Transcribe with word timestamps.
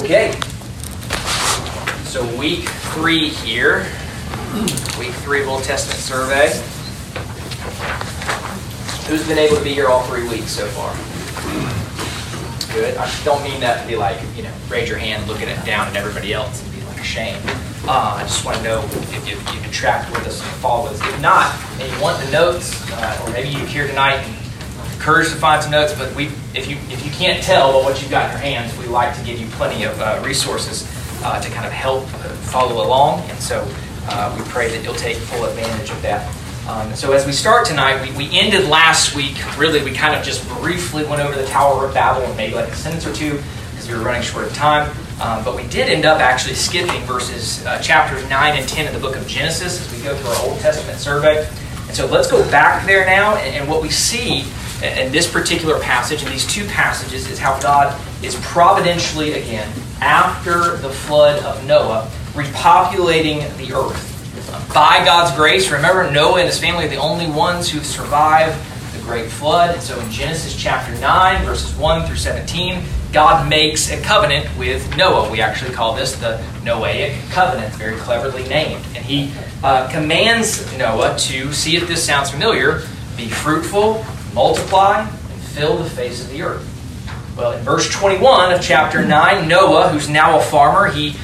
Okay. 0.00 0.32
So 2.04 2.24
week 2.38 2.68
three 2.94 3.28
here. 3.28 3.86
Week 4.98 5.12
three 5.22 5.42
of 5.42 5.48
Old 5.48 5.62
Testament 5.62 6.00
survey. 6.00 6.48
Who's 9.08 9.28
been 9.28 9.38
able 9.38 9.56
to 9.56 9.62
be 9.62 9.74
here 9.74 9.88
all 9.88 10.02
three 10.04 10.26
weeks 10.26 10.50
so 10.50 10.66
far? 10.68 10.92
Good. 12.74 12.96
I 12.96 13.24
don't 13.24 13.42
mean 13.44 13.60
that 13.60 13.82
to 13.82 13.88
be 13.88 13.96
like, 13.96 14.18
you 14.36 14.42
know, 14.42 14.52
raise 14.68 14.88
your 14.88 14.98
hand 14.98 15.28
looking 15.28 15.48
it 15.48 15.64
down 15.66 15.86
at 15.88 15.96
everybody 15.96 16.32
else 16.32 16.62
and 16.64 16.72
be 16.72 16.80
like 16.86 16.98
ashamed. 16.98 17.44
Uh, 17.86 18.16
I 18.16 18.22
just 18.22 18.44
want 18.44 18.56
to 18.56 18.62
know 18.62 18.82
if 18.90 19.28
you, 19.28 19.34
you 19.36 19.60
can 19.60 19.70
track 19.70 20.10
with 20.12 20.26
us 20.26 20.42
and 20.42 20.50
follow 20.62 20.88
us. 20.88 20.98
If 21.00 21.20
not, 21.20 21.54
and 21.78 21.92
you 21.92 22.02
want 22.02 22.24
the 22.24 22.30
notes, 22.32 22.90
uh, 22.92 23.24
or 23.24 23.32
maybe 23.32 23.50
you're 23.50 23.66
here 23.66 23.86
tonight 23.86 24.16
and 24.16 24.39
encouraged 25.00 25.30
to 25.30 25.36
find 25.36 25.62
some 25.62 25.72
notes, 25.72 25.94
but 25.94 26.14
we, 26.14 26.26
if 26.54 26.68
you 26.68 26.76
if 26.92 27.02
you 27.02 27.10
can't 27.12 27.42
tell 27.42 27.72
by 27.72 27.88
what 27.88 28.02
you've 28.02 28.10
got 28.10 28.26
in 28.26 28.32
your 28.32 28.40
hands, 28.40 28.76
we 28.76 28.84
like 28.84 29.16
to 29.16 29.24
give 29.24 29.40
you 29.40 29.46
plenty 29.52 29.84
of 29.84 29.98
uh, 29.98 30.22
resources 30.22 30.86
uh, 31.24 31.40
to 31.40 31.48
kind 31.48 31.64
of 31.64 31.72
help 31.72 32.02
uh, 32.02 32.28
follow 32.52 32.86
along. 32.86 33.20
And 33.30 33.38
so 33.38 33.66
uh, 34.08 34.36
we 34.38 34.44
pray 34.50 34.68
that 34.68 34.84
you'll 34.84 34.94
take 34.94 35.16
full 35.16 35.46
advantage 35.46 35.88
of 35.90 36.02
that. 36.02 36.30
Um, 36.68 36.94
so 36.94 37.12
as 37.12 37.24
we 37.24 37.32
start 37.32 37.66
tonight, 37.66 38.06
we, 38.06 38.14
we 38.14 38.38
ended 38.38 38.68
last 38.68 39.16
week, 39.16 39.38
really, 39.56 39.82
we 39.82 39.92
kind 39.92 40.14
of 40.14 40.22
just 40.22 40.46
briefly 40.58 41.04
went 41.06 41.22
over 41.22 41.34
the 41.34 41.46
Tower 41.46 41.86
of 41.86 41.94
Babel 41.94 42.22
and 42.22 42.36
maybe 42.36 42.54
like 42.54 42.68
a 42.68 42.76
sentence 42.76 43.06
or 43.06 43.14
two 43.14 43.40
because 43.70 43.88
we 43.88 43.94
were 43.94 44.02
running 44.02 44.20
short 44.20 44.46
of 44.46 44.52
time. 44.52 44.94
Um, 45.22 45.42
but 45.42 45.56
we 45.56 45.66
did 45.68 45.88
end 45.88 46.04
up 46.04 46.20
actually 46.20 46.54
skipping 46.54 47.00
verses 47.04 47.64
uh, 47.64 47.78
chapters 47.80 48.28
9 48.28 48.58
and 48.58 48.68
10 48.68 48.86
of 48.86 48.92
the 48.92 49.00
book 49.00 49.16
of 49.16 49.26
Genesis 49.26 49.80
as 49.80 49.96
we 49.96 50.04
go 50.04 50.14
through 50.14 50.28
our 50.28 50.50
Old 50.50 50.60
Testament 50.60 50.98
survey. 50.98 51.48
And 51.86 51.96
so 51.96 52.04
let's 52.06 52.30
go 52.30 52.42
back 52.50 52.86
there 52.86 53.06
now. 53.06 53.36
And, 53.36 53.56
and 53.56 53.68
what 53.68 53.80
we 53.80 53.88
see 53.88 54.44
in 54.82 55.12
this 55.12 55.30
particular 55.30 55.78
passage, 55.80 56.22
and 56.22 56.32
these 56.32 56.46
two 56.46 56.64
passages, 56.66 57.28
is 57.30 57.38
how 57.38 57.58
God 57.60 57.98
is 58.24 58.34
providentially, 58.42 59.34
again, 59.34 59.70
after 60.00 60.76
the 60.78 60.90
flood 60.90 61.42
of 61.42 61.64
Noah, 61.66 62.10
repopulating 62.32 63.56
the 63.58 63.74
earth. 63.74 64.06
By 64.72 65.04
God's 65.04 65.36
grace, 65.36 65.70
remember, 65.70 66.10
Noah 66.10 66.40
and 66.40 66.46
his 66.46 66.58
family 66.58 66.86
are 66.86 66.88
the 66.88 66.96
only 66.96 67.30
ones 67.30 67.68
who 67.68 67.80
survived 67.80 68.58
the 68.96 69.02
great 69.02 69.30
flood. 69.30 69.74
And 69.74 69.82
so 69.82 69.98
in 70.00 70.10
Genesis 70.10 70.56
chapter 70.56 70.98
9, 71.00 71.44
verses 71.44 71.74
1 71.76 72.06
through 72.06 72.16
17, 72.16 72.82
God 73.12 73.48
makes 73.48 73.90
a 73.90 74.00
covenant 74.00 74.46
with 74.56 74.96
Noah. 74.96 75.30
We 75.30 75.40
actually 75.40 75.72
call 75.72 75.94
this 75.94 76.14
the 76.16 76.42
Noahic 76.62 77.30
covenant, 77.30 77.74
very 77.74 77.96
cleverly 77.96 78.46
named. 78.48 78.84
And 78.94 79.04
he 79.04 79.32
uh, 79.64 79.88
commands 79.90 80.76
Noah 80.78 81.18
to, 81.18 81.52
see 81.52 81.76
if 81.76 81.88
this 81.88 82.04
sounds 82.04 82.30
familiar, 82.30 82.82
be 83.16 83.28
fruitful, 83.28 84.04
multiply, 84.34 85.00
and 85.00 85.40
fill 85.40 85.76
the 85.76 85.88
face 85.88 86.22
of 86.22 86.30
the 86.30 86.42
earth. 86.42 86.66
Well, 87.36 87.52
in 87.52 87.64
verse 87.64 87.90
21 87.90 88.52
of 88.52 88.60
chapter 88.60 89.04
9, 89.04 89.48
Noah, 89.48 89.88
who's 89.88 90.08
now 90.08 90.38
a 90.38 90.42
farmer, 90.42 90.90
he 90.90 91.16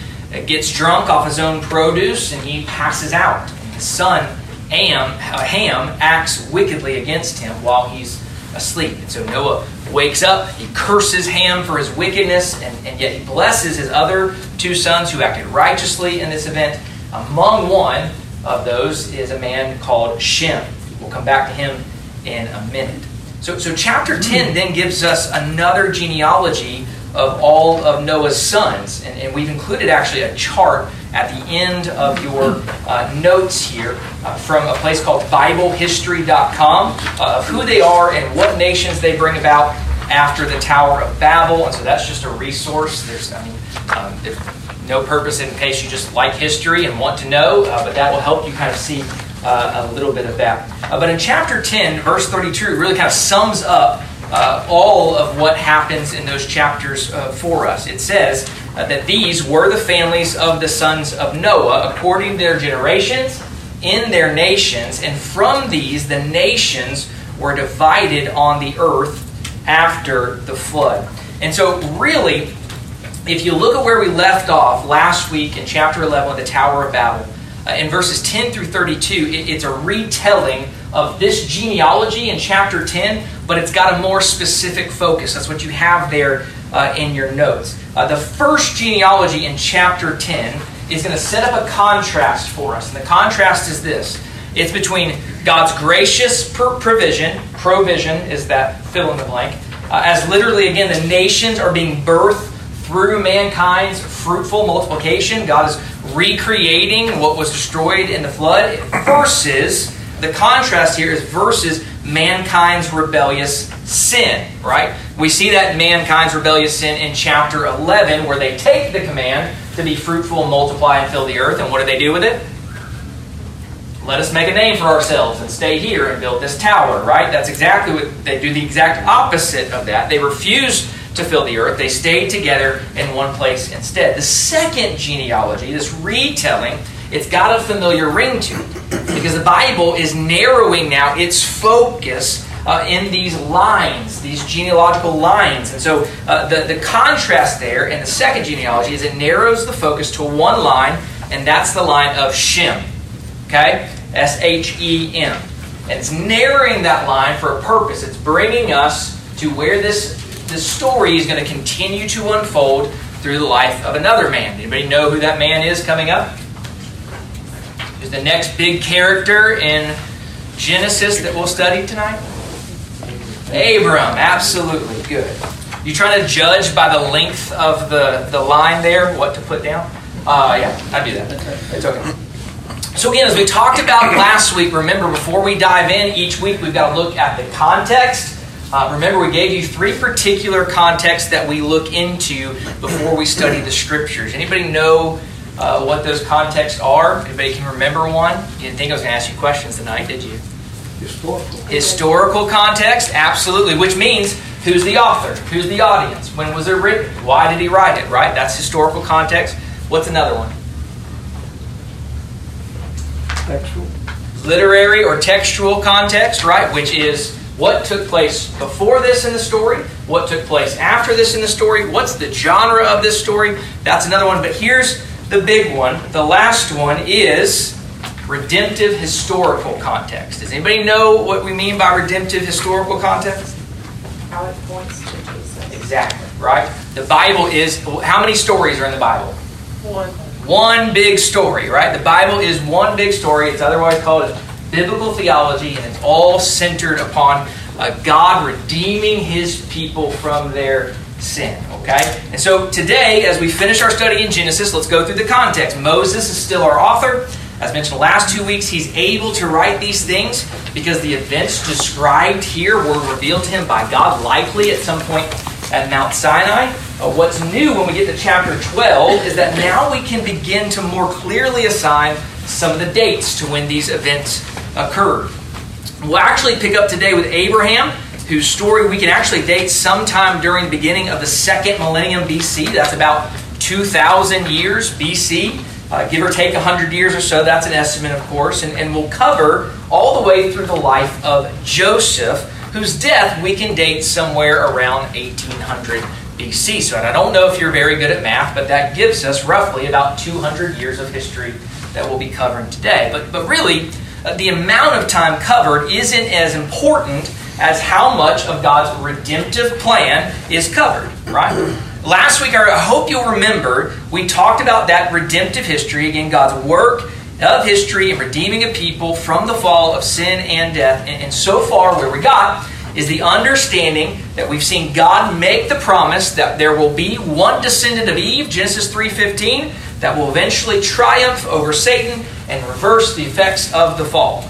gets 0.46 0.72
drunk 0.72 1.10
off 1.10 1.26
his 1.26 1.38
own 1.38 1.60
produce 1.60 2.32
and 2.32 2.42
he 2.42 2.64
passes 2.64 3.12
out. 3.12 3.50
His 3.50 3.84
son, 3.84 4.24
Ham, 4.70 5.10
uh, 5.10 5.44
Ham, 5.44 5.96
acts 6.00 6.50
wickedly 6.50 7.00
against 7.00 7.38
him 7.38 7.52
while 7.62 7.88
he's 7.88 8.22
asleep. 8.54 8.96
And 8.98 9.10
so 9.10 9.24
Noah 9.26 9.66
wakes 9.92 10.22
up, 10.22 10.48
he 10.50 10.68
curses 10.74 11.26
Ham 11.26 11.64
for 11.64 11.78
his 11.78 11.94
wickedness, 11.96 12.60
and, 12.62 12.86
and 12.86 12.98
yet 12.98 13.12
he 13.12 13.24
blesses 13.24 13.76
his 13.76 13.90
other 13.90 14.34
two 14.58 14.74
sons 14.74 15.10
who 15.12 15.22
acted 15.22 15.46
righteously 15.46 16.20
in 16.20 16.30
this 16.30 16.46
event. 16.46 16.80
Among 17.12 17.68
one 17.68 18.10
of 18.44 18.64
those 18.64 19.12
is 19.12 19.30
a 19.30 19.38
man 19.38 19.78
called 19.80 20.20
Shem. 20.20 20.64
We'll 21.00 21.10
come 21.10 21.24
back 21.24 21.48
to 21.48 21.54
him 21.54 21.82
in 22.26 22.46
a 22.48 22.66
minute. 22.72 23.02
So, 23.40 23.58
so 23.58 23.74
chapter 23.74 24.18
10 24.18 24.54
then 24.54 24.72
gives 24.72 25.04
us 25.04 25.30
another 25.32 25.92
genealogy 25.92 26.86
of 27.14 27.40
all 27.40 27.82
of 27.84 28.04
Noah's 28.04 28.40
sons. 28.40 29.04
And, 29.04 29.18
and 29.20 29.34
we've 29.34 29.48
included 29.48 29.88
actually 29.88 30.22
a 30.22 30.34
chart 30.34 30.88
at 31.12 31.30
the 31.30 31.46
end 31.50 31.88
of 31.88 32.22
your 32.22 32.62
uh, 32.86 33.18
notes 33.22 33.64
here 33.64 33.98
uh, 34.24 34.36
from 34.36 34.66
a 34.66 34.74
place 34.74 35.02
called 35.02 35.22
BibleHistory.com 35.24 36.96
uh, 37.18 37.38
of 37.38 37.48
who 37.48 37.64
they 37.64 37.80
are 37.80 38.12
and 38.12 38.36
what 38.36 38.58
nations 38.58 39.00
they 39.00 39.16
bring 39.16 39.38
about 39.38 39.74
after 40.10 40.44
the 40.44 40.58
Tower 40.58 41.02
of 41.02 41.18
Babel. 41.18 41.64
And 41.64 41.74
so 41.74 41.82
that's 41.82 42.06
just 42.06 42.24
a 42.24 42.30
resource. 42.30 43.06
There's, 43.06 43.32
I 43.32 43.44
mean, 43.44 43.56
um, 43.96 44.86
no 44.86 45.02
purpose 45.02 45.40
in 45.40 45.50
case 45.56 45.82
you 45.82 45.88
just 45.88 46.14
like 46.14 46.34
history 46.34 46.84
and 46.84 46.98
want 47.00 47.18
to 47.20 47.28
know, 47.28 47.64
uh, 47.64 47.84
but 47.84 47.94
that 47.94 48.12
will 48.12 48.20
help 48.20 48.46
you 48.46 48.52
kind 48.52 48.70
of 48.70 48.76
see 48.76 49.02
uh, 49.44 49.88
a 49.88 49.92
little 49.92 50.12
bit 50.12 50.26
of 50.26 50.36
that. 50.38 50.68
Uh, 50.90 50.98
but 50.98 51.08
in 51.08 51.18
chapter 51.18 51.62
10, 51.62 52.00
verse 52.00 52.28
32, 52.28 52.66
it 52.66 52.68
really 52.70 52.94
kind 52.94 53.06
of 53.06 53.12
sums 53.12 53.62
up 53.62 54.02
uh, 54.32 54.66
all 54.68 55.14
of 55.14 55.38
what 55.38 55.56
happens 55.56 56.12
in 56.12 56.26
those 56.26 56.46
chapters 56.46 57.12
uh, 57.12 57.30
for 57.32 57.66
us. 57.66 57.86
It 57.86 58.00
says 58.00 58.50
uh, 58.76 58.86
that 58.86 59.06
these 59.06 59.46
were 59.46 59.70
the 59.70 59.78
families 59.78 60.36
of 60.36 60.60
the 60.60 60.68
sons 60.68 61.14
of 61.14 61.40
Noah 61.40 61.94
according 61.94 62.32
to 62.32 62.38
their 62.38 62.58
generations 62.58 63.42
in 63.82 64.10
their 64.10 64.34
nations, 64.34 65.02
and 65.02 65.18
from 65.18 65.70
these 65.70 66.08
the 66.08 66.24
nations 66.24 67.10
were 67.38 67.54
divided 67.54 68.28
on 68.28 68.58
the 68.58 68.74
earth 68.78 69.22
after 69.68 70.36
the 70.36 70.56
flood. 70.56 71.08
And 71.42 71.54
so, 71.54 71.80
really, 71.98 72.54
if 73.26 73.44
you 73.44 73.54
look 73.54 73.76
at 73.76 73.84
where 73.84 74.00
we 74.00 74.08
left 74.08 74.48
off 74.48 74.86
last 74.86 75.30
week 75.30 75.56
in 75.56 75.66
chapter 75.66 76.02
11 76.02 76.30
of 76.30 76.36
the 76.36 76.44
Tower 76.44 76.86
of 76.86 76.92
Babel, 76.92 77.30
uh, 77.66 77.72
in 77.72 77.90
verses 77.90 78.22
10 78.22 78.52
through 78.52 78.66
32, 78.66 79.14
it, 79.14 79.48
it's 79.48 79.64
a 79.64 79.72
retelling 79.72 80.68
of 80.92 81.18
this 81.18 81.46
genealogy 81.46 82.30
in 82.30 82.38
chapter 82.38 82.84
10, 82.84 83.26
but 83.46 83.58
it's 83.58 83.72
got 83.72 83.94
a 83.94 83.98
more 83.98 84.20
specific 84.20 84.90
focus. 84.90 85.34
That's 85.34 85.48
what 85.48 85.64
you 85.64 85.70
have 85.70 86.10
there 86.10 86.46
uh, 86.72 86.94
in 86.96 87.14
your 87.14 87.32
notes. 87.32 87.78
Uh, 87.96 88.06
the 88.06 88.16
first 88.16 88.76
genealogy 88.76 89.46
in 89.46 89.56
chapter 89.56 90.16
10 90.16 90.60
is 90.90 91.02
going 91.02 91.14
to 91.14 91.20
set 91.20 91.50
up 91.50 91.62
a 91.62 91.68
contrast 91.68 92.50
for 92.50 92.74
us. 92.74 92.94
And 92.94 93.02
the 93.02 93.06
contrast 93.06 93.70
is 93.70 93.82
this 93.82 94.22
it's 94.54 94.72
between 94.72 95.18
God's 95.44 95.78
gracious 95.78 96.50
provision, 96.54 97.40
provision 97.54 98.16
is 98.30 98.48
that 98.48 98.80
fill 98.86 99.10
in 99.10 99.18
the 99.18 99.24
blank, 99.24 99.54
uh, 99.90 100.02
as 100.04 100.28
literally, 100.28 100.68
again, 100.68 100.90
the 100.90 101.06
nations 101.06 101.58
are 101.58 101.72
being 101.72 102.02
birthed 102.02 102.52
through 102.86 103.22
mankind's 103.22 104.00
fruitful 104.00 104.66
multiplication. 104.66 105.46
God 105.46 105.68
is 105.68 105.76
recreating 106.16 107.20
what 107.20 107.36
was 107.36 107.52
destroyed 107.52 108.10
in 108.10 108.22
the 108.22 108.28
flood, 108.28 108.78
versus 109.04 109.96
the 110.20 110.32
contrast 110.32 110.98
here 110.98 111.12
is 111.12 111.22
versus 111.24 111.84
mankind's 112.04 112.92
rebellious 112.92 113.68
sin, 113.88 114.50
right? 114.62 114.98
We 115.18 115.28
see 115.28 115.50
that 115.50 115.76
mankind's 115.76 116.34
rebellious 116.34 116.78
sin 116.78 117.00
in 117.00 117.14
chapter 117.14 117.66
11, 117.66 118.26
where 118.26 118.38
they 118.38 118.56
take 118.56 118.92
the 118.92 119.04
command 119.04 119.56
to 119.76 119.82
be 119.82 119.94
fruitful 119.94 120.42
and 120.42 120.50
multiply 120.50 120.98
and 120.98 121.12
fill 121.12 121.26
the 121.26 121.38
earth, 121.38 121.60
and 121.60 121.70
what 121.70 121.80
do 121.80 121.86
they 121.86 121.98
do 121.98 122.12
with 122.12 122.24
it? 122.24 122.42
Let 124.06 124.20
us 124.20 124.32
make 124.32 124.48
a 124.48 124.54
name 124.54 124.76
for 124.76 124.84
ourselves 124.84 125.40
and 125.40 125.50
stay 125.50 125.78
here 125.80 126.10
and 126.10 126.20
build 126.20 126.40
this 126.40 126.56
tower, 126.56 127.02
right? 127.02 127.30
That's 127.30 127.48
exactly 127.48 127.94
what 127.94 128.24
they 128.24 128.40
do, 128.40 128.54
the 128.54 128.64
exact 128.64 129.06
opposite 129.06 129.72
of 129.72 129.86
that. 129.86 130.08
They 130.08 130.20
refuse 130.20 130.90
to 131.16 131.24
fill 131.24 131.44
the 131.44 131.58
earth. 131.58 131.78
They 131.78 131.88
stayed 131.88 132.30
together 132.30 132.82
in 132.96 133.14
one 133.14 133.34
place 133.34 133.72
instead. 133.72 134.16
The 134.16 134.22
second 134.22 134.98
genealogy, 134.98 135.72
this 135.72 135.92
retelling, 135.94 136.78
it's 137.10 137.28
got 137.28 137.58
a 137.58 137.62
familiar 137.62 138.10
ring 138.10 138.40
to 138.40 138.54
it 138.54 138.90
because 139.14 139.34
the 139.34 139.44
Bible 139.44 139.94
is 139.94 140.14
narrowing 140.14 140.88
now 140.88 141.16
its 141.16 141.42
focus 141.42 142.46
uh, 142.66 142.84
in 142.88 143.12
these 143.12 143.38
lines, 143.42 144.20
these 144.20 144.44
genealogical 144.44 145.16
lines. 145.16 145.72
And 145.72 145.80
so 145.80 146.04
uh, 146.26 146.48
the, 146.48 146.74
the 146.74 146.80
contrast 146.80 147.60
there 147.60 147.88
in 147.88 148.00
the 148.00 148.06
second 148.06 148.44
genealogy 148.44 148.94
is 148.94 149.02
it 149.02 149.16
narrows 149.16 149.66
the 149.66 149.72
focus 149.72 150.10
to 150.12 150.24
one 150.24 150.62
line, 150.62 150.98
and 151.30 151.46
that's 151.46 151.72
the 151.74 151.82
line 151.82 152.18
of 152.18 152.34
Shem. 152.34 152.84
Okay? 153.46 153.88
S 154.14 154.40
H 154.42 154.80
E 154.80 155.16
M. 155.16 155.40
And 155.84 155.92
it's 155.92 156.10
narrowing 156.10 156.82
that 156.82 157.06
line 157.06 157.38
for 157.38 157.58
a 157.58 157.62
purpose. 157.62 158.02
It's 158.02 158.16
bringing 158.16 158.72
us 158.72 159.14
to 159.38 159.48
where 159.50 159.80
this 159.80 160.25
the 160.48 160.58
story 160.58 161.16
is 161.16 161.26
going 161.26 161.42
to 161.42 161.50
continue 161.50 162.08
to 162.08 162.38
unfold 162.38 162.92
through 163.20 163.38
the 163.38 163.44
life 163.44 163.84
of 163.84 163.96
another 163.96 164.30
man. 164.30 164.58
Anybody 164.60 164.86
know 164.86 165.10
who 165.10 165.20
that 165.20 165.38
man 165.38 165.66
is 165.66 165.84
coming 165.84 166.10
up? 166.10 166.28
Who's 167.98 168.10
the 168.10 168.22
next 168.22 168.56
big 168.56 168.82
character 168.82 169.58
in 169.58 169.96
Genesis 170.56 171.20
that 171.22 171.34
we'll 171.34 171.46
study 171.46 171.86
tonight? 171.86 172.18
Abram, 173.48 174.16
absolutely 174.16 175.02
good. 175.08 175.36
You 175.84 175.94
trying 175.94 176.20
to 176.20 176.26
judge 176.26 176.74
by 176.74 176.96
the 176.96 177.10
length 177.10 177.52
of 177.52 177.90
the, 177.90 178.28
the 178.30 178.40
line 178.40 178.82
there 178.82 179.16
what 179.16 179.34
to 179.36 179.40
put 179.42 179.62
down? 179.62 179.90
Uh, 180.26 180.58
yeah, 180.60 180.90
I 180.92 181.04
do 181.04 181.14
that. 181.14 181.30
It's 181.72 181.84
okay. 181.84 182.12
So 182.96 183.12
again, 183.12 183.26
as 183.26 183.36
we 183.36 183.44
talked 183.44 183.78
about 183.78 184.16
last 184.16 184.56
week, 184.56 184.72
remember 184.72 185.10
before 185.10 185.44
we 185.44 185.54
dive 185.54 185.90
in, 185.90 186.14
each 186.16 186.40
week 186.40 186.60
we've 186.60 186.74
got 186.74 186.90
to 186.90 186.96
look 186.96 187.16
at 187.16 187.36
the 187.36 187.48
context 187.54 188.36
uh, 188.72 188.90
remember, 188.94 189.20
we 189.20 189.32
gave 189.32 189.52
you 189.52 189.66
three 189.66 189.96
particular 189.98 190.64
contexts 190.64 191.30
that 191.30 191.48
we 191.48 191.60
look 191.60 191.92
into 191.92 192.54
before 192.80 193.16
we 193.16 193.26
study 193.26 193.60
the 193.60 193.70
scriptures. 193.70 194.34
Anybody 194.34 194.68
know 194.68 195.20
uh, 195.58 195.84
what 195.84 196.04
those 196.04 196.22
contexts 196.24 196.80
are? 196.80 197.24
Anybody 197.26 197.54
can 197.54 197.72
remember 197.72 198.08
one? 198.08 198.36
You 198.54 198.62
didn't 198.62 198.78
think 198.78 198.90
I 198.90 198.94
was 198.94 199.02
going 199.02 199.12
to 199.12 199.16
ask 199.16 199.32
you 199.32 199.38
questions 199.38 199.78
tonight, 199.78 200.06
did 200.06 200.22
you? 200.22 200.38
Historical. 200.98 201.58
Historical 201.66 202.48
context, 202.48 203.14
absolutely. 203.14 203.76
Which 203.76 203.96
means 203.96 204.40
Who's 204.66 204.82
the 204.82 204.98
author? 204.98 205.32
Who's 205.42 205.68
the 205.68 205.80
audience? 205.80 206.36
When 206.36 206.52
was 206.52 206.66
it 206.66 206.72
written? 206.72 207.06
Why 207.24 207.52
did 207.52 207.60
he 207.60 207.68
write 207.68 208.02
it, 208.02 208.10
right? 208.10 208.34
That's 208.34 208.56
historical 208.56 209.00
context. 209.00 209.54
What's 209.88 210.08
another 210.08 210.36
one? 210.36 210.50
Textual. 213.46 213.86
Literary 214.44 215.04
or 215.04 215.20
textual 215.20 215.80
context, 215.80 216.42
right? 216.42 216.74
Which 216.74 216.92
is 216.92 217.35
what 217.56 217.84
took 217.84 218.06
place 218.08 218.50
before 218.58 219.00
this 219.00 219.24
in 219.24 219.32
the 219.32 219.38
story, 219.38 219.82
what 220.06 220.28
took 220.28 220.44
place 220.44 220.76
after 220.76 221.14
this 221.14 221.34
in 221.34 221.40
the 221.40 221.48
story, 221.48 221.88
what's 221.88 222.16
the 222.16 222.32
genre 222.32 222.84
of 222.84 223.02
this 223.02 223.20
story. 223.20 223.58
That's 223.82 224.06
another 224.06 224.26
one. 224.26 224.42
But 224.42 224.54
here's 224.54 225.02
the 225.28 225.40
big 225.40 225.76
one. 225.76 225.98
The 226.12 226.22
last 226.22 226.72
one 226.76 227.02
is 227.06 227.72
redemptive 228.28 228.98
historical 228.98 229.74
context. 229.78 230.40
Does 230.40 230.52
anybody 230.52 230.84
know 230.84 231.22
what 231.22 231.44
we 231.44 231.54
mean 231.54 231.78
by 231.78 231.94
redemptive 231.94 232.42
historical 232.42 232.98
context? 232.98 233.56
How 234.30 234.44
it 234.46 234.56
points 234.66 235.00
to 235.00 235.16
Jesus. 235.16 235.72
Exactly, 235.72 236.26
right? 236.38 236.70
The 236.94 237.04
Bible 237.04 237.46
is, 237.46 237.82
how 238.02 238.20
many 238.20 238.34
stories 238.34 238.80
are 238.80 238.86
in 238.86 238.92
the 238.92 238.98
Bible? 238.98 239.32
One. 239.82 240.10
One 240.46 240.94
big 240.94 241.18
story, 241.18 241.68
right? 241.68 241.96
The 241.96 242.04
Bible 242.04 242.38
is 242.38 242.60
one 242.62 242.96
big 242.96 243.12
story. 243.12 243.50
It's 243.50 243.62
otherwise 243.62 244.00
called 244.02 244.30
biblical 244.70 245.12
theology, 245.12 245.76
and 245.76 245.84
it's 245.84 246.02
all 246.02 246.38
centered 246.38 247.00
upon 247.00 247.48
uh, 247.78 247.98
God 248.02 248.46
redeeming 248.46 249.20
his 249.20 249.66
people 249.70 250.10
from 250.10 250.52
their 250.52 250.94
sin, 251.18 251.62
okay? 251.80 252.20
And 252.30 252.40
so 252.40 252.70
today, 252.70 253.24
as 253.26 253.40
we 253.40 253.48
finish 253.48 253.82
our 253.82 253.90
study 253.90 254.24
in 254.24 254.30
Genesis, 254.30 254.74
let's 254.74 254.86
go 254.86 255.04
through 255.04 255.16
the 255.16 255.24
context. 255.24 255.78
Moses 255.78 256.28
is 256.28 256.36
still 256.36 256.62
our 256.62 256.78
author. 256.78 257.28
As 257.60 257.72
mentioned 257.72 257.98
last 258.00 258.36
two 258.36 258.44
weeks, 258.44 258.68
he's 258.68 258.94
able 258.94 259.32
to 259.32 259.46
write 259.46 259.80
these 259.80 260.04
things 260.04 260.46
because 260.74 261.00
the 261.00 261.14
events 261.14 261.66
described 261.66 262.44
here 262.44 262.76
were 262.76 263.10
revealed 263.10 263.44
to 263.44 263.50
him 263.50 263.66
by 263.66 263.90
God, 263.90 264.22
likely 264.22 264.72
at 264.72 264.78
some 264.78 265.00
point 265.02 265.26
at 265.72 265.88
Mount 265.90 266.12
Sinai. 266.12 266.70
Uh, 267.00 267.12
what's 267.12 267.42
new 267.52 267.74
when 267.74 267.86
we 267.86 267.94
get 267.94 268.06
to 268.06 268.16
chapter 268.16 268.60
12 268.72 269.24
is 269.26 269.36
that 269.36 269.56
now 269.56 269.90
we 269.90 270.00
can 270.02 270.24
begin 270.24 270.70
to 270.70 270.82
more 270.82 271.10
clearly 271.10 271.66
assign 271.66 272.16
some 272.46 272.72
of 272.72 272.78
the 272.78 272.92
dates 272.92 273.38
to 273.40 273.46
when 273.46 273.68
these 273.68 273.88
events 273.88 274.44
occurred. 274.76 275.30
We'll 276.02 276.18
actually 276.18 276.56
pick 276.56 276.76
up 276.76 276.88
today 276.88 277.14
with 277.14 277.26
Abraham, 277.26 277.90
whose 278.28 278.48
story 278.48 278.88
we 278.88 278.98
can 278.98 279.08
actually 279.08 279.42
date 279.46 279.68
sometime 279.68 280.40
during 280.40 280.64
the 280.64 280.70
beginning 280.70 281.08
of 281.08 281.20
the 281.20 281.26
second 281.26 281.78
millennium 281.78 282.24
BC. 282.24 282.72
That's 282.72 282.92
about 282.92 283.30
2,000 283.60 284.50
years 284.50 284.96
BC. 284.96 285.62
Uh, 285.90 286.08
give 286.08 286.22
or 286.22 286.30
take 286.30 286.52
100 286.52 286.92
years 286.92 287.14
or 287.14 287.20
so, 287.20 287.44
that's 287.44 287.66
an 287.66 287.72
estimate, 287.72 288.12
of 288.12 288.20
course. 288.26 288.62
And, 288.62 288.72
and 288.72 288.94
we'll 288.94 289.08
cover 289.08 289.72
all 289.90 290.20
the 290.20 290.28
way 290.28 290.52
through 290.52 290.66
the 290.66 290.74
life 290.74 291.24
of 291.24 291.52
Joseph, 291.64 292.42
whose 292.72 292.98
death 292.98 293.42
we 293.42 293.54
can 293.54 293.74
date 293.74 294.02
somewhere 294.02 294.66
around 294.66 295.14
1800 295.14 296.02
BC. 296.36 296.82
So 296.82 296.96
and 296.96 297.06
I 297.06 297.12
don't 297.12 297.32
know 297.32 297.50
if 297.50 297.60
you're 297.60 297.70
very 297.70 297.96
good 297.96 298.10
at 298.10 298.22
math, 298.22 298.54
but 298.54 298.68
that 298.68 298.94
gives 298.94 299.24
us 299.24 299.44
roughly 299.44 299.86
about 299.86 300.18
200 300.18 300.76
years 300.76 300.98
of 300.98 301.12
history 301.12 301.54
that 301.96 302.08
we'll 302.08 302.18
be 302.18 302.28
covering 302.28 302.68
today. 302.70 303.08
But, 303.10 303.32
but 303.32 303.48
really, 303.48 303.90
uh, 304.24 304.36
the 304.36 304.50
amount 304.50 304.96
of 304.96 305.08
time 305.08 305.40
covered 305.40 305.90
isn't 305.90 306.32
as 306.32 306.54
important 306.54 307.34
as 307.58 307.80
how 307.80 308.14
much 308.14 308.46
of 308.46 308.62
God's 308.62 309.02
redemptive 309.02 309.78
plan 309.78 310.32
is 310.52 310.72
covered, 310.72 311.10
right? 311.26 311.56
Last 312.04 312.42
week, 312.42 312.54
I 312.54 312.78
hope 312.78 313.08
you'll 313.08 313.32
remember, 313.32 313.96
we 314.12 314.26
talked 314.26 314.60
about 314.60 314.88
that 314.88 315.10
redemptive 315.10 315.64
history, 315.64 316.08
again, 316.10 316.30
God's 316.30 316.64
work 316.66 317.10
of 317.40 317.64
history 317.64 318.10
and 318.10 318.20
redeeming 318.20 318.64
a 318.64 318.72
people 318.72 319.14
from 319.14 319.46
the 319.46 319.54
fall 319.54 319.94
of 319.94 320.04
sin 320.04 320.40
and 320.40 320.74
death. 320.74 321.00
And, 321.08 321.22
and 321.24 321.32
so 321.32 321.60
far, 321.60 321.96
where 321.96 322.12
we 322.12 322.20
got 322.20 322.68
is 322.96 323.06
the 323.06 323.22
understanding 323.22 324.18
that 324.34 324.48
we've 324.48 324.64
seen 324.64 324.92
God 324.92 325.38
make 325.38 325.68
the 325.68 325.74
promise 325.76 326.32
that 326.32 326.58
there 326.58 326.74
will 326.74 326.92
be 326.92 327.16
one 327.16 327.62
descendant 327.62 328.08
of 328.08 328.16
Eve, 328.16 328.48
Genesis 328.48 328.88
3:15, 328.88 329.72
that 330.00 330.16
will 330.16 330.30
eventually 330.30 330.80
triumph 330.80 331.46
over 331.46 331.72
Satan 331.72 332.24
and 332.48 332.66
reverse 332.66 333.14
the 333.14 333.24
effects 333.24 333.72
of 333.72 333.98
the 333.98 334.04
fall. 334.04 334.42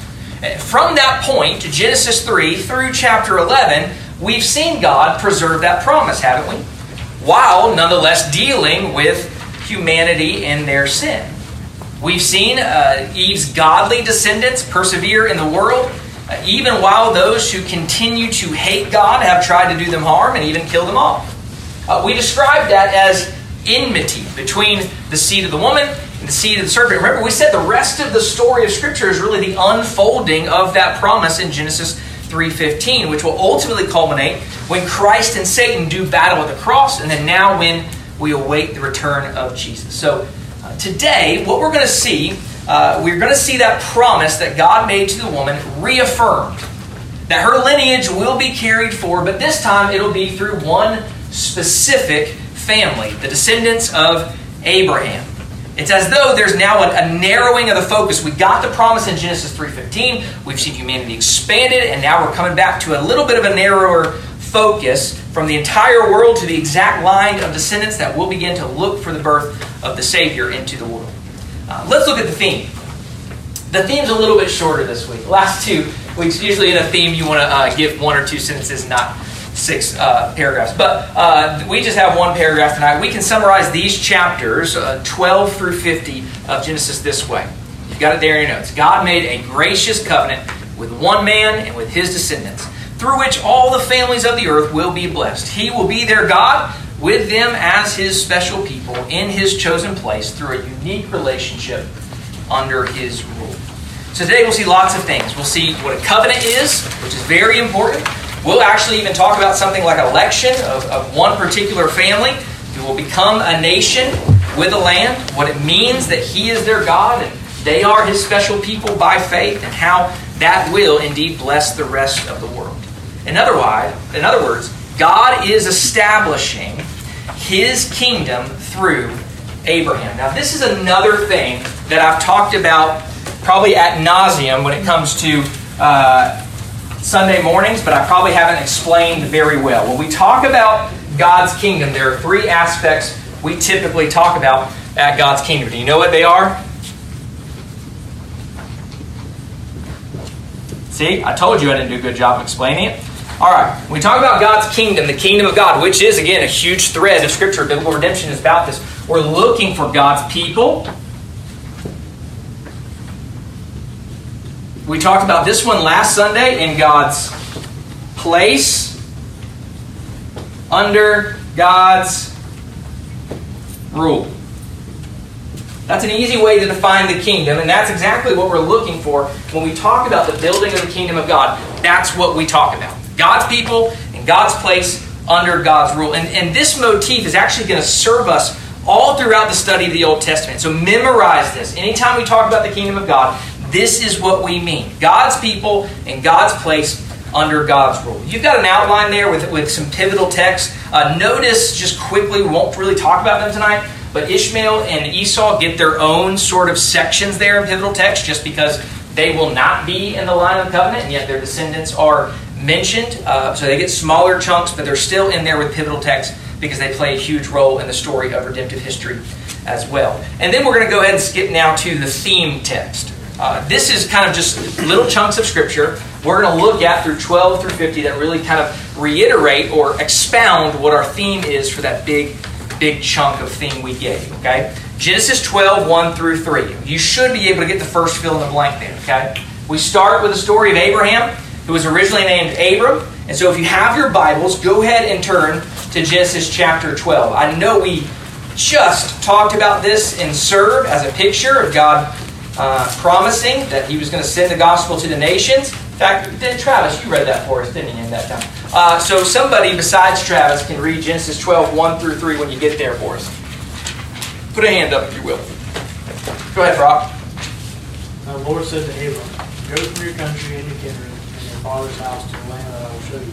From 0.58 0.94
that 0.94 1.22
point, 1.24 1.60
Genesis 1.60 2.24
3 2.24 2.56
through 2.56 2.92
chapter 2.92 3.38
11, 3.38 3.90
we've 4.20 4.44
seen 4.44 4.80
God 4.80 5.20
preserve 5.20 5.62
that 5.62 5.82
promise, 5.82 6.20
haven't 6.20 6.54
we? 6.54 6.62
While 7.24 7.74
nonetheless 7.74 8.30
dealing 8.32 8.92
with 8.92 9.32
humanity 9.66 10.44
and 10.44 10.68
their 10.68 10.86
sin. 10.86 11.28
We've 12.02 12.22
seen 12.22 12.58
uh, 12.58 13.10
Eve's 13.14 13.52
godly 13.52 14.02
descendants 14.02 14.68
persevere 14.68 15.26
in 15.26 15.38
the 15.38 15.46
world, 15.46 15.90
even 16.44 16.74
while 16.82 17.12
those 17.12 17.52
who 17.52 17.62
continue 17.64 18.30
to 18.32 18.48
hate 18.48 18.90
God 18.90 19.22
have 19.22 19.44
tried 19.44 19.72
to 19.72 19.84
do 19.84 19.90
them 19.90 20.02
harm 20.02 20.36
and 20.36 20.44
even 20.44 20.66
kill 20.66 20.86
them 20.86 20.96
off. 20.96 21.32
Uh, 21.88 22.02
we 22.04 22.14
described 22.14 22.70
that 22.70 22.92
as 22.94 23.32
enmity 23.66 24.24
between 24.34 24.80
the 25.10 25.16
seed 25.16 25.44
of 25.44 25.50
the 25.50 25.56
woman 25.56 25.84
and 25.84 26.28
the 26.28 26.32
seed 26.32 26.58
of 26.58 26.64
the 26.64 26.70
serpent. 26.70 27.00
Remember, 27.00 27.22
we 27.22 27.30
said 27.30 27.52
the 27.52 27.66
rest 27.66 28.00
of 28.00 28.12
the 28.12 28.20
story 28.20 28.64
of 28.64 28.70
Scripture 28.70 29.08
is 29.08 29.20
really 29.20 29.52
the 29.52 29.56
unfolding 29.58 30.48
of 30.48 30.74
that 30.74 30.98
promise 30.98 31.38
in 31.38 31.52
Genesis 31.52 32.00
3.15, 32.28 33.08
which 33.10 33.22
will 33.22 33.38
ultimately 33.38 33.86
culminate 33.86 34.42
when 34.68 34.86
Christ 34.88 35.36
and 35.36 35.46
Satan 35.46 35.88
do 35.88 36.08
battle 36.08 36.44
at 36.44 36.54
the 36.54 36.60
cross, 36.60 37.00
and 37.00 37.10
then 37.10 37.24
now 37.24 37.58
when 37.58 37.88
we 38.18 38.32
await 38.32 38.74
the 38.74 38.80
return 38.80 39.36
of 39.36 39.56
Jesus. 39.56 39.94
So 39.94 40.26
uh, 40.64 40.76
today, 40.76 41.44
what 41.46 41.60
we're 41.60 41.70
going 41.72 41.86
to 41.86 41.88
see, 41.88 42.36
uh, 42.68 43.00
we're 43.04 43.18
going 43.18 43.32
to 43.32 43.38
see 43.38 43.58
that 43.58 43.80
promise 43.82 44.38
that 44.38 44.56
God 44.56 44.88
made 44.88 45.08
to 45.10 45.20
the 45.20 45.30
woman 45.30 45.56
reaffirmed. 45.80 46.58
That 47.28 47.42
her 47.42 47.64
lineage 47.64 48.08
will 48.08 48.38
be 48.38 48.52
carried 48.52 48.94
forward, 48.94 49.24
but 49.24 49.38
this 49.38 49.62
time 49.62 49.94
it'll 49.94 50.12
be 50.12 50.36
through 50.36 50.60
one 50.60 51.02
specific 51.30 52.28
family, 52.28 53.10
the 53.10 53.28
descendants 53.28 53.92
of 53.94 54.36
Abraham. 54.64 55.24
It's 55.76 55.90
as 55.90 56.08
though 56.08 56.34
there's 56.34 56.56
now 56.56 56.82
a, 56.84 57.04
a, 57.04 57.12
narrowing 57.12 57.68
of 57.68 57.76
the 57.76 57.82
focus. 57.82 58.24
We 58.24 58.30
got 58.30 58.62
the 58.62 58.74
promise 58.74 59.08
in 59.08 59.16
Genesis 59.16 59.56
3.15. 59.56 60.46
We've 60.46 60.58
seen 60.58 60.74
humanity 60.74 61.14
expanded, 61.14 61.84
and 61.84 62.00
now 62.00 62.24
we're 62.24 62.34
coming 62.34 62.56
back 62.56 62.80
to 62.82 62.98
a 62.98 63.02
little 63.02 63.26
bit 63.26 63.38
of 63.38 63.44
a 63.44 63.54
narrower 63.54 64.12
focus 64.12 65.20
from 65.32 65.46
the 65.46 65.56
entire 65.56 66.10
world 66.10 66.38
to 66.38 66.46
the 66.46 66.56
exact 66.56 67.04
line 67.04 67.44
of 67.44 67.52
descendants 67.52 67.98
that 67.98 68.16
will 68.16 68.28
begin 68.28 68.56
to 68.56 68.66
look 68.66 69.02
for 69.02 69.12
the 69.12 69.22
birth 69.22 69.84
of 69.84 69.96
the 69.96 70.02
Savior 70.02 70.50
into 70.50 70.78
the 70.78 70.86
world. 70.86 71.12
Uh, 71.68 71.84
let's 71.90 72.06
look 72.06 72.18
at 72.18 72.26
the 72.26 72.32
theme. 72.32 72.68
The 73.72 73.82
theme's 73.88 74.08
a 74.08 74.14
little 74.14 74.38
bit 74.38 74.48
shorter 74.48 74.84
this 74.84 75.08
week. 75.08 75.26
last 75.28 75.66
two 75.66 75.90
weeks, 76.16 76.40
usually 76.40 76.70
in 76.70 76.76
a 76.76 76.84
theme, 76.84 77.12
you 77.12 77.26
want 77.26 77.40
to 77.40 77.46
uh, 77.46 77.74
give 77.74 78.00
one 78.00 78.16
or 78.16 78.24
two 78.24 78.38
sentences, 78.38 78.88
not 78.88 79.16
six 79.52 79.98
uh, 79.98 80.32
paragraphs. 80.36 80.76
But 80.76 81.10
uh, 81.16 81.66
we 81.68 81.82
just 81.82 81.96
have 81.96 82.16
one 82.16 82.36
paragraph 82.36 82.74
tonight. 82.74 83.00
We 83.00 83.08
can 83.08 83.20
summarize 83.20 83.70
these 83.72 83.98
chapters, 83.98 84.76
uh, 84.76 85.02
12 85.04 85.56
through 85.56 85.80
50 85.80 86.20
of 86.48 86.64
Genesis 86.64 87.02
this 87.02 87.28
way. 87.28 87.48
You've 87.88 87.98
got 87.98 88.14
it 88.14 88.20
there 88.20 88.36
in 88.36 88.48
your 88.48 88.56
notes. 88.56 88.72
God 88.72 89.04
made 89.04 89.24
a 89.24 89.42
gracious 89.44 90.06
covenant 90.06 90.48
with 90.78 90.92
one 91.00 91.24
man 91.24 91.66
and 91.66 91.76
with 91.76 91.90
his 91.90 92.12
descendants, 92.12 92.64
through 92.98 93.18
which 93.18 93.42
all 93.42 93.76
the 93.76 93.82
families 93.84 94.24
of 94.24 94.36
the 94.36 94.46
earth 94.46 94.72
will 94.72 94.92
be 94.92 95.10
blessed. 95.10 95.48
He 95.48 95.70
will 95.70 95.88
be 95.88 96.04
their 96.04 96.28
God, 96.28 96.74
with 97.00 97.28
them 97.28 97.52
as 97.54 97.96
his 97.96 98.22
special 98.22 98.64
people 98.64 98.94
in 99.08 99.28
his 99.28 99.56
chosen 99.56 99.94
place 99.94 100.36
through 100.36 100.60
a 100.60 100.66
unique 100.66 101.10
relationship 101.12 101.86
under 102.50 102.84
his 102.86 103.24
rule. 103.24 103.52
So 104.12 104.24
today 104.24 104.42
we'll 104.44 104.52
see 104.52 104.64
lots 104.64 104.96
of 104.96 105.04
things. 105.04 105.34
We'll 105.36 105.44
see 105.44 105.74
what 105.76 105.98
a 105.98 106.04
covenant 106.04 106.44
is, 106.44 106.86
which 107.02 107.14
is 107.14 107.22
very 107.24 107.58
important. 107.58 108.06
We'll 108.44 108.62
actually 108.62 108.98
even 109.00 109.12
talk 109.12 109.36
about 109.36 109.56
something 109.56 109.84
like 109.84 109.98
election 109.98 110.54
of, 110.66 110.86
of 110.86 111.14
one 111.14 111.36
particular 111.36 111.88
family 111.88 112.30
who 112.74 112.86
will 112.86 112.96
become 112.96 113.42
a 113.42 113.60
nation 113.60 114.10
with 114.56 114.72
a 114.72 114.78
land, 114.78 115.30
what 115.32 115.50
it 115.50 115.62
means 115.64 116.06
that 116.06 116.20
He 116.20 116.50
is 116.50 116.64
their 116.64 116.84
God 116.84 117.22
and 117.22 117.32
they 117.66 117.82
are 117.82 118.06
His 118.06 118.24
special 118.24 118.60
people 118.60 118.96
by 118.96 119.18
faith, 119.18 119.64
and 119.64 119.74
how 119.74 120.16
that 120.38 120.72
will 120.72 120.98
indeed 120.98 121.36
bless 121.36 121.76
the 121.76 121.84
rest 121.84 122.30
of 122.30 122.40
the 122.40 122.46
world. 122.56 122.76
In 123.26 123.36
other, 123.36 123.54
in 124.16 124.24
other 124.24 124.44
words, 124.44 124.72
God 124.98 125.48
is 125.48 125.66
establishing 125.66 126.78
His 127.34 127.92
kingdom 127.92 128.46
through 128.46 129.14
Abraham. 129.64 130.16
Now, 130.16 130.32
this 130.34 130.54
is 130.54 130.62
another 130.62 131.26
thing 131.26 131.62
that 131.88 131.98
I've 131.98 132.22
talked 132.22 132.54
about 132.54 133.02
probably 133.42 133.76
ad 133.76 134.02
nauseam 134.02 134.64
when 134.64 134.74
it 134.74 134.84
comes 134.84 135.20
to 135.20 135.44
uh, 135.78 136.42
Sunday 136.98 137.42
mornings, 137.42 137.84
but 137.84 137.92
I 137.92 138.06
probably 138.06 138.32
haven't 138.32 138.60
explained 138.62 139.24
very 139.24 139.60
well. 139.60 139.86
When 139.88 139.98
we 139.98 140.08
talk 140.08 140.44
about 140.44 140.92
God's 141.16 141.54
kingdom, 141.60 141.92
there 141.92 142.12
are 142.12 142.18
three 142.18 142.48
aspects 142.48 143.16
we 143.42 143.56
typically 143.56 144.08
talk 144.08 144.36
about 144.36 144.72
at 144.96 145.16
God's 145.16 145.42
kingdom. 145.42 145.70
Do 145.70 145.78
you 145.78 145.84
know 145.84 145.98
what 145.98 146.10
they 146.10 146.24
are? 146.24 146.60
See, 150.90 151.22
I 151.22 151.36
told 151.36 151.60
you 151.60 151.70
I 151.70 151.76
didn't 151.76 151.90
do 151.90 151.98
a 151.98 152.00
good 152.00 152.16
job 152.16 152.42
explaining 152.42 152.86
it. 152.86 153.05
All 153.38 153.52
right, 153.52 153.90
we 153.90 154.00
talk 154.00 154.18
about 154.18 154.40
God's 154.40 154.74
kingdom, 154.74 155.06
the 155.06 155.12
kingdom 155.12 155.46
of 155.46 155.54
God, 155.54 155.82
which 155.82 156.00
is, 156.00 156.18
again, 156.18 156.42
a 156.42 156.46
huge 156.46 156.90
thread 156.90 157.24
of 157.24 157.30
Scripture. 157.30 157.66
Biblical 157.66 157.92
redemption 157.92 158.30
is 158.30 158.40
about 158.40 158.66
this. 158.66 158.80
We're 159.06 159.20
looking 159.20 159.74
for 159.74 159.92
God's 159.92 160.32
people 160.32 160.86
We 164.86 165.00
talked 165.00 165.24
about 165.24 165.44
this 165.44 165.66
one 165.66 165.82
last 165.82 166.14
Sunday 166.14 166.62
in 166.62 166.78
God's 166.78 167.32
place 168.14 168.94
under 170.70 171.36
God's 171.56 172.32
rule. 173.92 174.30
That's 175.88 176.04
an 176.04 176.10
easy 176.10 176.40
way 176.40 176.60
to 176.60 176.66
define 176.66 177.12
the 177.12 177.20
kingdom, 177.20 177.58
and 177.58 177.68
that's 177.68 177.90
exactly 177.90 178.36
what 178.36 178.48
we're 178.48 178.60
looking 178.60 179.00
for 179.00 179.24
when 179.50 179.64
we 179.64 179.74
talk 179.74 180.06
about 180.06 180.30
the 180.32 180.40
building 180.40 180.72
of 180.72 180.80
the 180.80 180.92
kingdom 180.92 181.16
of 181.16 181.26
God. 181.26 181.58
That's 181.82 182.16
what 182.16 182.36
we 182.36 182.46
talk 182.46 182.76
about. 182.76 182.96
God's 183.16 183.46
people 183.46 183.90
and 184.14 184.26
God's 184.26 184.54
place 184.54 185.04
under 185.28 185.62
God's 185.62 185.96
rule. 185.96 186.14
And, 186.14 186.28
and 186.28 186.54
this 186.54 186.80
motif 186.80 187.26
is 187.26 187.34
actually 187.34 187.68
going 187.68 187.80
to 187.80 187.86
serve 187.86 188.28
us 188.28 188.60
all 188.86 189.16
throughout 189.16 189.48
the 189.48 189.54
study 189.54 189.86
of 189.86 189.92
the 189.92 190.04
Old 190.04 190.22
Testament. 190.22 190.60
So 190.60 190.72
memorize 190.72 191.52
this. 191.54 191.76
Anytime 191.76 192.18
we 192.18 192.24
talk 192.24 192.46
about 192.46 192.66
the 192.66 192.72
kingdom 192.72 192.96
of 192.96 193.06
God, 193.06 193.40
this 193.70 194.04
is 194.04 194.20
what 194.20 194.44
we 194.44 194.60
mean 194.60 194.92
God's 195.00 195.38
people 195.40 195.88
and 196.06 196.22
God's 196.22 196.54
place 196.62 197.04
under 197.34 197.66
God's 197.66 198.04
rule. 198.06 198.22
You've 198.24 198.42
got 198.42 198.58
an 198.58 198.64
outline 198.64 199.10
there 199.10 199.30
with, 199.30 199.50
with 199.50 199.70
some 199.70 199.90
pivotal 199.90 200.28
texts. 200.28 200.76
Uh, 200.92 201.16
notice 201.18 201.76
just 201.76 201.98
quickly, 202.00 202.42
we 202.42 202.48
won't 202.48 202.76
really 202.76 202.94
talk 202.94 203.20
about 203.20 203.40
them 203.40 203.52
tonight, 203.52 203.86
but 204.12 204.30
Ishmael 204.30 204.84
and 204.84 205.12
Esau 205.12 205.58
get 205.58 205.76
their 205.76 206.00
own 206.00 206.38
sort 206.38 206.70
of 206.70 206.78
sections 206.78 207.38
there 207.38 207.60
in 207.60 207.66
pivotal 207.66 207.92
text 207.92 208.24
just 208.24 208.44
because 208.44 208.80
they 209.14 209.36
will 209.36 209.50
not 209.50 209.84
be 209.84 210.14
in 210.14 210.26
the 210.26 210.34
line 210.34 210.60
of 210.60 210.66
the 210.66 210.72
covenant, 210.72 211.04
and 211.04 211.12
yet 211.12 211.26
their 211.26 211.40
descendants 211.40 211.94
are 211.94 212.32
mentioned. 212.62 213.22
Uh, 213.26 213.54
so 213.54 213.66
they 213.66 213.78
get 213.78 213.90
smaller 213.90 214.40
chunks, 214.40 214.72
but 214.72 214.84
they're 214.84 214.96
still 214.96 215.30
in 215.30 215.44
there 215.44 215.58
with 215.58 215.74
pivotal 215.74 216.00
text 216.00 216.34
because 216.60 216.78
they 216.78 216.94
play 216.94 217.14
a 217.14 217.18
huge 217.18 217.48
role 217.48 217.78
in 217.78 217.86
the 217.86 217.92
story 217.92 218.32
of 218.32 218.46
redemptive 218.46 218.80
history 218.80 219.20
as 219.66 219.88
well. 219.88 220.22
And 220.40 220.52
then 220.52 220.64
we're 220.64 220.74
going 220.74 220.86
to 220.86 220.90
go 220.90 221.00
ahead 221.00 221.14
and 221.14 221.22
skip 221.22 221.50
now 221.50 221.76
to 221.76 221.96
the 221.96 222.06
theme 222.06 222.62
text. 222.62 223.12
Uh, 223.38 223.66
this 223.68 223.94
is 223.94 224.10
kind 224.10 224.28
of 224.28 224.34
just 224.34 224.80
little 224.86 225.06
chunks 225.06 225.36
of 225.36 225.44
scripture 225.44 225.98
we're 226.26 226.42
going 226.42 226.58
to 226.58 226.64
look 226.64 226.82
at 226.82 227.04
through 227.04 227.18
12 227.18 227.60
through 227.60 227.70
50 227.70 228.02
that 228.02 228.18
really 228.18 228.40
kind 228.40 228.58
of 228.58 228.98
reiterate 228.98 229.70
or 229.70 230.00
expound 230.02 230.80
what 230.82 230.92
our 230.92 231.04
theme 231.04 231.44
is 231.44 231.72
for 231.72 231.82
that 231.82 232.04
big, 232.04 232.36
big 232.80 233.00
chunk 233.00 233.40
of 233.40 233.50
theme 233.50 233.80
we 233.80 233.96
gave. 233.96 234.32
Okay? 234.40 234.76
Genesis 234.98 235.40
12, 235.42 235.88
1 235.88 236.14
through 236.16 236.38
3. 236.42 236.74
You 236.84 236.98
should 236.98 237.32
be 237.32 237.48
able 237.48 237.60
to 237.60 237.68
get 237.68 237.78
the 237.78 237.84
first 237.84 238.18
fill 238.18 238.34
in 238.34 238.40
the 238.40 238.50
blank 238.50 238.80
there. 238.80 238.98
Okay? 239.02 239.40
We 239.68 239.78
start 239.78 240.22
with 240.22 240.32
the 240.32 240.38
story 240.38 240.72
of 240.72 240.76
Abraham, 240.76 241.36
who 241.66 241.72
was 241.72 241.84
originally 241.84 242.24
named 242.24 242.56
Abram. 242.58 243.06
And 243.28 243.36
so 243.36 243.50
if 243.50 243.58
you 243.58 243.64
have 243.64 243.96
your 243.96 244.10
Bibles, 244.10 244.58
go 244.62 244.82
ahead 244.82 245.04
and 245.04 245.22
turn 245.22 245.60
to 245.92 246.02
Genesis 246.02 246.48
chapter 246.48 246.94
12. 246.94 247.32
I 247.32 247.56
know 247.56 247.80
we 247.80 248.06
just 248.54 249.22
talked 249.22 249.54
about 249.54 249.82
this 249.82 250.20
in 250.20 250.32
Serve 250.32 250.86
as 250.86 251.04
a 251.04 251.12
picture 251.12 251.60
of 251.60 251.74
God 251.74 252.14
uh, 252.58 252.90
promising 252.98 253.68
that 253.68 253.90
he 253.90 253.98
was 253.98 254.10
going 254.10 254.22
to 254.22 254.28
send 254.28 254.50
the 254.50 254.56
gospel 254.56 254.96
to 254.96 255.08
the 255.08 255.16
nations. 255.16 255.72
In 255.72 255.98
fact, 255.98 256.60
Travis, 256.60 257.04
you 257.04 257.10
read 257.10 257.26
that 257.26 257.46
for 257.48 257.62
us, 257.62 257.72
didn't 257.72 257.96
you, 257.96 258.04
in 258.04 258.10
that 258.10 258.28
time? 258.28 258.70
Uh, 258.72 258.98
so 258.98 259.24
somebody 259.24 259.74
besides 259.76 260.24
Travis 260.24 260.66
can 260.66 260.80
read 260.80 261.02
Genesis 261.02 261.40
12, 261.40 261.76
1 261.76 261.98
through 261.98 262.16
3 262.16 262.38
when 262.38 262.50
you 262.50 262.58
get 262.58 262.78
there 262.78 262.94
for 262.94 263.14
us. 263.16 263.28
Put 264.54 264.64
a 264.64 264.68
hand 264.68 264.94
up 264.94 265.08
if 265.08 265.16
you 265.16 265.22
will. 265.22 265.38
Go 266.54 266.62
ahead, 266.62 266.76
Brock. 266.76 267.12
The 268.24 268.38
Lord 268.38 268.64
said 268.64 268.86
to 268.86 268.92
Abram, 268.92 269.28
Go 269.68 269.82
from 269.82 270.06
your 270.06 270.14
country 270.14 270.56
and 270.56 270.68
your 270.68 270.78
kindred 270.78 271.05
father's 271.66 271.98
house 271.98 272.22
to 272.30 272.30
the 272.30 272.48
land 272.48 272.62
that 272.62 272.86
I 272.86 272.92
will 272.94 273.00
show 273.10 273.18
you. 273.18 273.32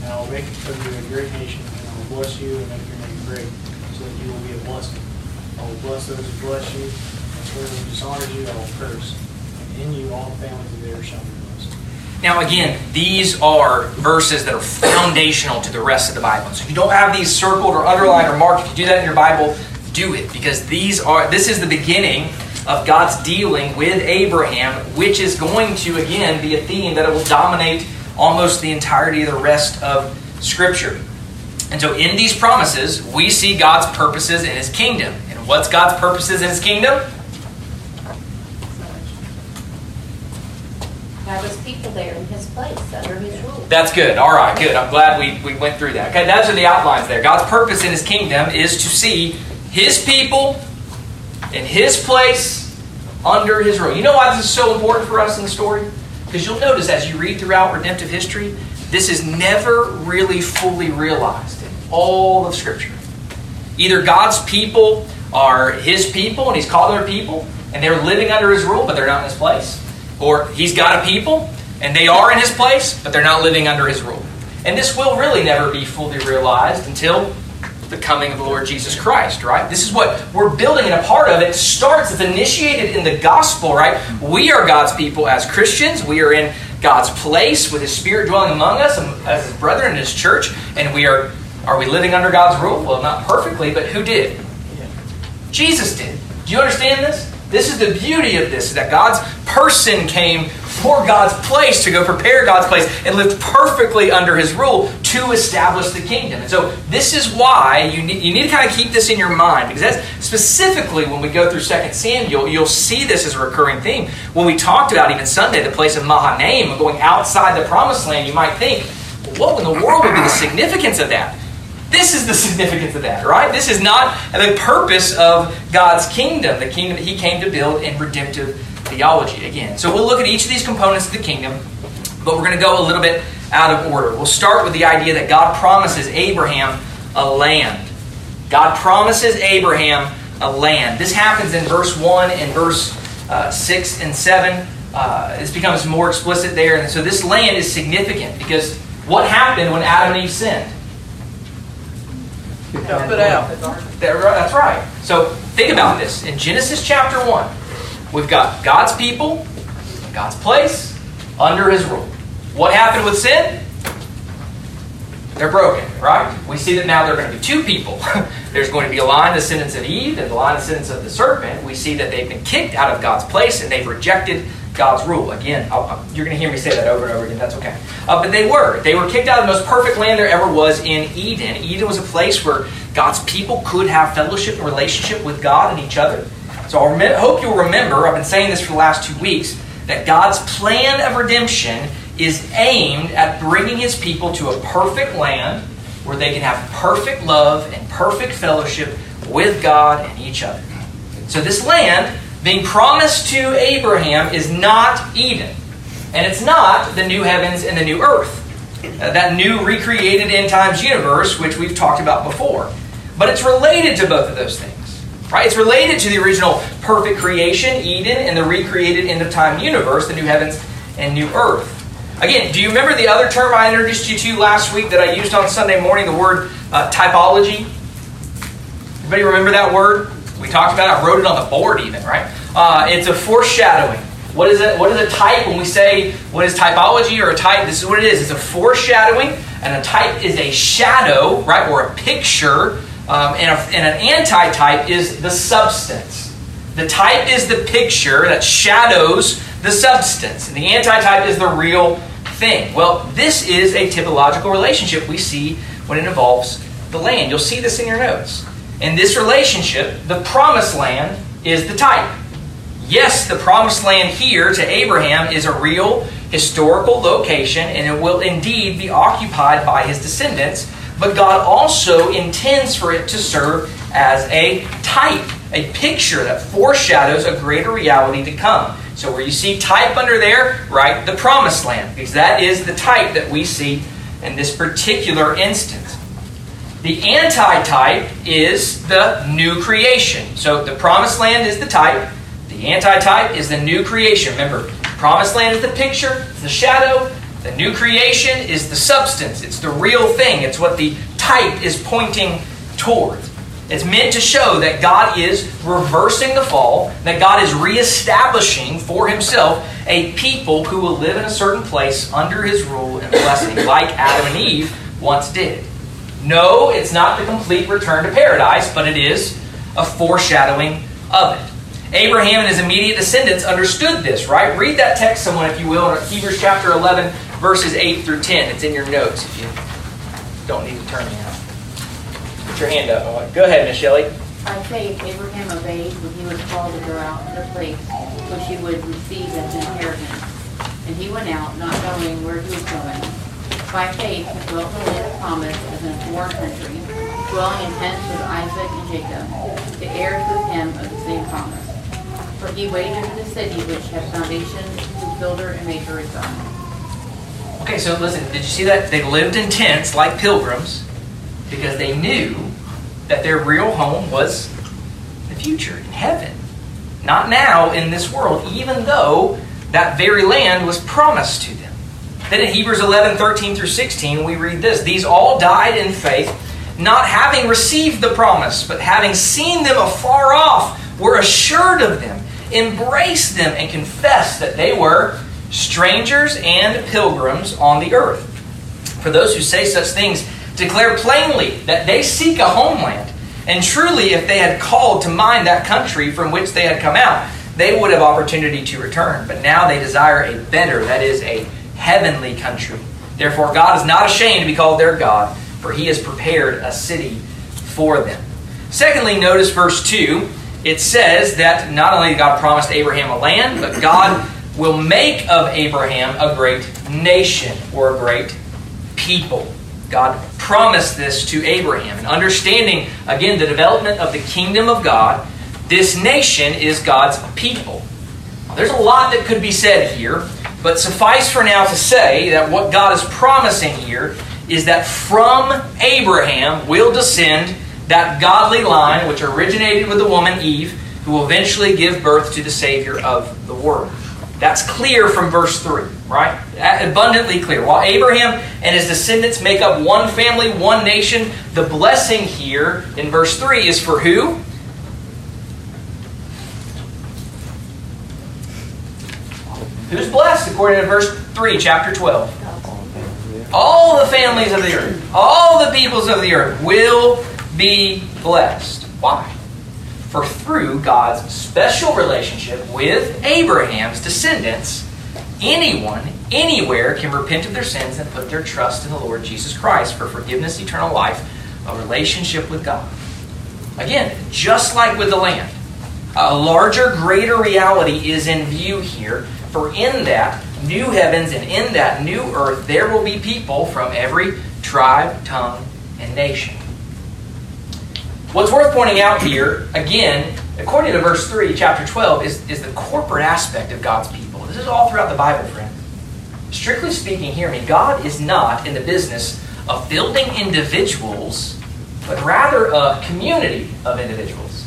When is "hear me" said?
176.40-176.56, 507.32-507.66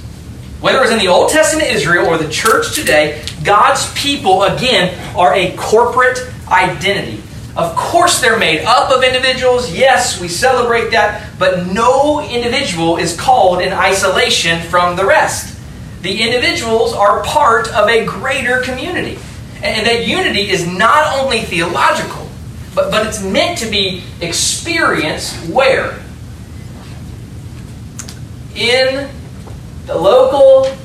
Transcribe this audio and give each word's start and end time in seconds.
Whether 0.60 0.82
it's 0.82 0.92
in 0.92 1.00
the 1.00 1.08
Old 1.08 1.30
Testament 1.30 1.70
Israel 1.70 2.08
or 2.08 2.18
the 2.18 2.30
church 2.30 2.76
today, 2.76 3.24
God's 3.42 3.90
people, 3.94 4.44
again, 4.44 5.16
are 5.16 5.34
a 5.34 5.56
corporate 5.56 6.20
identity. 6.50 7.24
Of 7.56 7.76
course, 7.76 8.22
they're 8.22 8.40
made 8.40 8.64
up 8.64 8.92
of 8.92 9.04
individuals. 9.04 9.74
Yes, 9.74 10.22
we 10.22 10.30
celebrate 10.30 10.92
that. 10.92 11.38
But 11.38 11.68
no 11.68 12.22
individual 12.22 12.98
is 12.98 13.20
called 13.20 13.62
in 13.62 13.74
isolation 13.74 14.62
from 14.62 14.96
the 14.96 15.06
rest. 15.06 15.60
The 16.02 16.22
individuals 16.22 16.94
are 16.94 17.24
part 17.24 17.68
of 17.74 17.90
a 17.90 18.06
greater 18.06 18.62
community. 18.62 19.20
And 19.62 19.86
that 19.86 20.08
unity 20.08 20.50
is 20.50 20.66
not 20.66 21.20
only 21.20 21.42
theological, 21.42 22.28
but, 22.74 22.90
but 22.90 23.06
it's 23.06 23.22
meant 23.22 23.58
to 23.60 23.70
be 23.70 24.02
experienced 24.22 25.36
where? 25.50 26.00
In 28.56 29.10
the 29.86 29.96
local 29.96 30.76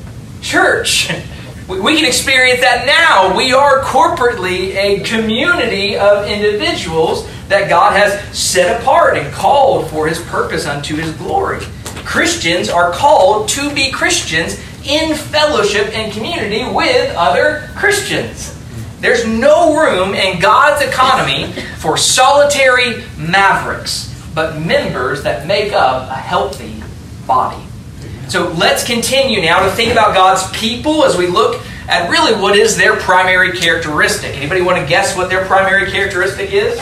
church. 0.43 1.11
We 1.69 1.97
can 1.97 2.05
experience 2.05 2.61
that 2.61 2.87
now. 2.87 3.37
We 3.37 3.53
are 3.53 3.81
corporately 3.83 4.75
a 4.77 5.01
community 5.01 5.97
of 5.97 6.29
individuals 6.29 7.29
that 7.49 7.69
God 7.69 7.97
has 7.97 8.21
set 8.37 8.81
apart 8.81 9.17
and 9.17 9.33
called 9.35 9.91
for 9.91 10.07
His 10.07 10.21
purpose 10.23 10.67
unto 10.67 10.95
His 10.95 11.13
glory. 11.17 11.59
Christians 12.05 12.69
are 12.69 12.93
called 12.93 13.49
to 13.51 13.75
be 13.75 13.91
Christians 13.91 14.61
in 14.87 15.17
fellowship 15.17 15.93
and 15.93 16.13
community 16.13 16.65
with 16.73 17.13
other 17.17 17.69
Christians. 17.75 18.57
There's 19.01 19.27
no 19.27 19.77
room 19.77 20.15
in 20.15 20.39
God's 20.39 20.87
economy 20.87 21.53
for 21.79 21.97
solitary 21.97 23.05
mavericks, 23.19 24.15
but 24.37 24.61
members 24.61 25.25
that 25.25 25.49
make 25.49 25.73
up 25.73 26.09
a 26.09 26.15
healthy 26.15 26.81
body. 27.27 27.66
So 28.29 28.51
let's 28.53 28.85
continue 28.85 29.41
now 29.41 29.65
to 29.65 29.71
think 29.71 29.93
about 29.93 30.15
God's 30.15 30.51
people 30.59 31.05
as 31.05 31.17
we 31.17 31.29
look 31.29 31.63
at 31.89 32.11
really 32.11 32.41
what 32.41 32.57
is 32.57 32.77
their 32.77 32.97
primary 32.97 33.57
characteristic. 33.57 34.37
Anybody 34.37 34.63
want 34.63 34.79
to 34.79 34.87
guess 34.87 35.17
what 35.17 35.31
their 35.31 35.45
primary 35.45 35.91
characteristic 35.91 36.53
is? 36.53 36.81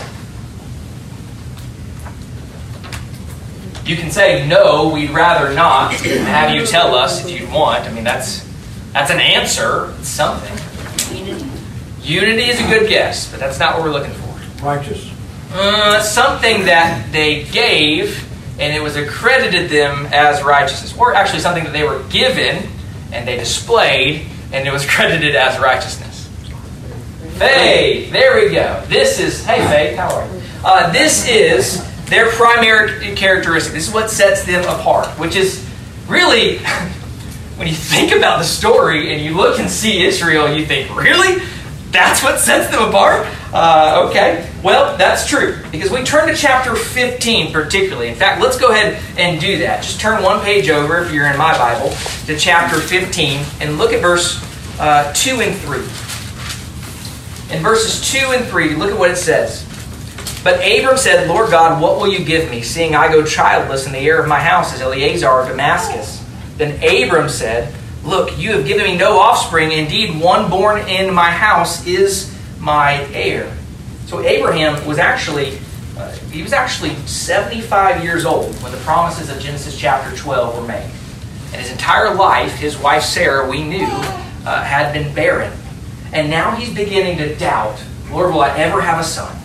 You 3.85 3.97
can 3.97 4.11
say 4.11 4.47
no, 4.49 4.89
we'd 4.89 5.11
rather 5.11 5.53
not 5.55 5.93
have 5.93 6.55
you 6.55 6.65
tell 6.65 6.95
us 6.95 7.23
if 7.25 7.39
you 7.39 7.47
want. 7.49 7.85
I 7.85 7.93
mean 7.93 8.05
that's 8.05 8.43
that's 8.95 9.11
an 9.11 9.21
answer. 9.21 9.93
It's 9.99 10.09
something. 10.09 10.57
Unity. 11.15 11.51
Unity 12.03 12.45
is 12.45 12.61
a 12.61 12.69
good 12.69 12.89
guess, 12.89 13.31
but 13.31 13.41
that's 13.41 13.59
not 13.59 13.75
what 13.75 13.85
we're 13.85 13.93
looking 13.93 14.15
for. 14.15 14.65
Righteous. 14.65 15.11
Uh, 15.53 16.01
something 16.01 16.65
that 16.65 17.13
they 17.13 17.45
gave 17.45 18.27
and 18.59 18.75
it 18.75 18.83
was 18.83 18.97
accredited 18.97 19.71
them 19.71 20.07
as 20.13 20.43
righteousness. 20.43 20.97
Or 20.97 21.15
actually 21.15 21.41
something 21.41 21.65
that 21.65 21.73
they 21.73 21.85
were 21.85 22.03
given 22.05 22.69
and 23.13 23.27
they 23.27 23.37
displayed 23.37 24.27
and 24.53 24.67
it 24.67 24.73
was 24.73 24.87
credited 24.91 25.35
as 25.35 25.59
righteousness. 25.61 26.29
Faith. 27.39 28.13
There 28.13 28.37
we 28.37 28.55
go. 28.55 28.85
This 28.87 29.19
is, 29.19 29.45
hey 29.45 29.67
Faith, 29.67 29.99
how 29.99 30.15
are 30.15 30.27
you? 30.27 30.43
Uh, 30.65 30.93
this 30.93 31.29
is 31.29 31.85
their 32.07 32.31
primary 32.31 33.15
characteristic. 33.17 33.75
This 33.75 33.89
is 33.89 33.95
what 33.95 34.11
sets 34.11 34.45
them 34.45 34.63
apart, 34.65 35.09
which 35.19 35.37
is 35.37 35.69
really, 36.07 36.59
when 37.57 37.67
you 37.67 37.75
think 37.75 38.13
about 38.13 38.39
the 38.39 38.45
story 38.45 39.13
and 39.13 39.23
you 39.23 39.37
look 39.37 39.59
and 39.59 39.69
see 39.69 40.05
Israel, 40.05 40.55
you 40.55 40.65
think, 40.65 40.95
really? 40.97 41.43
That's 41.91 42.23
what 42.23 42.39
sets 42.39 42.71
them 42.71 42.89
apart? 42.89 43.27
Uh, 43.55 44.09
okay, 44.09 44.51
well, 44.65 44.97
that's 44.99 45.29
true. 45.29 45.57
Because 45.71 45.89
we 45.89 46.03
turn 46.03 46.27
to 46.27 46.35
chapter 46.35 46.75
15 46.75 47.53
particularly. 47.53 48.09
In 48.09 48.17
fact, 48.17 48.43
let's 48.43 48.59
go 48.59 48.73
ahead 48.73 49.01
and 49.17 49.41
do 49.41 49.59
that. 49.59 49.85
Just 49.85 50.01
turn 50.01 50.25
one 50.25 50.41
page 50.41 50.69
over, 50.69 50.99
if 50.99 51.13
you're 51.13 51.29
in 51.29 51.39
my 51.39 51.57
Bible, 51.57 51.95
to 52.27 52.37
chapter 52.37 52.81
15 52.81 53.47
and 53.61 53.79
look 53.79 53.93
at 53.93 54.03
verse 54.03 54.43
uh, 54.81 55.13
2 55.15 55.41
and 55.41 55.57
3. 55.57 55.79
In 57.57 57.63
verses 57.63 58.11
2 58.11 58.33
and 58.33 58.45
3, 58.47 58.75
look 58.75 58.91
at 58.91 58.99
what 58.99 59.13
it 59.13 59.17
says. 59.17 59.65
But 60.43 60.55
Abram 60.57 60.97
said, 60.97 61.29
Lord 61.29 61.51
God, 61.51 61.81
what 61.81 61.99
will 61.99 62.09
you 62.09 62.25
give 62.25 62.51
me, 62.51 62.61
seeing 62.61 62.97
I 62.97 63.07
go 63.07 63.25
childless, 63.25 63.87
and 63.87 63.95
the 63.95 64.01
heir 64.01 64.21
of 64.21 64.29
my 64.29 64.41
house 64.41 64.75
is 64.75 64.81
Eliezer 64.81 65.29
of 65.29 65.47
Damascus? 65.47 66.23
Then 66.57 66.75
Abram 66.83 67.29
said, 67.29 67.73
Look, 68.03 68.37
you 68.37 68.53
have 68.53 68.67
given 68.67 68.85
me 68.85 68.97
no 68.97 69.19
offspring. 69.19 69.71
Indeed, 69.71 70.21
one 70.21 70.51
born 70.51 70.87
in 70.89 71.15
my 71.15 71.31
house 71.31 71.87
is 71.87 72.34
my 72.65 73.05
heir. 73.13 73.57
So 74.07 74.21
Abraham 74.21 74.87
was 74.87 74.99
actually 74.99 75.59
uh, 75.97 76.11
he 76.33 76.43
was 76.43 76.53
actually 76.53 76.95
75 77.07 78.03
years 78.03 78.25
old 78.25 78.53
when 78.57 78.73
the 78.73 78.79
promises 78.79 79.31
of 79.31 79.39
Genesis 79.39 79.79
chapter 79.79 80.17
12 80.17 80.61
were 80.61 80.67
made. 80.67 80.91
And 81.53 81.63
his 81.63 81.71
entire 81.71 82.13
life, 82.15 82.57
his 82.57 82.77
wife 82.77 83.05
Sarah, 83.05 83.49
we 83.49 83.63
knew, 83.63 83.87
uh, 83.87 84.65
had 84.65 84.93
been 84.93 85.15
barren. 85.15 85.57
And 86.13 86.29
now 86.29 86.57
he's 86.57 86.75
beginning 86.75 87.19
to 87.19 87.37
doubt, 87.37 87.81
Lord, 88.11 88.33
will 88.33 88.41
I 88.41 88.57
ever 88.59 88.81
have 88.81 88.99
a 88.99 89.05
son? 89.05 89.37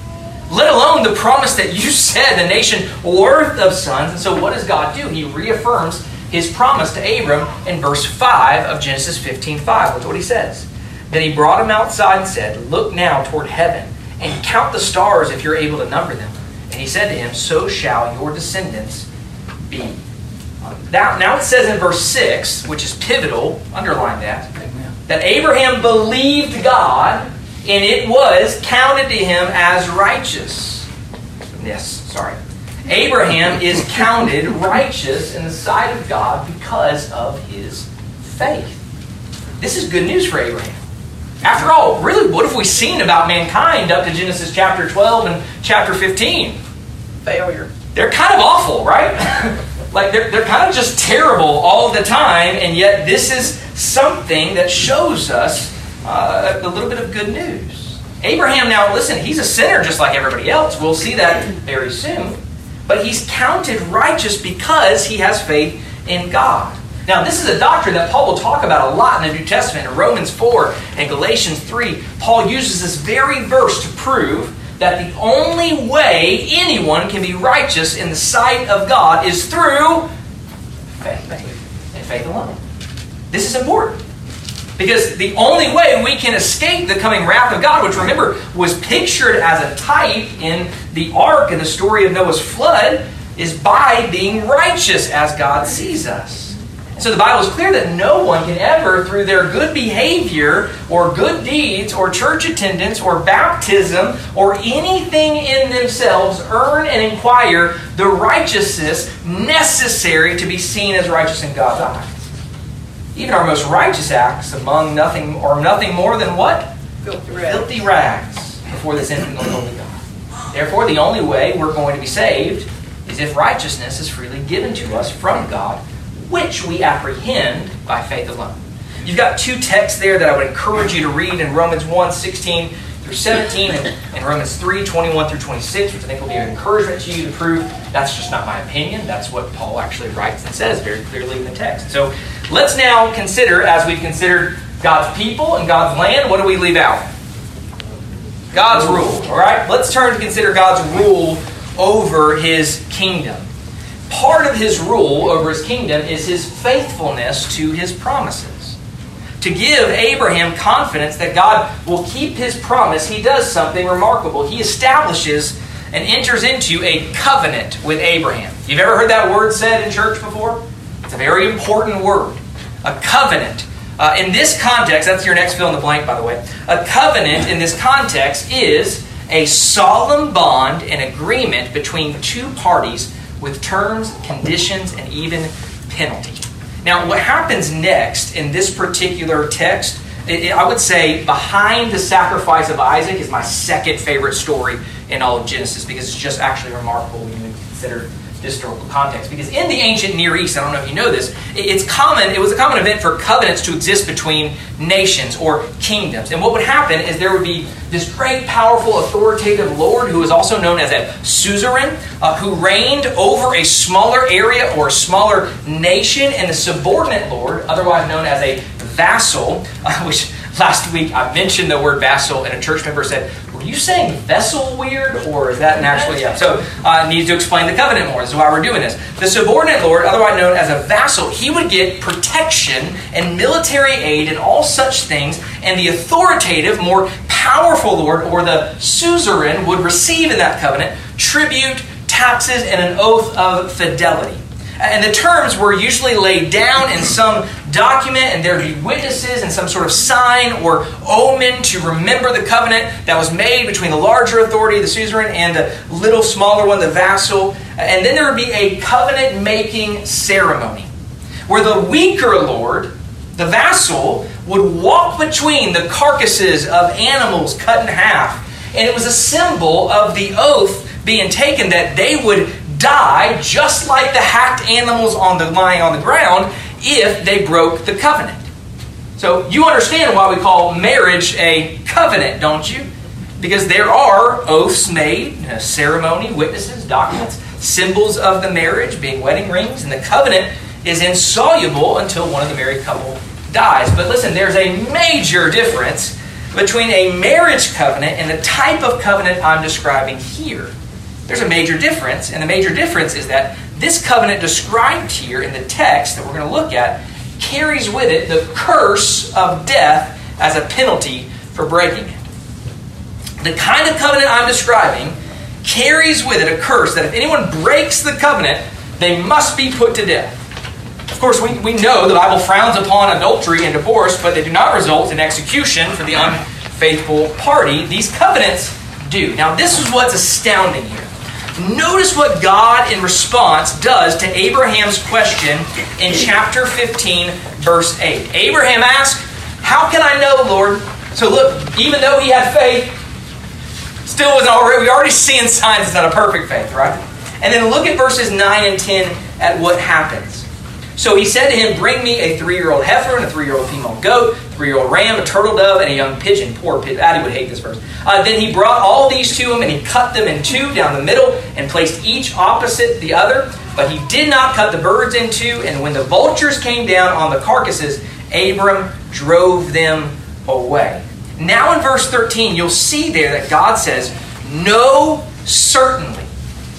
Let 0.52 0.74
alone 0.74 1.04
the 1.04 1.14
promise 1.14 1.56
that 1.56 1.74
you 1.74 1.92
said, 1.92 2.44
the 2.44 2.48
nation 2.48 2.90
worth 3.04 3.60
of 3.60 3.74
sons. 3.74 4.12
And 4.12 4.20
so 4.20 4.42
what 4.42 4.54
does 4.54 4.64
God 4.64 4.96
do? 4.96 5.08
He 5.08 5.26
reaffirms 5.26 6.04
his 6.32 6.52
promise 6.52 6.94
to 6.94 7.00
Abram 7.00 7.48
in 7.68 7.80
verse 7.80 8.06
5 8.06 8.66
of 8.66 8.82
Genesis 8.82 9.24
15 9.24 9.60
5. 9.60 9.96
Look 9.96 10.06
what 10.06 10.16
he 10.16 10.22
says. 10.22 10.69
Then 11.12 11.28
he 11.28 11.36
brought 11.36 11.64
him 11.64 11.72
outside 11.72 12.20
and 12.20 12.28
said, 12.28 12.70
Look 12.70 12.94
now 12.94 13.24
toward 13.24 13.48
heaven 13.48 13.94
and 14.22 14.44
count 14.44 14.74
the 14.74 14.80
stars 14.80 15.32
if 15.32 15.44
you're 15.44 15.56
able 15.56 15.80
to 15.80 15.90
number 15.90 16.14
them. 16.14 16.32
And 16.66 16.76
he 16.76 16.88
said 16.88 17.10
to 17.10 17.16
him, 17.16 17.34
So 17.34 17.68
shall 17.68 18.14
your 18.14 18.34
descendants 18.34 19.10
be. 19.70 19.96
Now, 20.92 21.18
now 21.18 21.38
it 21.38 21.44
says 21.44 21.70
in 21.70 21.80
verse 21.80 22.02
6, 22.02 22.68
which 22.68 22.84
is 22.84 22.96
pivotal, 22.98 23.62
underline 23.74 24.20
that, 24.22 24.52
that 25.08 25.24
Abraham 25.24 25.82
believed 25.82 26.64
God 26.64 27.32
and 27.68 27.84
it 27.84 28.08
was 28.10 28.60
counted 28.64 29.10
to 29.10 29.16
him 29.16 29.48
as 29.52 29.90
righteous. 29.90 30.90
Yes, 31.64 31.86
sorry. 31.86 32.36
Abraham 32.88 33.62
is 33.62 33.86
counted 33.90 34.48
righteous 34.48 35.36
in 35.36 35.44
the 35.44 35.52
sight 35.52 35.92
of 35.92 36.08
God 36.10 36.52
because 36.52 37.12
of 37.12 37.42
his 37.48 37.88
faith. 38.22 38.76
This 39.60 39.78
is 39.78 39.92
good 39.92 40.08
news 40.08 40.28
for 40.28 40.40
Abraham. 40.40 40.79
After 41.44 41.72
all, 41.72 42.02
really, 42.02 42.32
what 42.32 42.46
have 42.46 42.56
we 42.56 42.66
seen 42.66 43.02
about 43.02 43.28
mankind 43.28 43.92
up 43.92 44.06
to 44.06 44.14
Genesis 44.14 44.54
chapter 44.54 44.90
12 44.90 45.28
and 45.28 45.44
chapter 45.64 45.94
15? 45.94 46.54
Failure. 47.24 47.72
They're 47.94 48.12
kind 48.12 48.34
of 48.34 48.42
awful, 48.42 48.84
right? 48.84 49.14
like 49.94 50.12
they're, 50.12 50.30
they're 50.32 50.46
kind 50.46 50.70
of 50.70 50.76
just 50.76 51.00
terrible 51.00 51.46
all 51.46 51.92
the 51.92 52.04
time, 52.04 52.56
and 52.56 52.76
yet 52.76 53.06
this 53.06 53.32
is 53.32 53.58
something 53.80 54.56
that 54.56 54.70
shows 54.70 55.32
us 55.32 55.74
uh, 56.06 56.60
a 56.62 56.68
little 56.68 56.90
bit 56.90 57.00
of 57.00 57.12
good 57.12 57.30
news. 57.30 58.00
Abraham, 58.22 58.68
now 58.70 58.94
listen, 58.94 59.18
he's 59.18 59.40
a 59.40 59.44
sinner 59.44 59.82
just 59.82 60.00
like 60.00 60.16
everybody 60.16 60.50
else. 60.50 60.80
We'll 60.80 60.94
see 60.94 61.16
that 61.16 61.46
very 61.60 61.90
soon. 61.90 62.36
But 62.86 63.06
he's 63.06 63.26
counted 63.30 63.80
righteous 63.84 64.42
because 64.42 65.06
he 65.06 65.18
has 65.18 65.42
faith 65.42 65.82
in 66.08 66.30
God. 66.30 66.78
Now, 67.10 67.24
this 67.24 67.42
is 67.42 67.50
a 67.50 67.58
doctrine 67.58 67.96
that 67.96 68.12
Paul 68.12 68.28
will 68.28 68.38
talk 68.38 68.64
about 68.64 68.94
a 68.94 68.96
lot 68.96 69.26
in 69.26 69.32
the 69.32 69.40
New 69.40 69.44
Testament. 69.44 69.88
In 69.88 69.96
Romans 69.96 70.30
4 70.30 70.76
and 70.96 71.10
Galatians 71.10 71.60
3, 71.60 72.04
Paul 72.20 72.46
uses 72.46 72.84
this 72.84 72.98
very 72.98 73.46
verse 73.46 73.82
to 73.82 73.90
prove 73.98 74.56
that 74.78 75.04
the 75.04 75.20
only 75.20 75.90
way 75.90 76.46
anyone 76.52 77.10
can 77.10 77.24
be 77.24 77.34
righteous 77.34 77.98
in 77.98 78.12
the 78.12 78.16
sight 78.16 78.70
of 78.70 78.88
God 78.88 79.26
is 79.26 79.50
through 79.50 80.08
faith 81.00 81.32
and 81.96 82.06
faith 82.06 82.28
alone. 82.28 82.56
This 83.32 83.50
is 83.50 83.60
important. 83.60 84.04
Because 84.78 85.18
the 85.18 85.34
only 85.34 85.76
way 85.76 86.04
we 86.04 86.16
can 86.16 86.36
escape 86.36 86.88
the 86.88 87.00
coming 87.00 87.26
wrath 87.26 87.56
of 87.56 87.64
God, 87.64 87.84
which 87.84 87.98
remember 87.98 88.40
was 88.56 88.80
pictured 88.82 89.38
as 89.38 89.64
a 89.64 89.84
type 89.84 90.32
in 90.44 90.72
the 90.94 91.12
ark 91.14 91.52
in 91.52 91.58
the 91.58 91.66
story 91.66 92.06
of 92.06 92.12
Noah's 92.12 92.40
flood, 92.40 93.04
is 93.36 93.58
by 93.58 94.08
being 94.12 94.48
righteous 94.48 95.10
as 95.10 95.36
God 95.40 95.66
sees 95.66 96.06
us. 96.06 96.49
So 97.00 97.12
the 97.12 97.18
Bible 97.18 97.48
is 97.48 97.54
clear 97.54 97.72
that 97.72 97.96
no 97.96 98.26
one 98.26 98.44
can 98.44 98.58
ever, 98.58 99.06
through 99.06 99.24
their 99.24 99.50
good 99.54 99.74
behavior 99.74 100.70
or 100.90 101.16
good 101.16 101.46
deeds 101.46 101.94
or 101.94 102.10
church 102.10 102.48
attendance 102.50 103.00
or 103.00 103.22
baptism 103.22 104.18
or 104.36 104.56
anything 104.56 105.38
in 105.38 105.70
themselves, 105.70 106.42
earn 106.50 106.88
and 106.88 107.14
acquire 107.16 107.80
the 107.96 108.06
righteousness 108.06 109.10
necessary 109.26 110.38
to 110.38 110.46
be 110.46 110.58
seen 110.58 110.94
as 110.94 111.08
righteous 111.08 111.42
in 111.42 111.56
God's 111.56 111.80
eyes. 111.80 112.20
Even 113.16 113.34
our 113.34 113.46
most 113.46 113.66
righteous 113.68 114.12
acts 114.12 114.54
among 114.54 114.94
nothing 114.94 115.36
or 115.36 115.62
nothing 115.62 115.96
more 115.96 116.18
than 116.18 116.36
what? 116.36 116.76
Filthy 117.06 117.32
rags. 117.32 117.58
Filthy 117.58 117.86
rags 117.86 118.62
before 118.64 118.96
this 118.96 119.10
infinitely 119.10 119.50
holy 119.50 119.72
God. 119.78 120.54
Therefore, 120.54 120.86
the 120.86 120.98
only 120.98 121.22
way 121.22 121.58
we're 121.58 121.74
going 121.74 121.96
to 121.96 122.02
be 122.02 122.08
saved 122.08 122.70
is 123.08 123.20
if 123.20 123.38
righteousness 123.38 124.02
is 124.02 124.10
freely 124.10 124.44
given 124.44 124.74
to 124.74 124.98
us 124.98 125.10
from 125.10 125.50
God, 125.50 125.86
which 126.30 126.66
we 126.66 126.84
apprehend 126.84 127.72
by 127.88 128.02
faith 128.02 128.30
alone. 128.30 128.56
You've 129.04 129.18
got 129.18 129.40
two 129.40 129.60
texts 129.60 130.00
there 130.00 130.20
that 130.20 130.30
I 130.30 130.38
would 130.38 130.48
encourage 130.48 130.94
you 130.94 131.02
to 131.04 131.10
read 131.10 131.40
in 131.40 131.54
Romans 131.54 131.86
1 131.86 132.12
16 132.12 132.70
through 132.70 133.14
17 133.14 133.72
and, 133.72 133.88
and 134.14 134.26
Romans 134.26 134.56
3 134.58 134.86
21 134.86 135.30
through 135.30 135.40
26, 135.40 135.94
which 135.94 136.04
I 136.04 136.06
think 136.06 136.22
will 136.22 136.28
be 136.28 136.36
an 136.36 136.50
encouragement 136.50 137.02
to 137.02 137.12
you 137.12 137.26
to 137.26 137.32
prove 137.32 137.64
that's 137.92 138.16
just 138.16 138.30
not 138.30 138.46
my 138.46 138.60
opinion. 138.60 139.08
That's 139.08 139.32
what 139.32 139.52
Paul 139.54 139.80
actually 139.80 140.10
writes 140.10 140.46
and 140.46 140.54
says 140.54 140.82
very 140.84 141.04
clearly 141.06 141.40
in 141.40 141.44
the 141.44 141.56
text. 141.56 141.90
So 141.90 142.14
let's 142.52 142.78
now 142.78 143.12
consider, 143.16 143.64
as 143.64 143.88
we've 143.88 144.00
considered 144.00 144.60
God's 144.84 145.18
people 145.18 145.56
and 145.56 145.68
God's 145.68 146.00
land, 146.00 146.30
what 146.30 146.38
do 146.38 146.46
we 146.46 146.58
leave 146.58 146.76
out? 146.76 147.04
God's 148.54 148.86
rule. 148.88 149.32
All 149.32 149.38
right? 149.38 149.68
Let's 149.70 149.92
turn 149.92 150.14
to 150.14 150.20
consider 150.20 150.54
God's 150.54 150.88
rule 151.00 151.38
over 151.78 152.36
his 152.36 152.86
kingdom. 152.90 153.42
Part 154.10 154.48
of 154.48 154.56
his 154.56 154.80
rule 154.80 155.30
over 155.30 155.50
his 155.50 155.64
kingdom 155.64 156.02
is 156.02 156.28
his 156.28 156.50
faithfulness 156.62 157.56
to 157.58 157.72
his 157.72 157.92
promises. 157.92 158.78
To 159.42 159.50
give 159.50 159.90
Abraham 159.90 160.56
confidence 160.56 161.18
that 161.18 161.34
God 161.34 161.88
will 161.88 162.04
keep 162.06 162.34
his 162.34 162.60
promise, 162.60 163.08
he 163.08 163.22
does 163.22 163.50
something 163.50 163.88
remarkable. 163.88 164.48
He 164.48 164.60
establishes 164.60 165.58
and 165.94 166.04
enters 166.06 166.44
into 166.44 166.84
a 166.84 167.12
covenant 167.14 167.80
with 167.86 168.00
Abraham. 168.00 168.54
You've 168.68 168.80
ever 168.80 168.98
heard 168.98 169.10
that 169.10 169.32
word 169.32 169.54
said 169.54 169.86
in 169.86 169.92
church 169.92 170.22
before? 170.22 170.68
It's 171.04 171.14
a 171.14 171.18
very 171.18 171.50
important 171.50 172.04
word. 172.04 172.38
A 172.84 173.00
covenant. 173.02 173.66
Uh, 173.98 174.16
in 174.20 174.32
this 174.32 174.62
context, 174.62 175.08
that's 175.08 175.26
your 175.26 175.36
next 175.36 175.56
fill 175.56 175.70
in 175.70 175.76
the 175.76 175.82
blank, 175.82 176.06
by 176.06 176.20
the 176.20 176.26
way. 176.26 176.46
A 176.68 176.86
covenant 176.86 177.50
in 177.50 177.60
this 177.60 177.80
context 177.80 178.52
is 178.52 179.06
a 179.30 179.46
solemn 179.46 180.34
bond 180.34 180.84
and 180.84 181.14
agreement 181.14 181.74
between 181.74 182.20
two 182.22 182.50
parties 182.56 183.16
with 183.42 183.62
terms, 183.62 184.16
conditions, 184.24 184.94
and 184.94 185.12
even 185.12 185.50
penalty. 185.90 186.34
Now, 186.84 187.08
what 187.08 187.20
happens 187.20 187.72
next 187.72 188.36
in 188.36 188.52
this 188.52 188.76
particular 188.76 189.48
text, 189.48 190.02
I 190.28 190.66
would 190.68 190.80
say 190.80 191.26
behind 191.26 191.92
the 191.92 192.00
sacrifice 192.00 192.70
of 192.70 192.80
Isaac 192.80 193.20
is 193.20 193.30
my 193.30 193.42
second 193.42 194.00
favorite 194.00 194.34
story 194.34 194.78
in 195.10 195.22
all 195.22 195.40
of 195.40 195.48
Genesis 195.48 195.86
because 195.86 196.08
it's 196.08 196.18
just 196.18 196.40
actually 196.40 196.74
remarkable 196.74 197.20
when 197.20 197.34
you 197.34 197.54
consider 197.68 198.10
historical 198.40 198.88
context. 198.90 199.30
Because 199.30 199.50
in 199.50 199.68
the 199.68 199.76
ancient 199.76 200.16
Near 200.16 200.36
East, 200.36 200.58
I 200.58 200.62
don't 200.62 200.74
know 200.74 200.82
if 200.82 200.90
you 200.90 200.96
know 200.96 201.12
this, 201.12 201.36
it's 201.56 201.90
common, 201.90 202.30
it 202.30 202.40
was 202.40 202.52
a 202.52 202.56
common 202.56 202.80
event 202.80 203.02
for 203.02 203.18
covenants 203.18 203.62
to 203.64 203.76
exist 203.76 204.08
between 204.08 204.56
nations 204.80 205.38
or 205.38 205.66
kingdoms. 205.80 206.32
And 206.32 206.42
what 206.42 206.52
would 206.54 206.62
happen 206.62 207.00
is 207.00 207.20
there 207.20 207.34
would 207.34 207.44
be 207.44 207.68
this 207.90 208.14
great, 208.16 208.46
powerful, 208.48 209.00
authoritative 209.00 209.78
lord 209.78 210.10
who 210.10 210.20
was 210.20 210.32
also 210.32 210.62
known 210.62 210.80
as 210.80 210.92
a 210.92 211.12
suzerain, 211.24 211.98
uh, 212.22 212.38
who 212.38 212.54
reigned 212.56 213.06
over 213.18 213.56
a 213.56 213.64
smaller 213.64 214.28
area 214.30 214.74
or 214.78 214.88
a 214.88 214.92
smaller 214.92 215.54
nation, 215.68 216.32
and 216.34 216.50
the 216.50 216.54
subordinate 216.54 217.30
lord, 217.30 217.62
otherwise 217.64 218.08
known 218.08 218.26
as 218.26 218.42
a 218.42 218.60
vassal, 218.96 219.66
uh, 219.86 220.04
which 220.04 220.32
last 220.60 220.92
week 220.94 221.14
I 221.14 221.34
mentioned 221.34 221.72
the 221.72 221.82
word 221.82 222.00
vassal, 222.00 222.46
and 222.46 222.54
a 222.54 222.62
church 222.62 222.86
member 222.86 223.04
said, 223.04 223.32
were 223.60 223.66
you 223.66 223.76
saying 223.76 224.18
vessel 224.22 224.78
weird, 224.78 225.28
or 225.28 225.52
is 225.52 225.60
that 225.60 225.82
naturally? 225.82 226.22
Yeah. 226.22 226.36
So 226.36 226.66
uh, 226.86 227.08
needs 227.10 227.28
to 227.28 227.36
explain 227.36 227.68
the 227.68 227.76
covenant 227.76 228.10
more. 228.10 228.22
This 228.22 228.30
is 228.30 228.36
why 228.36 228.50
we're 228.50 228.62
doing 228.62 228.82
this. 228.82 228.96
The 229.20 229.28
subordinate 229.28 229.84
lord, 229.84 230.06
otherwise 230.06 230.40
known 230.40 230.56
as 230.56 230.70
a 230.70 230.88
vassal, 230.88 231.30
he 231.30 231.50
would 231.50 231.70
get 231.70 232.00
protection 232.00 232.96
and 233.14 233.36
military 233.38 233.94
aid 233.94 234.30
and 234.30 234.38
all 234.38 234.64
such 234.64 235.04
things, 235.04 235.44
and 235.62 235.78
the 235.78 235.90
authoritative, 235.90 236.80
more 236.80 237.10
powerful 237.28 237.98
lord, 237.98 238.24
or 238.24 238.44
the 238.44 238.74
suzerain, 238.80 239.66
would 239.68 239.80
receive 239.80 240.32
in 240.32 240.38
that 240.38 240.62
covenant 240.62 240.98
tribute, 241.18 241.84
taxes, 242.08 242.64
and 242.64 242.82
an 242.82 242.98
oath 243.00 243.36
of 243.38 243.72
fidelity. 243.74 244.38
And 244.80 245.04
the 245.04 245.12
terms 245.12 245.58
were 245.58 245.74
usually 245.74 246.16
laid 246.16 246.52
down 246.52 246.90
in 246.92 247.04
some 247.04 247.48
document, 247.70 248.24
and 248.24 248.46
there'd 248.46 248.64
be 248.64 248.80
witnesses 248.82 249.44
and 249.44 249.52
some 249.52 249.68
sort 249.68 249.86
of 249.86 249.92
sign 249.92 250.64
or 250.64 250.86
omen 251.06 251.62
to 251.64 251.80
remember 251.82 252.32
the 252.32 252.46
covenant 252.48 253.06
that 253.06 253.18
was 253.18 253.34
made 253.34 253.68
between 253.68 253.92
the 253.92 253.98
larger 253.98 254.40
authority, 254.40 254.80
the 254.80 254.88
suzerain, 254.88 255.32
and 255.32 255.54
the 255.56 255.78
little 255.94 256.24
smaller 256.24 256.66
one, 256.66 256.80
the 256.80 256.90
vassal. 256.90 257.52
And 257.78 258.06
then 258.06 258.16
there 258.16 258.26
would 258.26 258.38
be 258.38 258.52
a 258.52 258.80
covenant 258.80 259.44
making 259.44 260.06
ceremony 260.06 260.84
where 261.48 261.64
the 261.64 261.90
weaker 261.90 262.36
lord, 262.38 262.86
the 263.36 263.48
vassal, 263.48 264.28
would 264.48 264.82
walk 264.82 265.20
between 265.20 265.74
the 265.74 265.88
carcasses 265.90 266.68
of 266.68 266.92
animals 266.92 267.58
cut 267.62 267.82
in 267.82 267.88
half. 267.88 268.48
And 268.76 268.88
it 268.88 268.94
was 268.94 269.06
a 269.06 269.12
symbol 269.12 269.90
of 269.90 270.16
the 270.16 270.36
oath 270.38 270.88
being 271.04 271.30
taken 271.30 271.72
that 271.72 271.98
they 271.98 272.24
would 272.24 272.54
die 272.80 273.40
just 273.42 273.88
like 273.88 274.14
the 274.14 274.20
hacked 274.20 274.68
animals 274.68 275.14
on 275.14 275.38
the 275.38 275.52
lying 275.52 275.82
on 275.82 275.96
the 275.96 276.02
ground 276.02 276.52
if 276.80 277.24
they 277.26 277.46
broke 277.46 277.86
the 277.86 277.96
covenant. 277.96 278.38
So 279.18 279.48
you 279.50 279.66
understand 279.66 280.16
why 280.16 280.34
we 280.34 280.42
call 280.42 280.74
marriage 280.74 281.36
a 281.36 281.78
covenant, 281.86 282.40
don't 282.42 282.70
you? 282.72 282.86
Because 283.42 283.68
there 283.68 283.90
are 283.90 284.42
oaths 284.50 284.92
made, 284.92 285.60
ceremony, 285.60 286.32
witnesses, 286.32 286.86
documents, 286.86 287.36
symbols 287.64 288.18
of 288.18 288.42
the 288.42 288.50
marriage, 288.50 289.02
being 289.02 289.22
wedding 289.22 289.52
rings, 289.52 289.84
and 289.84 289.92
the 289.92 290.00
covenant 290.00 290.58
is 290.86 291.04
insoluble 291.04 291.98
until 291.98 292.32
one 292.32 292.44
of 292.44 292.50
the 292.50 292.56
married 292.56 292.84
couple 292.84 293.18
dies. 293.52 293.94
But 293.94 294.08
listen, 294.08 294.34
there's 294.34 294.56
a 294.56 294.90
major 294.92 295.50
difference 295.50 296.18
between 296.56 296.90
a 296.90 297.20
marriage 297.20 297.74
covenant 297.74 298.14
and 298.18 298.32
the 298.32 298.42
type 298.42 298.84
of 298.84 299.02
covenant 299.02 299.44
I'm 299.44 299.62
describing 299.62 300.18
here. 300.18 300.72
There's 301.30 301.42
a 301.42 301.48
major 301.48 301.78
difference, 301.78 302.34
and 302.34 302.42
the 302.42 302.48
major 302.48 302.74
difference 302.74 303.14
is 303.14 303.28
that 303.28 303.56
this 303.76 304.04
covenant 304.04 304.42
described 304.42 305.12
here 305.12 305.44
in 305.44 305.54
the 305.54 305.64
text 305.70 306.16
that 306.16 306.26
we're 306.26 306.34
going 306.34 306.48
to 306.48 306.52
look 306.52 306.74
at 306.74 307.08
carries 307.40 307.88
with 307.88 308.10
it 308.12 308.28
the 308.28 308.52
curse 308.56 309.32
of 309.38 309.64
death 309.68 310.20
as 310.40 310.56
a 310.56 310.62
penalty 310.62 311.30
for 311.54 311.68
breaking 311.68 312.06
it. 312.06 312.18
The 313.44 313.54
kind 313.54 313.88
of 313.88 313.98
covenant 313.98 314.28
I'm 314.28 314.48
describing 314.48 315.14
carries 315.64 316.26
with 316.26 316.42
it 316.42 316.52
a 316.52 316.60
curse 316.60 316.96
that 316.96 317.06
if 317.06 317.14
anyone 317.14 317.52
breaks 317.62 318.02
the 318.02 318.14
covenant, 318.14 318.66
they 318.98 319.22
must 319.22 319.56
be 319.56 319.72
put 319.72 319.94
to 319.98 320.08
death. 320.08 320.34
Of 321.12 321.20
course, 321.20 321.40
we, 321.40 321.60
we 321.60 321.74
know 321.74 322.08
the 322.08 322.16
Bible 322.16 322.40
frowns 322.40 322.76
upon 322.76 323.16
adultery 323.16 323.66
and 323.66 323.74
divorce, 323.74 324.20
but 324.20 324.34
they 324.34 324.44
do 324.44 324.52
not 324.52 324.74
result 324.74 325.12
in 325.12 325.20
execution 325.20 325.92
for 325.92 326.06
the 326.06 326.16
unfaithful 326.16 327.30
party. 327.36 327.86
These 327.86 328.12
covenants 328.18 328.76
do. 329.12 329.36
Now, 329.36 329.54
this 329.54 329.80
is 329.80 329.94
what's 329.94 330.16
astounding 330.16 330.86
here. 330.86 331.09
Notice 331.68 332.16
what 332.16 332.42
God, 332.42 332.92
in 332.92 333.02
response, 333.02 333.80
does 333.82 334.18
to 334.18 334.38
Abraham's 334.38 335.02
question 335.08 335.58
in 336.00 336.14
chapter 336.14 336.66
15, 336.66 337.32
verse 337.60 338.00
8. 338.00 338.34
Abraham 338.34 338.82
asked, 338.82 339.22
How 339.62 339.90
can 339.92 340.02
I 340.02 340.20
know, 340.20 340.50
Lord? 340.50 340.80
So, 341.14 341.30
look, 341.30 341.78
even 341.78 342.02
though 342.02 342.20
he 342.20 342.30
had 342.30 342.54
faith, 342.54 342.96
still 344.06 344.34
wasn't 344.36 344.52
already, 344.52 344.84
we 344.84 344.90
already 344.90 345.12
seeing 345.12 345.48
signs 345.48 345.88
it's 345.88 345.94
not 345.94 346.06
a 346.06 346.12
perfect 346.12 346.50
faith, 346.50 346.74
right? 346.74 346.98
And 347.42 347.54
then 347.54 347.70
look 347.70 347.86
at 347.86 347.98
verses 347.98 348.32
9 348.32 348.40
and 348.42 348.80
10 348.80 349.16
at 349.40 349.60
what 349.60 349.80
happens. 349.80 350.46
So 350.96 351.16
he 351.16 351.24
said 351.24 351.50
to 351.50 351.56
him, 351.56 351.80
Bring 351.80 352.04
me 352.04 352.20
a 352.20 352.38
three 352.38 352.56
year 352.56 352.72
old 352.72 352.84
heifer 352.84 353.16
and 353.16 353.26
a 353.26 353.30
three 353.30 353.46
year 353.46 353.58
old 353.58 353.70
female 353.70 354.00
goat, 354.02 354.36
three 354.60 354.68
year 354.68 354.78
old 354.78 354.92
ram, 354.92 355.18
a 355.18 355.24
turtle 355.24 355.56
dove, 355.56 355.80
and 355.80 355.90
a 355.90 355.96
young 355.96 356.20
pigeon. 356.20 356.54
Poor 356.56 356.84
pigeon. 356.84 357.00
Addie 357.00 357.24
would 357.24 357.32
hate 357.32 357.48
this 357.48 357.60
verse. 357.60 357.82
Uh, 358.06 358.22
then 358.24 358.42
he 358.42 358.52
brought 358.52 358.82
all 358.82 359.10
these 359.10 359.38
to 359.38 359.56
him, 359.56 359.62
and 359.62 359.72
he 359.72 359.82
cut 359.82 360.14
them 360.14 360.28
in 360.28 360.44
two 360.44 360.74
down 360.76 361.00
the 361.00 361.02
middle, 361.02 361.32
and 361.56 361.72
placed 361.72 362.04
each 362.04 362.36
opposite 362.36 363.00
the 363.00 363.14
other. 363.14 363.50
But 363.78 363.90
he 363.90 364.06
did 364.10 364.30
not 364.30 364.56
cut 364.56 364.74
the 364.74 364.78
birds 364.78 365.16
in 365.16 365.30
two. 365.30 365.64
And 365.66 365.82
when 365.82 365.94
the 365.94 366.04
vultures 366.04 366.60
came 366.60 366.86
down 366.86 367.14
on 367.14 367.32
the 367.32 367.40
carcasses, 367.40 368.04
Abram 368.34 368.92
drove 369.12 369.72
them 369.72 370.14
away. 370.50 371.06
Now 371.40 371.74
in 371.74 371.82
verse 371.82 372.12
13, 372.12 372.54
you'll 372.58 372.70
see 372.70 373.14
there 373.14 373.32
that 373.40 373.50
God 373.50 373.76
says, 373.76 374.14
"No, 374.52 375.26
certainly 375.46 376.26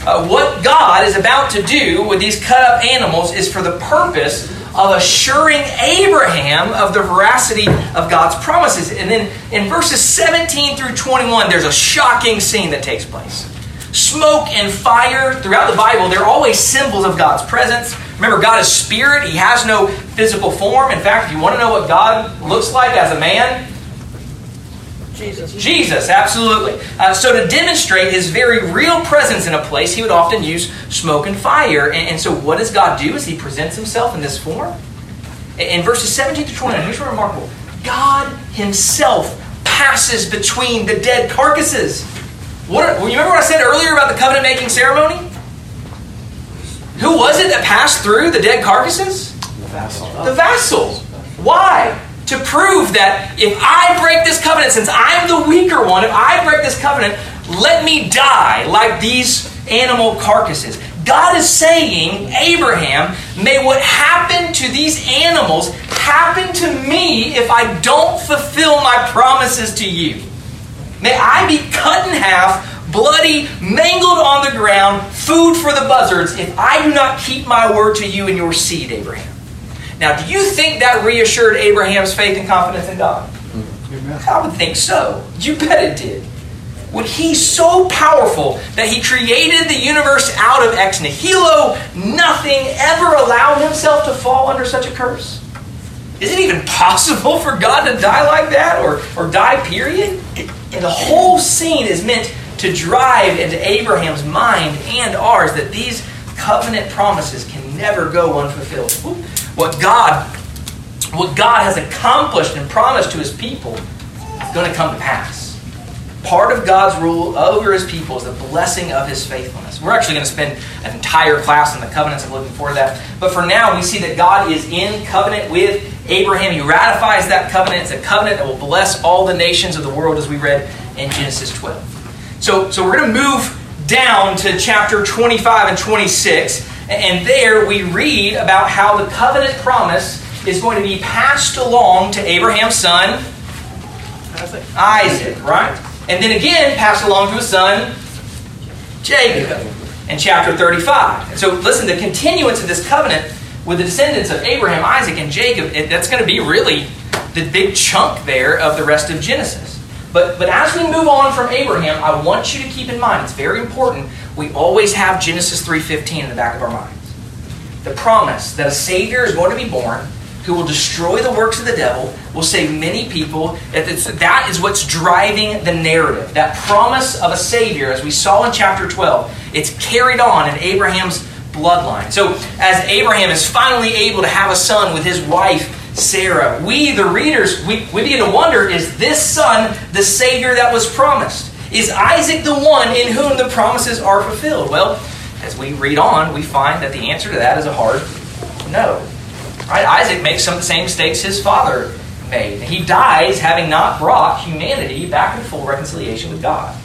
uh, 0.05 0.29
what 0.29 0.63
God 0.63 1.09
is 1.09 1.17
about 1.17 1.51
to 1.53 1.63
do 1.63 2.07
with 2.07 2.21
these 2.21 2.45
cut 2.45 2.61
up 2.61 2.85
animals 2.85 3.33
is 3.33 3.51
for 3.51 3.63
the 3.63 3.79
purpose 3.79 4.55
of 4.75 4.97
assuring 4.97 5.63
Abraham 5.81 6.73
of 6.75 6.95
the 6.95 7.03
veracity 7.03 7.67
of 7.69 8.11
God's 8.11 8.43
promises. 8.45 8.93
And 8.93 9.11
then 9.11 9.31
in 9.53 9.69
verses 9.69 10.01
17 10.01 10.77
through 10.77 10.95
21, 10.95 11.49
there's 11.49 11.65
a 11.65 11.73
shocking 11.73 12.41
scene 12.41 12.71
that 12.71 12.83
takes 12.83 13.05
place. 13.05 13.47
Smoke 13.93 14.49
and 14.49 14.73
fire 14.73 15.35
throughout 15.43 15.71
the 15.71 15.77
Bible, 15.77 16.09
they're 16.09 16.25
always 16.25 16.59
symbols 16.59 17.05
of 17.05 17.19
God's 17.19 17.43
presence. 17.49 17.97
Remember, 18.17 18.41
God 18.41 18.61
is 18.61 18.69
spirit, 18.69 19.29
He 19.29 19.37
has 19.37 19.67
no 19.67 19.89
physical 19.89 20.51
form. 20.51 20.93
In 20.93 21.01
fact, 21.01 21.27
if 21.27 21.33
you 21.37 21.43
want 21.43 21.55
to 21.55 21.59
know 21.59 21.71
what 21.71 21.89
God 21.89 22.41
looks 22.43 22.73
like 22.73 22.97
as 22.97 23.17
a 23.17 23.19
man, 23.19 23.70
Jesus. 25.21 25.55
Jesus, 25.55 26.09
absolutely. 26.09 26.81
Uh, 26.99 27.13
so, 27.13 27.33
to 27.33 27.47
demonstrate 27.47 28.13
his 28.13 28.31
very 28.31 28.73
real 28.73 29.01
presence 29.03 29.47
in 29.47 29.55
a 29.55 29.63
place, 29.65 29.95
he 29.95 30.03
would 30.03 30.11
often 30.11 30.43
use 30.43 30.73
smoke 30.89 31.27
and 31.27 31.37
fire. 31.37 31.93
And, 31.93 32.09
and 32.09 32.21
so, 32.21 32.35
what 32.35 32.59
does 32.59 32.73
God 32.73 32.99
do 32.99 33.15
as 33.15 33.27
he 33.27 33.37
presents 33.37 33.77
himself 33.77 34.15
in 34.15 34.21
this 34.21 34.43
form? 34.43 34.75
In, 35.55 35.81
in 35.81 35.83
verses 35.83 36.13
17 36.13 36.47
to 36.47 36.55
29, 36.55 36.85
here's 36.85 36.99
what 36.99 37.11
remarkable 37.11 37.49
God 37.85 38.35
himself 38.53 39.37
passes 39.65 40.29
between 40.29 40.87
the 40.87 40.99
dead 40.99 41.31
carcasses. 41.31 42.05
What, 42.67 42.99
you 43.01 43.09
remember 43.09 43.31
what 43.31 43.41
I 43.41 43.47
said 43.47 43.61
earlier 43.61 43.93
about 43.93 44.13
the 44.13 44.19
covenant 44.19 44.45
making 44.45 44.69
ceremony? 44.69 45.17
Who 47.01 47.17
was 47.17 47.41
it 47.41 47.49
that 47.49 47.65
passed 47.65 48.03
through 48.03 48.31
the 48.31 48.41
dead 48.41 48.63
carcasses? 48.63 49.35
The 49.41 49.67
vassals. 49.69 50.25
The 50.25 50.35
vassals. 50.35 51.03
Why? 51.43 51.99
To 52.31 52.39
prove 52.39 52.93
that 52.95 53.35
if 53.43 53.59
I 53.59 53.99
break 54.01 54.25
this 54.25 54.41
covenant, 54.41 54.71
since 54.71 54.89
I'm 54.89 55.27
the 55.27 55.49
weaker 55.51 55.85
one, 55.85 56.05
if 56.05 56.13
I 56.15 56.45
break 56.45 56.63
this 56.63 56.81
covenant, 56.81 57.19
let 57.59 57.85
me 57.85 58.09
die 58.09 58.67
like 58.67 59.01
these 59.01 59.51
animal 59.67 60.15
carcasses. 60.15 60.79
God 61.05 61.37
is 61.37 61.49
saying, 61.49 62.31
Abraham, 62.31 63.17
may 63.43 63.65
what 63.65 63.83
happened 63.83 64.55
to 64.55 64.71
these 64.71 65.05
animals 65.09 65.75
happen 65.91 66.55
to 66.55 66.89
me 66.89 67.35
if 67.35 67.51
I 67.51 67.81
don't 67.81 68.21
fulfill 68.21 68.77
my 68.77 69.09
promises 69.11 69.75
to 69.83 69.91
you. 69.91 70.23
May 71.03 71.19
I 71.19 71.49
be 71.49 71.59
cut 71.73 72.07
in 72.07 72.15
half, 72.15 72.93
bloody, 72.93 73.49
mangled 73.61 74.19
on 74.19 74.45
the 74.45 74.57
ground, 74.57 75.03
food 75.13 75.57
for 75.57 75.73
the 75.73 75.89
buzzards, 75.89 76.39
if 76.39 76.57
I 76.57 76.87
do 76.87 76.95
not 76.95 77.19
keep 77.19 77.49
my 77.49 77.75
word 77.75 77.97
to 77.97 78.09
you 78.09 78.29
and 78.29 78.37
your 78.37 78.53
seed, 78.53 78.93
Abraham. 78.93 79.30
Now, 80.01 80.19
do 80.19 80.33
you 80.33 80.43
think 80.43 80.81
that 80.81 81.05
reassured 81.05 81.57
Abraham's 81.57 82.15
faith 82.15 82.39
and 82.39 82.49
confidence 82.49 82.89
in 82.89 82.97
God? 82.97 83.31
I 84.27 84.41
would 84.43 84.57
think 84.57 84.75
so. 84.77 85.25
You 85.39 85.57
bet 85.57 85.85
it 85.85 86.03
did. 86.03 86.23
When 86.91 87.05
he's 87.05 87.45
so 87.45 87.87
powerful 87.89 88.55
that 88.75 88.89
he 88.89 89.03
created 89.03 89.69
the 89.69 89.79
universe 89.79 90.35
out 90.39 90.67
of 90.67 90.75
ex 90.75 91.01
nihilo, 91.01 91.79
nothing 91.95 92.67
ever 92.79 93.15
allowed 93.15 93.63
himself 93.63 94.07
to 94.07 94.15
fall 94.15 94.49
under 94.49 94.65
such 94.65 94.87
a 94.87 94.91
curse? 94.91 95.45
Is 96.19 96.33
it 96.33 96.41
even 96.41 96.63
possible 96.67 97.39
for 97.39 97.57
God 97.57 97.85
to 97.85 98.01
die 98.01 98.27
like 98.27 98.51
that 98.51 98.83
or, 98.83 99.03
or 99.17 99.31
die, 99.31 99.61
period? 99.69 100.21
And 100.37 100.85
the 100.85 100.91
whole 100.91 101.39
scene 101.39 101.87
is 101.87 102.05
meant 102.05 102.35
to 102.59 102.73
drive 102.73 103.39
into 103.39 103.57
Abraham's 103.69 104.25
mind 104.25 104.77
and 104.85 105.15
ours 105.15 105.53
that 105.55 105.71
these 105.71 106.07
covenant 106.37 106.91
promises 106.91 107.45
can 107.45 107.77
never 107.77 108.11
go 108.11 108.41
unfulfilled. 108.41 109.25
What 109.61 109.79
God, 109.79 110.25
what 111.13 111.37
God 111.37 111.65
has 111.65 111.77
accomplished 111.77 112.57
and 112.57 112.67
promised 112.71 113.13
to 113.13 113.19
his 113.19 113.31
people 113.37 113.75
is 113.75 114.55
going 114.55 114.71
to 114.71 114.75
come 114.75 114.95
to 114.95 114.99
pass. 114.99 115.63
Part 116.25 116.57
of 116.57 116.65
God's 116.65 116.99
rule 117.03 117.37
over 117.37 117.75
his 117.75 117.85
people 117.85 118.17
is 118.17 118.25
the 118.25 118.33
blessing 118.49 118.91
of 118.93 119.07
his 119.07 119.27
faithfulness. 119.27 119.83
We're 119.83 119.91
actually 119.91 120.15
going 120.15 120.25
to 120.25 120.33
spend 120.33 120.59
an 120.83 120.97
entire 120.97 121.43
class 121.43 121.75
on 121.75 121.83
the 121.83 121.89
covenants. 121.89 122.25
I'm 122.25 122.33
looking 122.33 122.57
to 122.57 122.73
that. 122.73 123.03
But 123.21 123.35
for 123.35 123.45
now, 123.45 123.77
we 123.77 123.83
see 123.83 123.99
that 123.99 124.17
God 124.17 124.51
is 124.51 124.67
in 124.71 125.05
covenant 125.05 125.51
with 125.53 125.95
Abraham. 126.09 126.55
He 126.55 126.63
ratifies 126.63 127.29
that 127.29 127.51
covenant. 127.51 127.83
It's 127.83 127.91
a 127.91 128.01
covenant 128.01 128.39
that 128.39 128.47
will 128.47 128.67
bless 128.67 129.05
all 129.05 129.27
the 129.27 129.35
nations 129.35 129.77
of 129.77 129.83
the 129.83 129.93
world, 129.93 130.17
as 130.17 130.27
we 130.27 130.39
read 130.39 130.71
in 130.97 131.11
Genesis 131.11 131.53
12. 131.59 132.39
So, 132.41 132.71
so 132.71 132.83
we're 132.83 132.97
going 132.97 133.13
to 133.13 133.23
move 133.23 133.85
down 133.87 134.39
to 134.39 134.59
chapter 134.59 135.05
25 135.05 135.69
and 135.69 135.77
26. 135.77 136.67
And 136.91 137.25
there 137.25 137.67
we 137.67 137.85
read 137.85 138.35
about 138.35 138.69
how 138.69 138.97
the 139.03 139.09
covenant 139.13 139.55
promise 139.59 140.21
is 140.45 140.61
going 140.61 140.77
to 140.77 140.83
be 140.83 140.99
passed 140.99 141.57
along 141.57 142.13
to 142.13 142.21
Abraham's 142.27 142.75
son, 142.75 143.25
Isaac, 144.77 145.41
right? 145.45 145.79
And 146.09 146.23
then 146.23 146.37
again 146.37 146.77
passed 146.77 147.05
along 147.05 147.29
to 147.29 147.35
his 147.35 147.47
son, 147.47 147.95
Jacob, 149.05 149.65
in 150.09 150.19
chapter 150.19 150.57
35. 150.57 151.31
And 151.31 151.39
so 151.39 151.55
listen, 151.55 151.87
the 151.87 151.97
continuance 151.97 152.61
of 152.61 152.67
this 152.67 152.87
covenant 152.89 153.33
with 153.65 153.79
the 153.79 153.85
descendants 153.85 154.33
of 154.33 154.43
Abraham, 154.43 154.85
Isaac, 154.85 155.17
and 155.19 155.31
Jacob, 155.31 155.71
that's 155.89 156.11
going 156.11 156.21
to 156.21 156.27
be 156.27 156.41
really 156.41 156.87
the 157.35 157.49
big 157.53 157.77
chunk 157.77 158.25
there 158.25 158.59
of 158.59 158.77
the 158.77 158.85
rest 158.85 159.11
of 159.11 159.21
Genesis. 159.21 159.81
But, 160.13 160.41
but 160.41 160.49
as 160.49 160.75
we 160.75 160.83
move 160.85 161.07
on 161.07 161.33
from 161.33 161.51
Abraham, 161.51 162.03
I 162.03 162.21
want 162.21 162.53
you 162.53 162.65
to 162.65 162.69
keep 162.69 162.89
in 162.89 162.99
mind, 162.99 163.23
it's 163.23 163.33
very 163.33 163.61
important, 163.61 164.11
we 164.37 164.53
always 164.53 164.93
have 164.95 165.21
Genesis 165.23 165.67
3.15 165.67 166.25
in 166.25 166.29
the 166.29 166.35
back 166.35 166.57
of 166.57 166.63
our 166.63 166.71
minds. 166.71 166.97
The 167.85 167.93
promise 167.93 168.55
that 168.57 168.67
a 168.67 168.71
Savior 168.71 169.25
is 169.25 169.35
going 169.35 169.57
to 169.57 169.63
be 169.63 169.69
born 169.69 170.07
who 170.45 170.55
will 170.55 170.67
destroy 170.67 171.23
the 171.23 171.31
works 171.31 171.61
of 171.61 171.67
the 171.67 171.77
devil, 171.77 172.13
will 172.35 172.43
save 172.43 172.77
many 172.79 173.09
people. 173.09 173.59
That 173.73 174.49
is 174.51 174.61
what's 174.61 174.87
driving 174.87 175.63
the 175.65 175.75
narrative. 175.75 176.33
That 176.35 176.57
promise 176.57 177.21
of 177.21 177.33
a 177.33 177.37
Savior, 177.37 177.93
as 177.93 178.03
we 178.03 178.11
saw 178.11 178.45
in 178.45 178.53
chapter 178.53 178.89
12, 178.89 179.55
it's 179.55 179.71
carried 179.85 180.21
on 180.21 180.49
in 180.49 180.57
Abraham's 180.57 181.19
bloodline. 181.53 182.11
So, 182.11 182.35
as 182.59 182.85
Abraham 182.87 183.31
is 183.31 183.49
finally 183.49 183.93
able 183.93 184.23
to 184.23 184.29
have 184.29 184.51
a 184.51 184.57
son 184.57 184.95
with 184.95 185.05
his 185.05 185.21
wife, 185.23 185.77
Sarah, 185.95 186.63
we, 186.65 186.93
the 186.93 187.05
readers, 187.05 187.65
we, 187.67 187.87
we 187.93 188.03
begin 188.03 188.25
to 188.25 188.31
wonder 188.31 188.69
is 188.69 188.97
this 188.97 189.21
son 189.21 189.77
the 189.93 190.03
Savior 190.03 190.55
that 190.55 190.73
was 190.73 190.93
promised? 190.95 191.50
Is 191.73 191.91
Isaac 191.91 192.43
the 192.43 192.55
one 192.55 192.89
in 192.89 193.13
whom 193.13 193.37
the 193.37 193.49
promises 193.49 194.01
are 194.01 194.23
fulfilled? 194.23 194.71
Well, 194.71 195.01
as 195.43 195.57
we 195.57 195.73
read 195.73 195.99
on, 195.99 196.35
we 196.35 196.43
find 196.43 196.83
that 196.83 196.93
the 196.93 197.11
answer 197.11 197.31
to 197.31 197.37
that 197.37 197.59
is 197.59 197.67
a 197.67 197.73
hard 197.73 198.03
no. 198.71 199.07
Right? 199.69 199.87
Isaac 199.87 200.23
makes 200.23 200.45
some 200.45 200.55
of 200.55 200.61
the 200.61 200.67
same 200.67 200.85
mistakes 200.85 201.21
his 201.21 201.43
father 201.43 201.97
made. 202.29 202.63
He 202.63 202.85
dies 202.85 203.39
having 203.39 203.71
not 203.71 204.01
brought 204.01 204.45
humanity 204.45 205.09
back 205.09 205.39
in 205.39 205.45
full 205.45 205.65
reconciliation 205.65 206.31
with 206.31 206.43
God. 206.43 206.77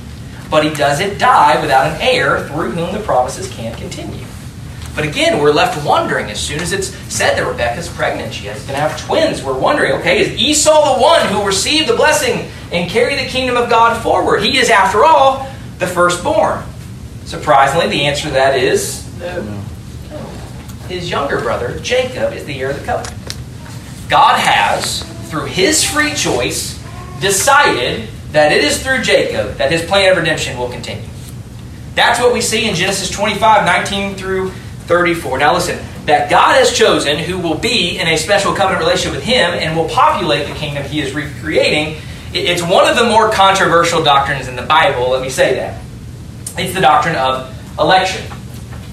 But 0.51 0.63
he 0.63 0.73
doesn't 0.73 1.17
die 1.17 1.59
without 1.61 1.87
an 1.87 2.01
heir 2.01 2.47
through 2.47 2.71
whom 2.71 2.93
the 2.93 3.03
promises 3.03 3.49
can 3.51 3.75
continue. 3.75 4.25
But 4.95 5.05
again, 5.05 5.41
we're 5.41 5.51
left 5.51 5.85
wondering 5.85 6.31
as 6.31 6.39
soon 6.39 6.61
as 6.61 6.71
it's 6.71 6.87
said 7.13 7.37
that 7.37 7.45
Rebecca's 7.45 7.89
pregnant, 7.89 8.33
she 8.33 8.47
is 8.47 8.61
going 8.63 8.75
to 8.75 8.79
have 8.79 8.99
twins. 8.99 9.43
We're 9.43 9.59
wondering, 9.59 9.91
okay, 9.93 10.21
is 10.21 10.41
Esau 10.41 10.95
the 10.95 11.01
one 11.01 11.27
who 11.27 11.45
received 11.45 11.89
the 11.89 11.95
blessing 11.95 12.49
and 12.71 12.89
carry 12.89 13.15
the 13.15 13.29
kingdom 13.29 13.57
of 13.57 13.69
God 13.69 14.01
forward? 14.01 14.41
He 14.41 14.57
is, 14.57 14.69
after 14.69 15.03
all, 15.03 15.51
the 15.79 15.87
firstborn. 15.87 16.63
Surprisingly, 17.25 17.87
the 17.87 18.05
answer 18.05 18.27
to 18.27 18.33
that 18.33 18.57
is 18.57 19.05
no 19.19 19.61
his 20.87 21.09
younger 21.09 21.39
brother, 21.39 21.79
Jacob, 21.79 22.33
is 22.33 22.45
the 22.45 22.59
heir 22.59 22.71
of 22.71 22.79
the 22.79 22.85
covenant. 22.85 23.17
God 24.09 24.39
has, 24.39 25.03
through 25.29 25.45
his 25.45 25.83
free 25.83 26.13
choice, 26.13 26.81
decided 27.21 28.07
that 28.31 28.51
it 28.51 28.63
is 28.63 28.83
through 28.83 29.01
Jacob 29.01 29.55
that 29.57 29.71
his 29.71 29.83
plan 29.83 30.11
of 30.11 30.17
redemption 30.17 30.57
will 30.57 30.69
continue. 30.69 31.07
That's 31.95 32.19
what 32.19 32.33
we 32.33 32.41
see 32.41 32.67
in 32.69 32.75
Genesis 32.75 33.09
25, 33.09 33.65
19 33.65 34.15
through 34.15 34.51
34. 34.87 35.39
Now 35.39 35.53
listen, 35.53 35.79
that 36.05 36.29
God 36.29 36.55
has 36.55 36.71
chosen 36.71 37.17
who 37.17 37.39
will 37.39 37.57
be 37.57 37.97
in 37.97 38.07
a 38.07 38.17
special 38.17 38.53
covenant 38.53 38.79
relationship 38.79 39.15
with 39.15 39.23
him 39.23 39.51
and 39.53 39.75
will 39.75 39.89
populate 39.89 40.47
the 40.47 40.53
kingdom 40.53 40.83
he 40.83 41.01
is 41.01 41.13
recreating. 41.13 42.01
It's 42.33 42.61
one 42.61 42.87
of 42.87 42.95
the 42.95 43.05
more 43.05 43.31
controversial 43.31 44.03
doctrines 44.03 44.47
in 44.47 44.55
the 44.55 44.61
Bible, 44.61 45.09
let 45.09 45.21
me 45.21 45.29
say 45.29 45.55
that. 45.55 45.81
It's 46.57 46.73
the 46.73 46.81
doctrine 46.81 47.15
of 47.15 47.53
election. 47.79 48.25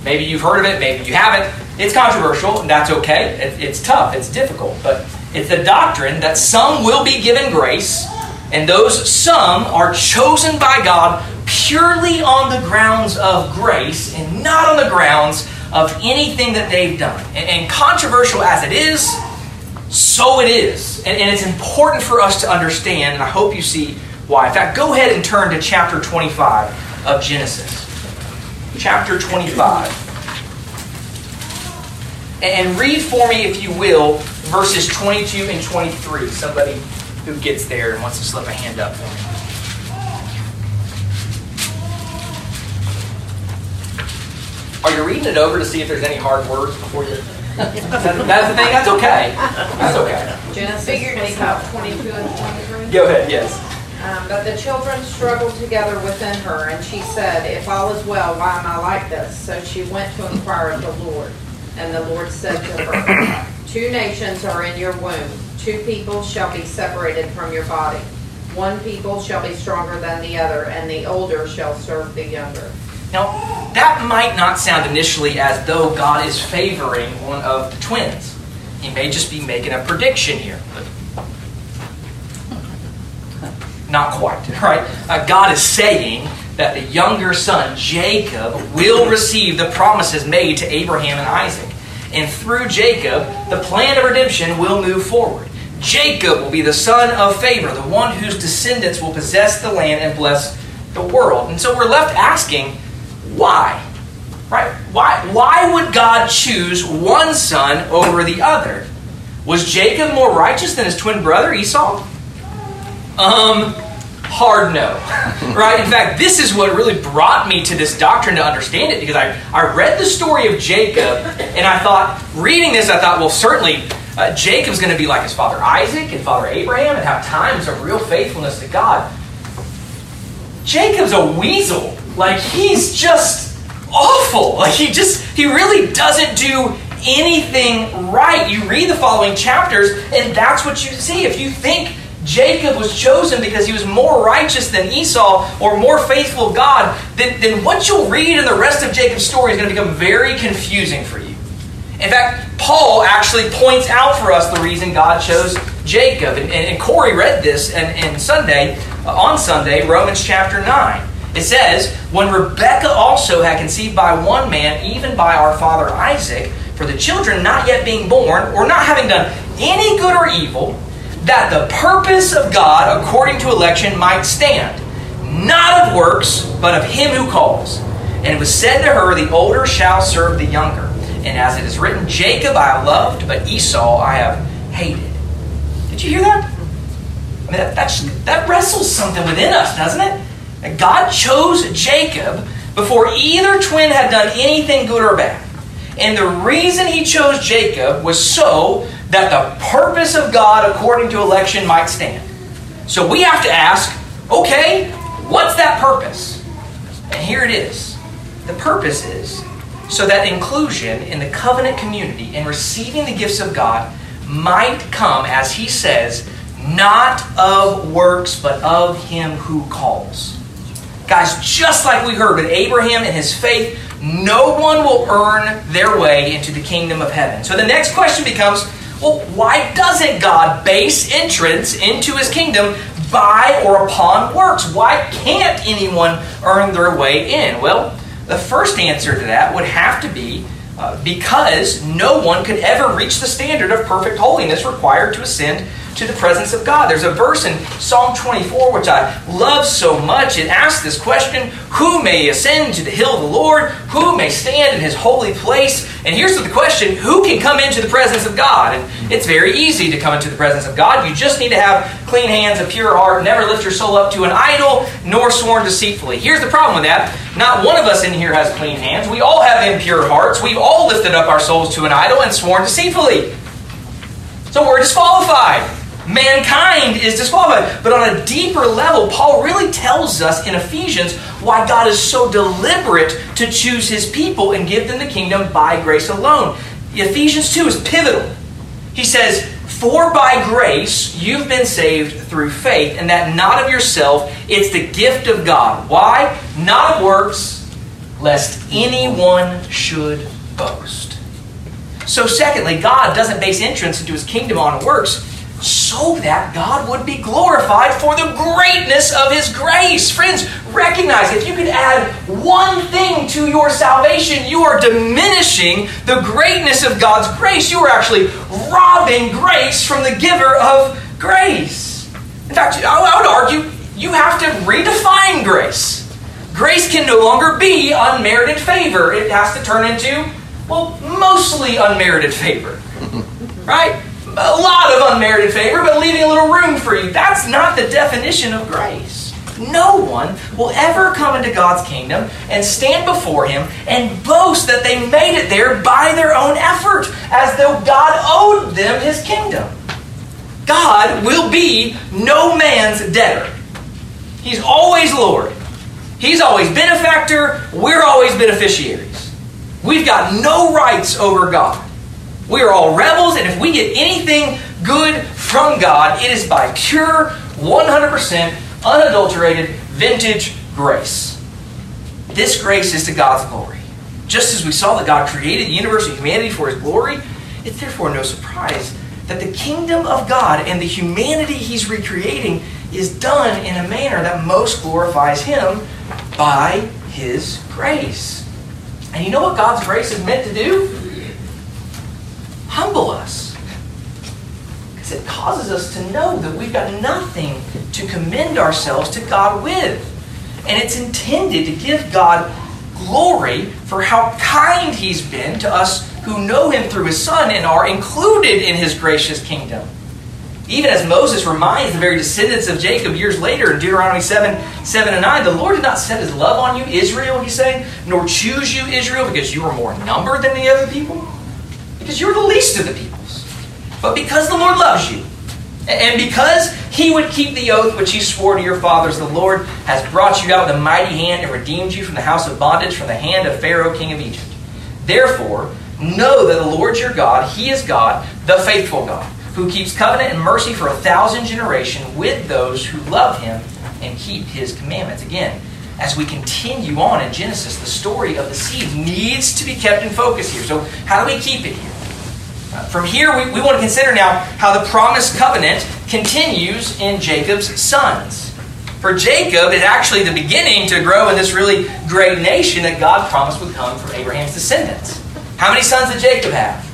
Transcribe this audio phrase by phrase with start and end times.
[0.05, 1.53] Maybe you've heard of it, maybe you haven't.
[1.79, 3.53] It's controversial, and that's okay.
[3.61, 8.07] it's tough, it's difficult, but it's the doctrine that some will be given grace,
[8.53, 14.69] and those some are chosen by God purely on the grounds of grace and not
[14.69, 17.25] on the grounds of anything that they've done.
[17.29, 19.11] And, and controversial as it is,
[19.89, 20.99] so it is.
[21.07, 23.95] And, and it's important for us to understand, and I hope you see
[24.27, 24.49] why.
[24.49, 27.89] In fact, go ahead and turn to chapter 25 of Genesis.
[28.79, 30.03] Chapter 25.
[32.43, 34.19] And read for me, if you will,
[34.51, 36.29] verses 22 and 23.
[36.29, 36.81] Somebody
[37.25, 39.22] who gets there and wants to slip a hand up for me.
[44.85, 47.17] Are you reading it over to see if there's any hard words before you?
[47.57, 48.73] that's the thing.
[48.73, 49.35] That's okay.
[49.79, 50.39] That's okay.
[50.53, 52.39] Genesis figured about 22 and
[52.77, 52.91] 23.
[52.91, 53.31] Go ahead.
[53.31, 53.55] Yes.
[54.03, 58.37] Um, but the children struggled together within her, and she said, If all is well,
[58.37, 59.39] why am I like this?
[59.39, 61.31] So she went to inquire of the Lord.
[61.77, 66.53] And the Lord said to her, Two nations are in your womb, two people shall
[66.53, 68.01] be separated from your body.
[68.55, 72.73] One people shall be stronger than the other, and the older shall serve the younger.
[73.13, 73.33] Now,
[73.75, 78.37] that might not sound initially as though God is favoring one of the twins.
[78.81, 80.87] He may just be making a prediction here, but
[83.91, 84.89] not quite, right?
[85.09, 90.67] Uh, God is saying that the younger son, Jacob, will receive the promises made to
[90.67, 91.69] Abraham and Isaac.
[92.13, 95.49] And through Jacob, the plan of redemption will move forward.
[95.81, 100.01] Jacob will be the son of favor, the one whose descendants will possess the land
[100.01, 100.57] and bless
[100.93, 101.51] the world.
[101.51, 102.77] And so we're left asking,
[103.37, 103.89] why?
[104.51, 104.73] Right?
[104.93, 108.87] Why, why would God choose one son over the other?
[109.47, 112.07] Was Jacob more righteous than his twin brother Esau?
[113.19, 113.75] Um,
[114.25, 114.95] hard no.
[115.55, 115.81] right?
[115.81, 119.17] In fact, this is what really brought me to this doctrine to understand it because
[119.17, 123.31] I, I read the story of Jacob and I thought, reading this, I thought, well,
[123.31, 123.83] certainly
[124.17, 127.69] uh, Jacob's going to be like his father Isaac and father Abraham and have times
[127.69, 129.13] of real faithfulness to God.
[130.65, 131.97] Jacob's a weasel.
[132.17, 133.59] Like, he's just
[133.93, 134.57] awful.
[134.57, 138.51] Like, he just, he really doesn't do anything right.
[138.51, 141.25] You read the following chapters, and that's what you see.
[141.25, 145.99] If you think Jacob was chosen because he was more righteous than Esau or more
[145.99, 149.69] faithful God, then, then what you'll read in the rest of Jacob's story is going
[149.69, 151.35] to become very confusing for you.
[151.95, 156.37] In fact, Paul actually points out for us the reason God chose Jacob.
[156.37, 161.09] And, and, and Corey read this and, and Sunday, uh, on Sunday, Romans chapter 9.
[161.35, 166.51] It says, When Rebekah also had conceived by one man, even by our father Isaac,
[166.77, 170.79] for the children not yet being born, or not having done any good or evil,
[171.25, 174.81] that the purpose of God according to election might stand,
[175.47, 177.79] not of works, but of him who calls.
[178.17, 180.83] And it was said to her, The older shall serve the younger.
[181.25, 185.11] And as it is written, Jacob I loved, but Esau I have hated.
[185.91, 186.45] Did you hear that?
[186.45, 190.21] I mean, that, that's, that wrestles something within us, doesn't it?
[190.79, 195.43] God chose Jacob before either twin had done anything good or bad.
[195.99, 201.21] And the reason he chose Jacob was so that the purpose of God according to
[201.21, 202.29] election might stand.
[202.89, 203.99] So we have to ask
[204.31, 204.91] okay,
[205.29, 206.43] what's that purpose?
[207.13, 207.99] And here it is.
[208.47, 209.45] The purpose is
[209.91, 213.93] so that inclusion in the covenant community and receiving the gifts of God
[214.27, 216.27] might come, as he says,
[216.67, 220.42] not of works, but of him who calls.
[221.13, 226.01] Guys, just like we heard with Abraham and his faith, no one will earn their
[226.01, 227.45] way into the kingdom of heaven.
[227.45, 228.65] So the next question becomes
[228.99, 232.77] well, why doesn't God base entrance into his kingdom
[233.13, 234.73] by or upon works?
[234.73, 237.61] Why can't anyone earn their way in?
[237.61, 237.91] Well,
[238.25, 240.47] the first answer to that would have to be
[240.79, 245.69] uh, because no one could ever reach the standard of perfect holiness required to ascend
[245.97, 246.91] to the presence of God.
[246.91, 250.39] There's a verse in Psalm 24 which I love so much.
[250.39, 253.71] It asks this question Who may ascend to the hill of the Lord?
[253.91, 255.87] Who may stand in his holy place?
[256.05, 258.75] And here's the question Who can come into the presence of God?
[258.75, 261.09] And it's very easy to come into the presence of God.
[261.09, 264.13] You just need to have clean hands, a pure heart, never lift your soul up
[264.15, 266.19] to an idol, nor sworn deceitfully.
[266.19, 267.17] Here's the problem with that.
[267.37, 269.09] Not one of us in here has clean hands.
[269.09, 270.43] We all have impure hearts.
[270.43, 273.33] We've all lifted up our souls to an idol and sworn deceitfully.
[274.51, 275.82] So we're disqualified.
[276.07, 277.83] Mankind is disqualified.
[277.83, 282.31] But on a deeper level, Paul really tells us in Ephesians why God is so
[282.31, 286.59] deliberate to choose his people and give them the kingdom by grace alone.
[286.95, 288.29] Ephesians 2 is pivotal.
[288.95, 294.35] He says, For by grace you've been saved through faith, and that not of yourself,
[294.49, 295.89] it's the gift of God.
[295.89, 296.39] Why?
[296.59, 297.59] Not of works,
[298.21, 300.27] lest anyone should
[300.57, 301.19] boast.
[302.07, 305.32] So, secondly, God doesn't base entrance into his kingdom on works
[305.63, 310.11] so that God would be glorified for the greatness of His grace.
[310.11, 316.21] Friends, recognize if you could add one thing to your salvation, you are diminishing the
[316.25, 317.71] greatness of God's grace.
[317.71, 318.27] You are actually
[318.71, 322.13] robbing grace from the giver of grace.
[322.49, 326.03] In fact, I would argue you have to redefine grace.
[326.53, 330.31] Grace can no longer be unmerited favor, it has to turn into,
[330.69, 332.81] well, mostly unmerited favor.
[333.63, 334.03] Right?
[334.33, 337.11] A lot of unmerited favor, but leaving a little room for you.
[337.11, 339.33] That's not the definition of grace.
[339.59, 344.83] No one will ever come into God's kingdom and stand before Him and boast that
[344.83, 349.69] they made it there by their own effort, as though God owed them His kingdom.
[350.67, 353.53] God will be no man's debtor.
[354.43, 355.53] He's always Lord.
[356.19, 357.63] He's always benefactor.
[357.73, 359.35] We're always beneficiaries.
[359.85, 361.91] We've got no rights over God.
[362.53, 366.71] We are all rebels, and if we get anything good from God, it is by
[366.77, 371.43] pure, 100% unadulterated, vintage grace.
[372.29, 373.79] This grace is to God's glory.
[374.27, 377.17] Just as we saw that God created the universe and humanity for His glory,
[377.65, 378.95] it's therefore no surprise
[379.29, 384.23] that the kingdom of God and the humanity He's recreating is done in a manner
[384.23, 385.81] that most glorifies Him
[386.37, 386.81] by
[387.13, 388.47] His grace.
[389.15, 391.02] And you know what God's grace is meant to do?
[392.73, 393.55] Humble us.
[394.95, 397.61] Because it causes us to know that we've got nothing
[397.93, 400.09] to commend ourselves to God with.
[400.67, 402.51] And it's intended to give God
[402.97, 407.67] glory for how kind He's been to us who know Him through His Son and
[407.67, 409.87] are included in His gracious kingdom.
[410.67, 415.13] Even as Moses reminds the very descendants of Jacob years later in Deuteronomy 7, 7
[415.13, 418.25] and 9, the Lord did not set his love on you, Israel, he's saying, nor
[418.27, 421.29] choose you, Israel, because you are more numbered than the other people,
[422.03, 423.47] because you're the least of the peoples,
[424.01, 425.25] but because the Lord loves you.
[425.89, 429.67] And because he would keep the oath which he swore to your fathers, the Lord
[429.87, 432.59] has brought you out with a mighty hand and redeemed you from the house of
[432.59, 434.47] bondage, from the hand of Pharaoh, king of Egypt.
[435.07, 439.97] Therefore, know that the Lord your God, he is God, the faithful God who keeps
[439.97, 443.61] covenant and mercy for a thousand generations with those who love him
[444.01, 445.23] and keep his commandments.
[445.23, 445.61] Again,
[445.99, 450.03] as we continue on in Genesis, the story of the seed needs to be kept
[450.03, 450.63] in focus here.
[450.63, 451.92] So, how do we keep it here?
[452.73, 457.21] Uh, from here, we, we want to consider now how the promised covenant continues in
[457.21, 458.49] Jacob's sons.
[459.01, 463.29] For Jacob is actually the beginning to grow in this really great nation that God
[463.31, 465.21] promised would come from Abraham's descendants.
[465.57, 466.89] How many sons did Jacob have?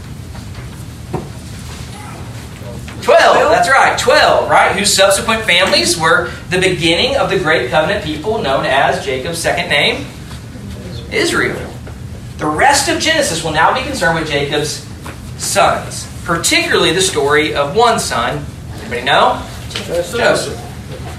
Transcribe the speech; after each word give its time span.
Twelve, 3.02 3.50
that's 3.50 3.68
right, 3.68 3.98
twelve, 3.98 4.50
right? 4.50 4.74
Whose 4.76 4.92
subsequent 4.92 5.44
families 5.44 5.98
were 5.98 6.30
the 6.50 6.58
beginning 6.58 7.16
of 7.16 7.30
the 7.30 7.38
great 7.38 7.70
covenant 7.70 8.04
people 8.04 8.42
known 8.42 8.66
as 8.66 9.04
Jacob's 9.04 9.38
second 9.38 9.70
name, 9.70 10.06
Israel. 11.12 11.72
The 12.38 12.46
rest 12.46 12.88
of 12.88 13.00
Genesis 13.00 13.44
will 13.44 13.52
now 13.52 13.74
be 13.74 13.82
concerned 13.82 14.18
with 14.18 14.28
Jacob's 14.28 14.87
sons, 15.48 16.06
particularly 16.24 16.92
the 16.92 17.02
story 17.02 17.54
of 17.54 17.74
one 17.74 17.98
son. 17.98 18.44
Anybody 18.80 19.02
know? 19.02 19.42
Joseph. 20.18 20.64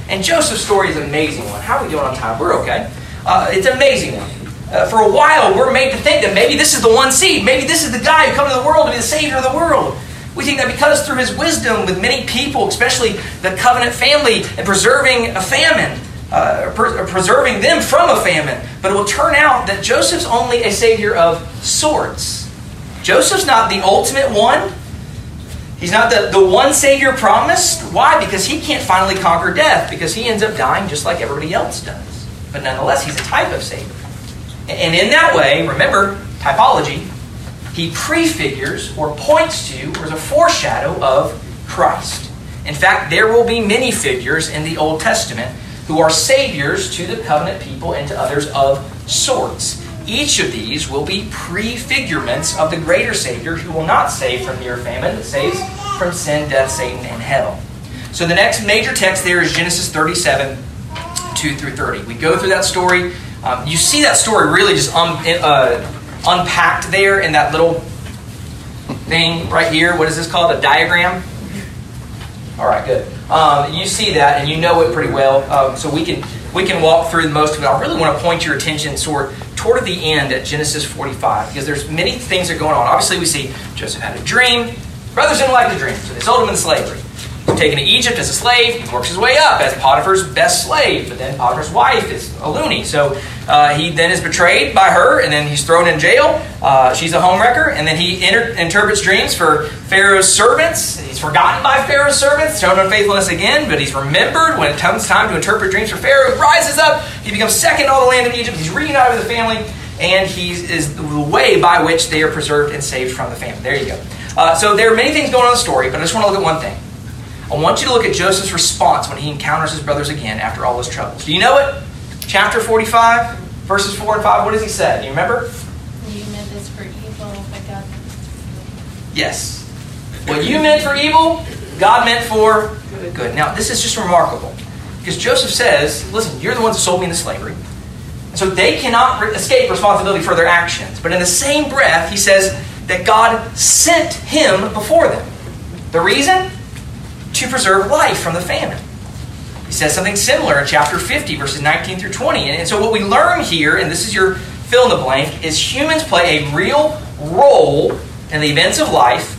And 0.10 0.24
Joseph's 0.24 0.62
story 0.62 0.90
is 0.90 0.98
an 0.98 1.04
amazing 1.04 1.46
one. 1.46 1.62
How 1.62 1.78
are 1.78 1.84
we 1.84 1.90
doing 1.90 2.04
on 2.04 2.16
time? 2.16 2.40
We're 2.40 2.54
okay. 2.62 2.92
Uh, 3.26 3.50
it's 3.52 3.68
an 3.68 3.74
amazing 3.74 4.16
one. 4.16 4.30
Uh, 4.72 4.88
for 4.88 5.00
a 5.00 5.12
while, 5.12 5.56
we're 5.56 5.72
made 5.72 5.92
to 5.92 5.98
think 5.98 6.24
that 6.24 6.34
maybe 6.34 6.56
this 6.56 6.76
is 6.76 6.82
the 6.82 6.94
one 6.94 7.12
seed. 7.12 7.44
Maybe 7.44 7.68
this 7.68 7.84
is 7.84 7.92
the 7.92 8.04
guy 8.04 8.30
who 8.30 8.36
come 8.36 8.50
to 8.50 8.56
the 8.56 8.66
world 8.66 8.86
to 8.86 8.92
be 8.92 8.98
the 8.98 9.04
Savior 9.04 9.38
of 9.38 9.44
the 9.44 9.58
world. 9.58 9.98
We 10.36 10.46
think 10.46 10.60
that 10.60 10.72
because 10.72 11.06
through 11.06 11.18
his 11.18 11.36
wisdom 11.36 11.86
with 11.86 12.02
many 12.02 12.26
people, 12.26 12.68
especially 12.68 13.14
the 13.42 13.56
covenant 13.58 13.94
family, 13.94 14.44
and 14.58 14.66
preserving 14.66 15.36
a 15.36 15.42
famine, 15.42 16.00
uh, 16.32 16.72
per- 16.76 17.06
preserving 17.08 17.62
them 17.62 17.82
from 17.82 18.10
a 18.10 18.22
famine. 18.22 18.64
But 18.82 18.92
it 18.92 18.96
will 18.96 19.06
turn 19.06 19.36
out 19.36 19.68
that 19.68 19.84
Joseph's 19.84 20.26
only 20.26 20.64
a 20.64 20.72
savior 20.72 21.16
of 21.16 21.46
sorts. 21.66 22.49
Joseph's 23.10 23.48
not 23.48 23.72
the 23.72 23.84
ultimate 23.84 24.30
one. 24.30 24.72
He's 25.80 25.92
not 25.92 26.12
the, 26.12 26.30
the 26.32 26.46
one 26.46 26.76
savior 26.76 27.12
promised. 27.12 27.92
Why? 27.92 28.24
Because 28.24 28.46
he 28.46 28.62
can't 28.62 28.84
finally 28.84 29.16
conquer 29.16 29.52
death, 29.52 29.90
because 29.90 30.14
he 30.14 30.26
ends 30.26 30.44
up 30.44 30.56
dying 30.56 30.88
just 30.88 31.06
like 31.06 31.20
everybody 31.20 31.52
else 31.52 31.84
does. 31.84 32.28
But 32.52 32.62
nonetheless, 32.62 33.04
he's 33.04 33.16
a 33.16 33.24
type 33.24 33.52
of 33.52 33.64
savior. 33.64 33.96
And 34.68 34.94
in 34.94 35.10
that 35.10 35.36
way, 35.36 35.68
remember, 35.68 36.24
typology, 36.38 37.00
he 37.74 37.90
prefigures 37.96 38.96
or 38.96 39.16
points 39.16 39.72
to 39.72 39.90
or 40.00 40.06
is 40.06 40.12
a 40.12 40.16
foreshadow 40.16 41.04
of 41.04 41.34
Christ. 41.68 42.32
In 42.68 42.76
fact, 42.76 43.10
there 43.10 43.34
will 43.34 43.48
be 43.48 43.60
many 43.60 43.90
figures 43.90 44.52
in 44.52 44.64
the 44.64 44.78
Old 44.78 45.02
Testament 45.02 45.50
who 45.88 46.00
are 46.00 46.12
saviors 46.12 46.96
to 46.98 47.08
the 47.08 47.24
covenant 47.24 47.60
people 47.64 47.96
and 47.96 48.08
to 48.10 48.20
others 48.20 48.52
of 48.52 48.78
sorts. 49.10 49.84
Each 50.10 50.40
of 50.40 50.52
these 50.52 50.90
will 50.90 51.06
be 51.06 51.26
prefigurements 51.30 52.58
of 52.58 52.72
the 52.72 52.78
greater 52.78 53.14
Savior 53.14 53.56
who 53.56 53.72
will 53.72 53.86
not 53.86 54.08
save 54.08 54.44
from 54.44 54.60
near 54.60 54.76
famine, 54.78 55.16
but 55.16 55.24
saves 55.24 55.62
from 56.00 56.12
sin, 56.14 56.50
death, 56.50 56.72
Satan, 56.72 57.06
and 57.06 57.22
hell. 57.22 57.62
So 58.12 58.26
the 58.26 58.34
next 58.34 58.66
major 58.66 58.92
text 58.92 59.24
there 59.24 59.40
is 59.40 59.54
Genesis 59.54 59.92
37, 59.94 60.58
2 61.36 61.56
through 61.56 61.76
30. 61.76 62.06
We 62.06 62.16
go 62.16 62.38
through 62.40 62.50
that 62.50 62.66
story. 62.66 63.14
Um, 63.44 63.68
you 63.68 63.78
see 63.78 64.02
that 64.02 64.18
story 64.18 64.52
really 64.52 64.74
just 64.74 64.96
um, 64.96 65.16
uh, 65.24 65.78
unpacked 66.26 66.90
there 66.90 67.20
in 67.20 67.34
that 67.34 67.54
little 67.54 67.76
thing 69.06 69.48
right 69.52 69.72
here. 69.72 69.96
What 69.96 70.08
is 70.08 70.18
this 70.18 70.30
called? 70.30 70.58
A 70.58 70.60
diagram? 70.60 71.22
All 72.60 72.68
right, 72.68 72.86
good. 72.86 73.08
Um, 73.32 73.74
you 73.74 73.86
see 73.86 74.14
that 74.16 74.42
and 74.42 74.50
you 74.50 74.58
know 74.58 74.82
it 74.82 74.94
pretty 74.94 75.14
well. 75.14 75.50
Um, 75.50 75.78
so 75.78 75.90
we 75.90 76.04
can 76.04 76.24
we 76.54 76.66
can 76.66 76.82
walk 76.82 77.10
through 77.10 77.30
most 77.30 77.58
of 77.58 77.64
it. 77.64 77.66
I 77.66 77.80
really 77.80 77.98
want 78.00 78.18
to 78.18 78.24
point 78.24 78.46
your 78.46 78.56
attention 78.56 78.98
toward 78.98 79.34
toward 79.56 79.86
the 79.86 80.12
end 80.12 80.34
at 80.34 80.46
Genesis 80.46 80.84
45 80.84 81.50
because 81.50 81.66
there's 81.66 81.90
many 81.90 82.12
things 82.12 82.50
that 82.50 82.58
are 82.58 82.60
going 82.60 82.74
on. 82.74 82.86
Obviously, 82.86 83.18
we 83.18 83.26
see 83.26 83.54
Joseph 83.76 84.02
had 84.02 84.20
a 84.20 84.24
dream. 84.26 84.76
Brothers 85.14 85.40
didn't 85.40 85.54
like 85.54 85.72
the 85.72 85.80
dream, 85.80 85.96
so 85.96 86.14
they 86.14 86.20
sold 86.20 86.44
him 86.44 86.50
into 86.50 86.60
slavery. 86.60 87.00
He's 87.46 87.60
taken 87.60 87.78
to 87.78 87.84
Egypt 87.84 88.18
as 88.20 88.30
a 88.30 88.34
slave. 88.34 88.82
He 88.82 88.94
works 88.94 89.08
his 89.08 89.18
way 89.18 89.38
up 89.38 89.62
as 89.62 89.74
Potiphar's 89.76 90.28
best 90.34 90.68
slave, 90.68 91.08
but 91.08 91.18
then 91.18 91.38
Potiphar's 91.38 91.72
wife 91.72 92.12
is 92.12 92.36
a 92.42 92.50
loony. 92.50 92.84
So 92.84 93.20
uh, 93.50 93.74
he 93.74 93.90
then 93.90 94.12
is 94.12 94.22
betrayed 94.22 94.76
by 94.76 94.92
her, 94.92 95.22
and 95.22 95.34
then 95.34 95.48
he's 95.48 95.66
thrown 95.66 95.88
in 95.88 96.00
jail. 96.00 96.40
Uh, 96.62 96.94
she's 96.94 97.14
a 97.14 97.20
homewrecker, 97.20 97.74
and 97.74 97.88
then 97.88 97.98
he 97.98 98.24
inter- 98.24 98.54
interprets 98.54 99.02
dreams 99.02 99.34
for 99.34 99.66
Pharaoh's 99.90 100.32
servants. 100.32 101.00
He's 101.00 101.18
forgotten 101.18 101.64
by 101.64 101.84
Pharaoh's 101.88 102.16
servants, 102.16 102.60
shown 102.60 102.78
unfaithfulness 102.78 103.30
again, 103.30 103.68
but 103.68 103.80
he's 103.80 103.96
remembered 103.96 104.60
when 104.60 104.72
it 104.72 104.78
comes 104.78 105.08
time 105.08 105.30
to 105.30 105.36
interpret 105.36 105.72
dreams 105.72 105.90
for 105.90 105.98
Pharaoh. 105.98 106.36
He 106.36 106.40
rises 106.40 106.78
up. 106.78 107.04
He 107.24 107.32
becomes 107.32 107.56
second 107.56 107.86
in 107.86 107.90
all 107.90 108.02
the 108.02 108.10
land 108.10 108.28
of 108.28 108.36
Egypt. 108.36 108.56
He's 108.56 108.70
reunited 108.70 109.18
with 109.18 109.28
the 109.28 109.34
family, 109.34 109.58
and 110.00 110.30
he 110.30 110.52
is 110.52 110.96
the 110.96 111.20
way 111.20 111.60
by 111.60 111.82
which 111.82 112.10
they 112.10 112.22
are 112.22 112.32
preserved 112.32 112.74
and 112.74 112.84
saved 112.84 113.16
from 113.16 113.32
the 113.32 113.36
famine. 113.36 113.64
There 113.64 113.76
you 113.76 113.88
go. 113.88 114.04
Uh, 114.38 114.54
so 114.56 114.76
there 114.76 114.94
are 114.94 114.96
many 114.96 115.12
things 115.12 115.32
going 115.32 115.44
on 115.44 115.50
in 115.50 115.54
the 115.56 115.58
story, 115.58 115.90
but 115.90 115.98
I 115.98 116.04
just 116.04 116.14
want 116.14 116.28
to 116.28 116.32
look 116.32 116.40
at 116.40 116.46
one 116.46 116.62
thing. 116.62 116.78
I 117.52 117.60
want 117.60 117.82
you 117.82 117.88
to 117.88 117.94
look 117.94 118.06
at 118.06 118.14
Joseph's 118.14 118.54
response 118.54 119.10
when 119.10 119.18
he 119.18 119.32
encounters 119.32 119.72
his 119.72 119.82
brothers 119.82 120.10
again 120.10 120.40
after 120.40 120.68
all 120.68 120.78
his 120.78 120.88
troubles. 120.88 121.26
Do 121.26 121.34
you 121.34 121.40
know 121.40 121.58
it? 121.58 121.84
Chapter 122.30 122.60
45, 122.60 123.40
verses 123.66 123.98
4 123.98 124.14
and 124.14 124.24
5. 124.24 124.46
What 124.46 124.52
does 124.52 124.62
he 124.62 124.70
say? 124.70 125.00
Do 125.00 125.06
you 125.06 125.10
remember? 125.10 125.50
You 126.06 126.24
meant 126.32 126.48
this 126.52 126.70
for 126.70 126.84
evil, 126.84 127.44
but 127.50 127.68
God. 127.68 127.84
Yes. 129.16 129.68
What 130.28 130.46
you 130.46 130.60
meant 130.60 130.84
for 130.84 130.94
evil, 130.94 131.44
God 131.80 132.06
meant 132.06 132.24
for 132.26 132.78
good. 133.16 133.34
Now, 133.34 133.56
this 133.56 133.72
is 133.72 133.82
just 133.82 133.98
remarkable 133.98 134.54
because 135.00 135.18
Joseph 135.18 135.50
says, 135.50 136.14
Listen, 136.14 136.40
you're 136.40 136.54
the 136.54 136.62
ones 136.62 136.76
who 136.76 136.84
sold 136.84 137.00
me 137.00 137.06
into 137.06 137.18
slavery. 137.18 137.56
So 138.36 138.48
they 138.48 138.78
cannot 138.78 139.24
re- 139.24 139.32
escape 139.32 139.72
responsibility 139.72 140.24
for 140.24 140.36
their 140.36 140.46
actions. 140.46 141.00
But 141.00 141.12
in 141.14 141.20
the 141.20 141.26
same 141.26 141.68
breath, 141.68 142.12
he 142.12 142.18
says 142.18 142.54
that 142.86 143.08
God 143.08 143.58
sent 143.58 144.14
him 144.14 144.72
before 144.74 145.08
them. 145.08 145.28
The 145.90 146.00
reason? 146.00 146.52
To 147.34 147.48
preserve 147.48 147.88
life 147.88 148.20
from 148.20 148.36
the 148.36 148.42
famine. 148.42 148.78
He 149.70 149.76
says 149.76 149.94
something 149.94 150.16
similar 150.16 150.60
in 150.60 150.66
chapter 150.66 150.98
50, 150.98 151.36
verses 151.36 151.62
19 151.62 152.00
through 152.00 152.12
20. 152.12 152.50
And 152.50 152.68
so, 152.68 152.82
what 152.82 152.92
we 152.92 153.04
learn 153.04 153.44
here, 153.44 153.78
and 153.78 153.92
this 153.92 154.08
is 154.08 154.16
your 154.16 154.34
fill 154.34 154.86
in 154.86 154.90
the 154.90 155.04
blank, 155.04 155.46
is 155.46 155.60
humans 155.60 156.04
play 156.04 156.40
a 156.40 156.56
real 156.56 157.00
role 157.22 157.92
in 158.32 158.42
the 158.42 158.48
events 158.48 158.80
of 158.80 158.92
life. 158.92 159.36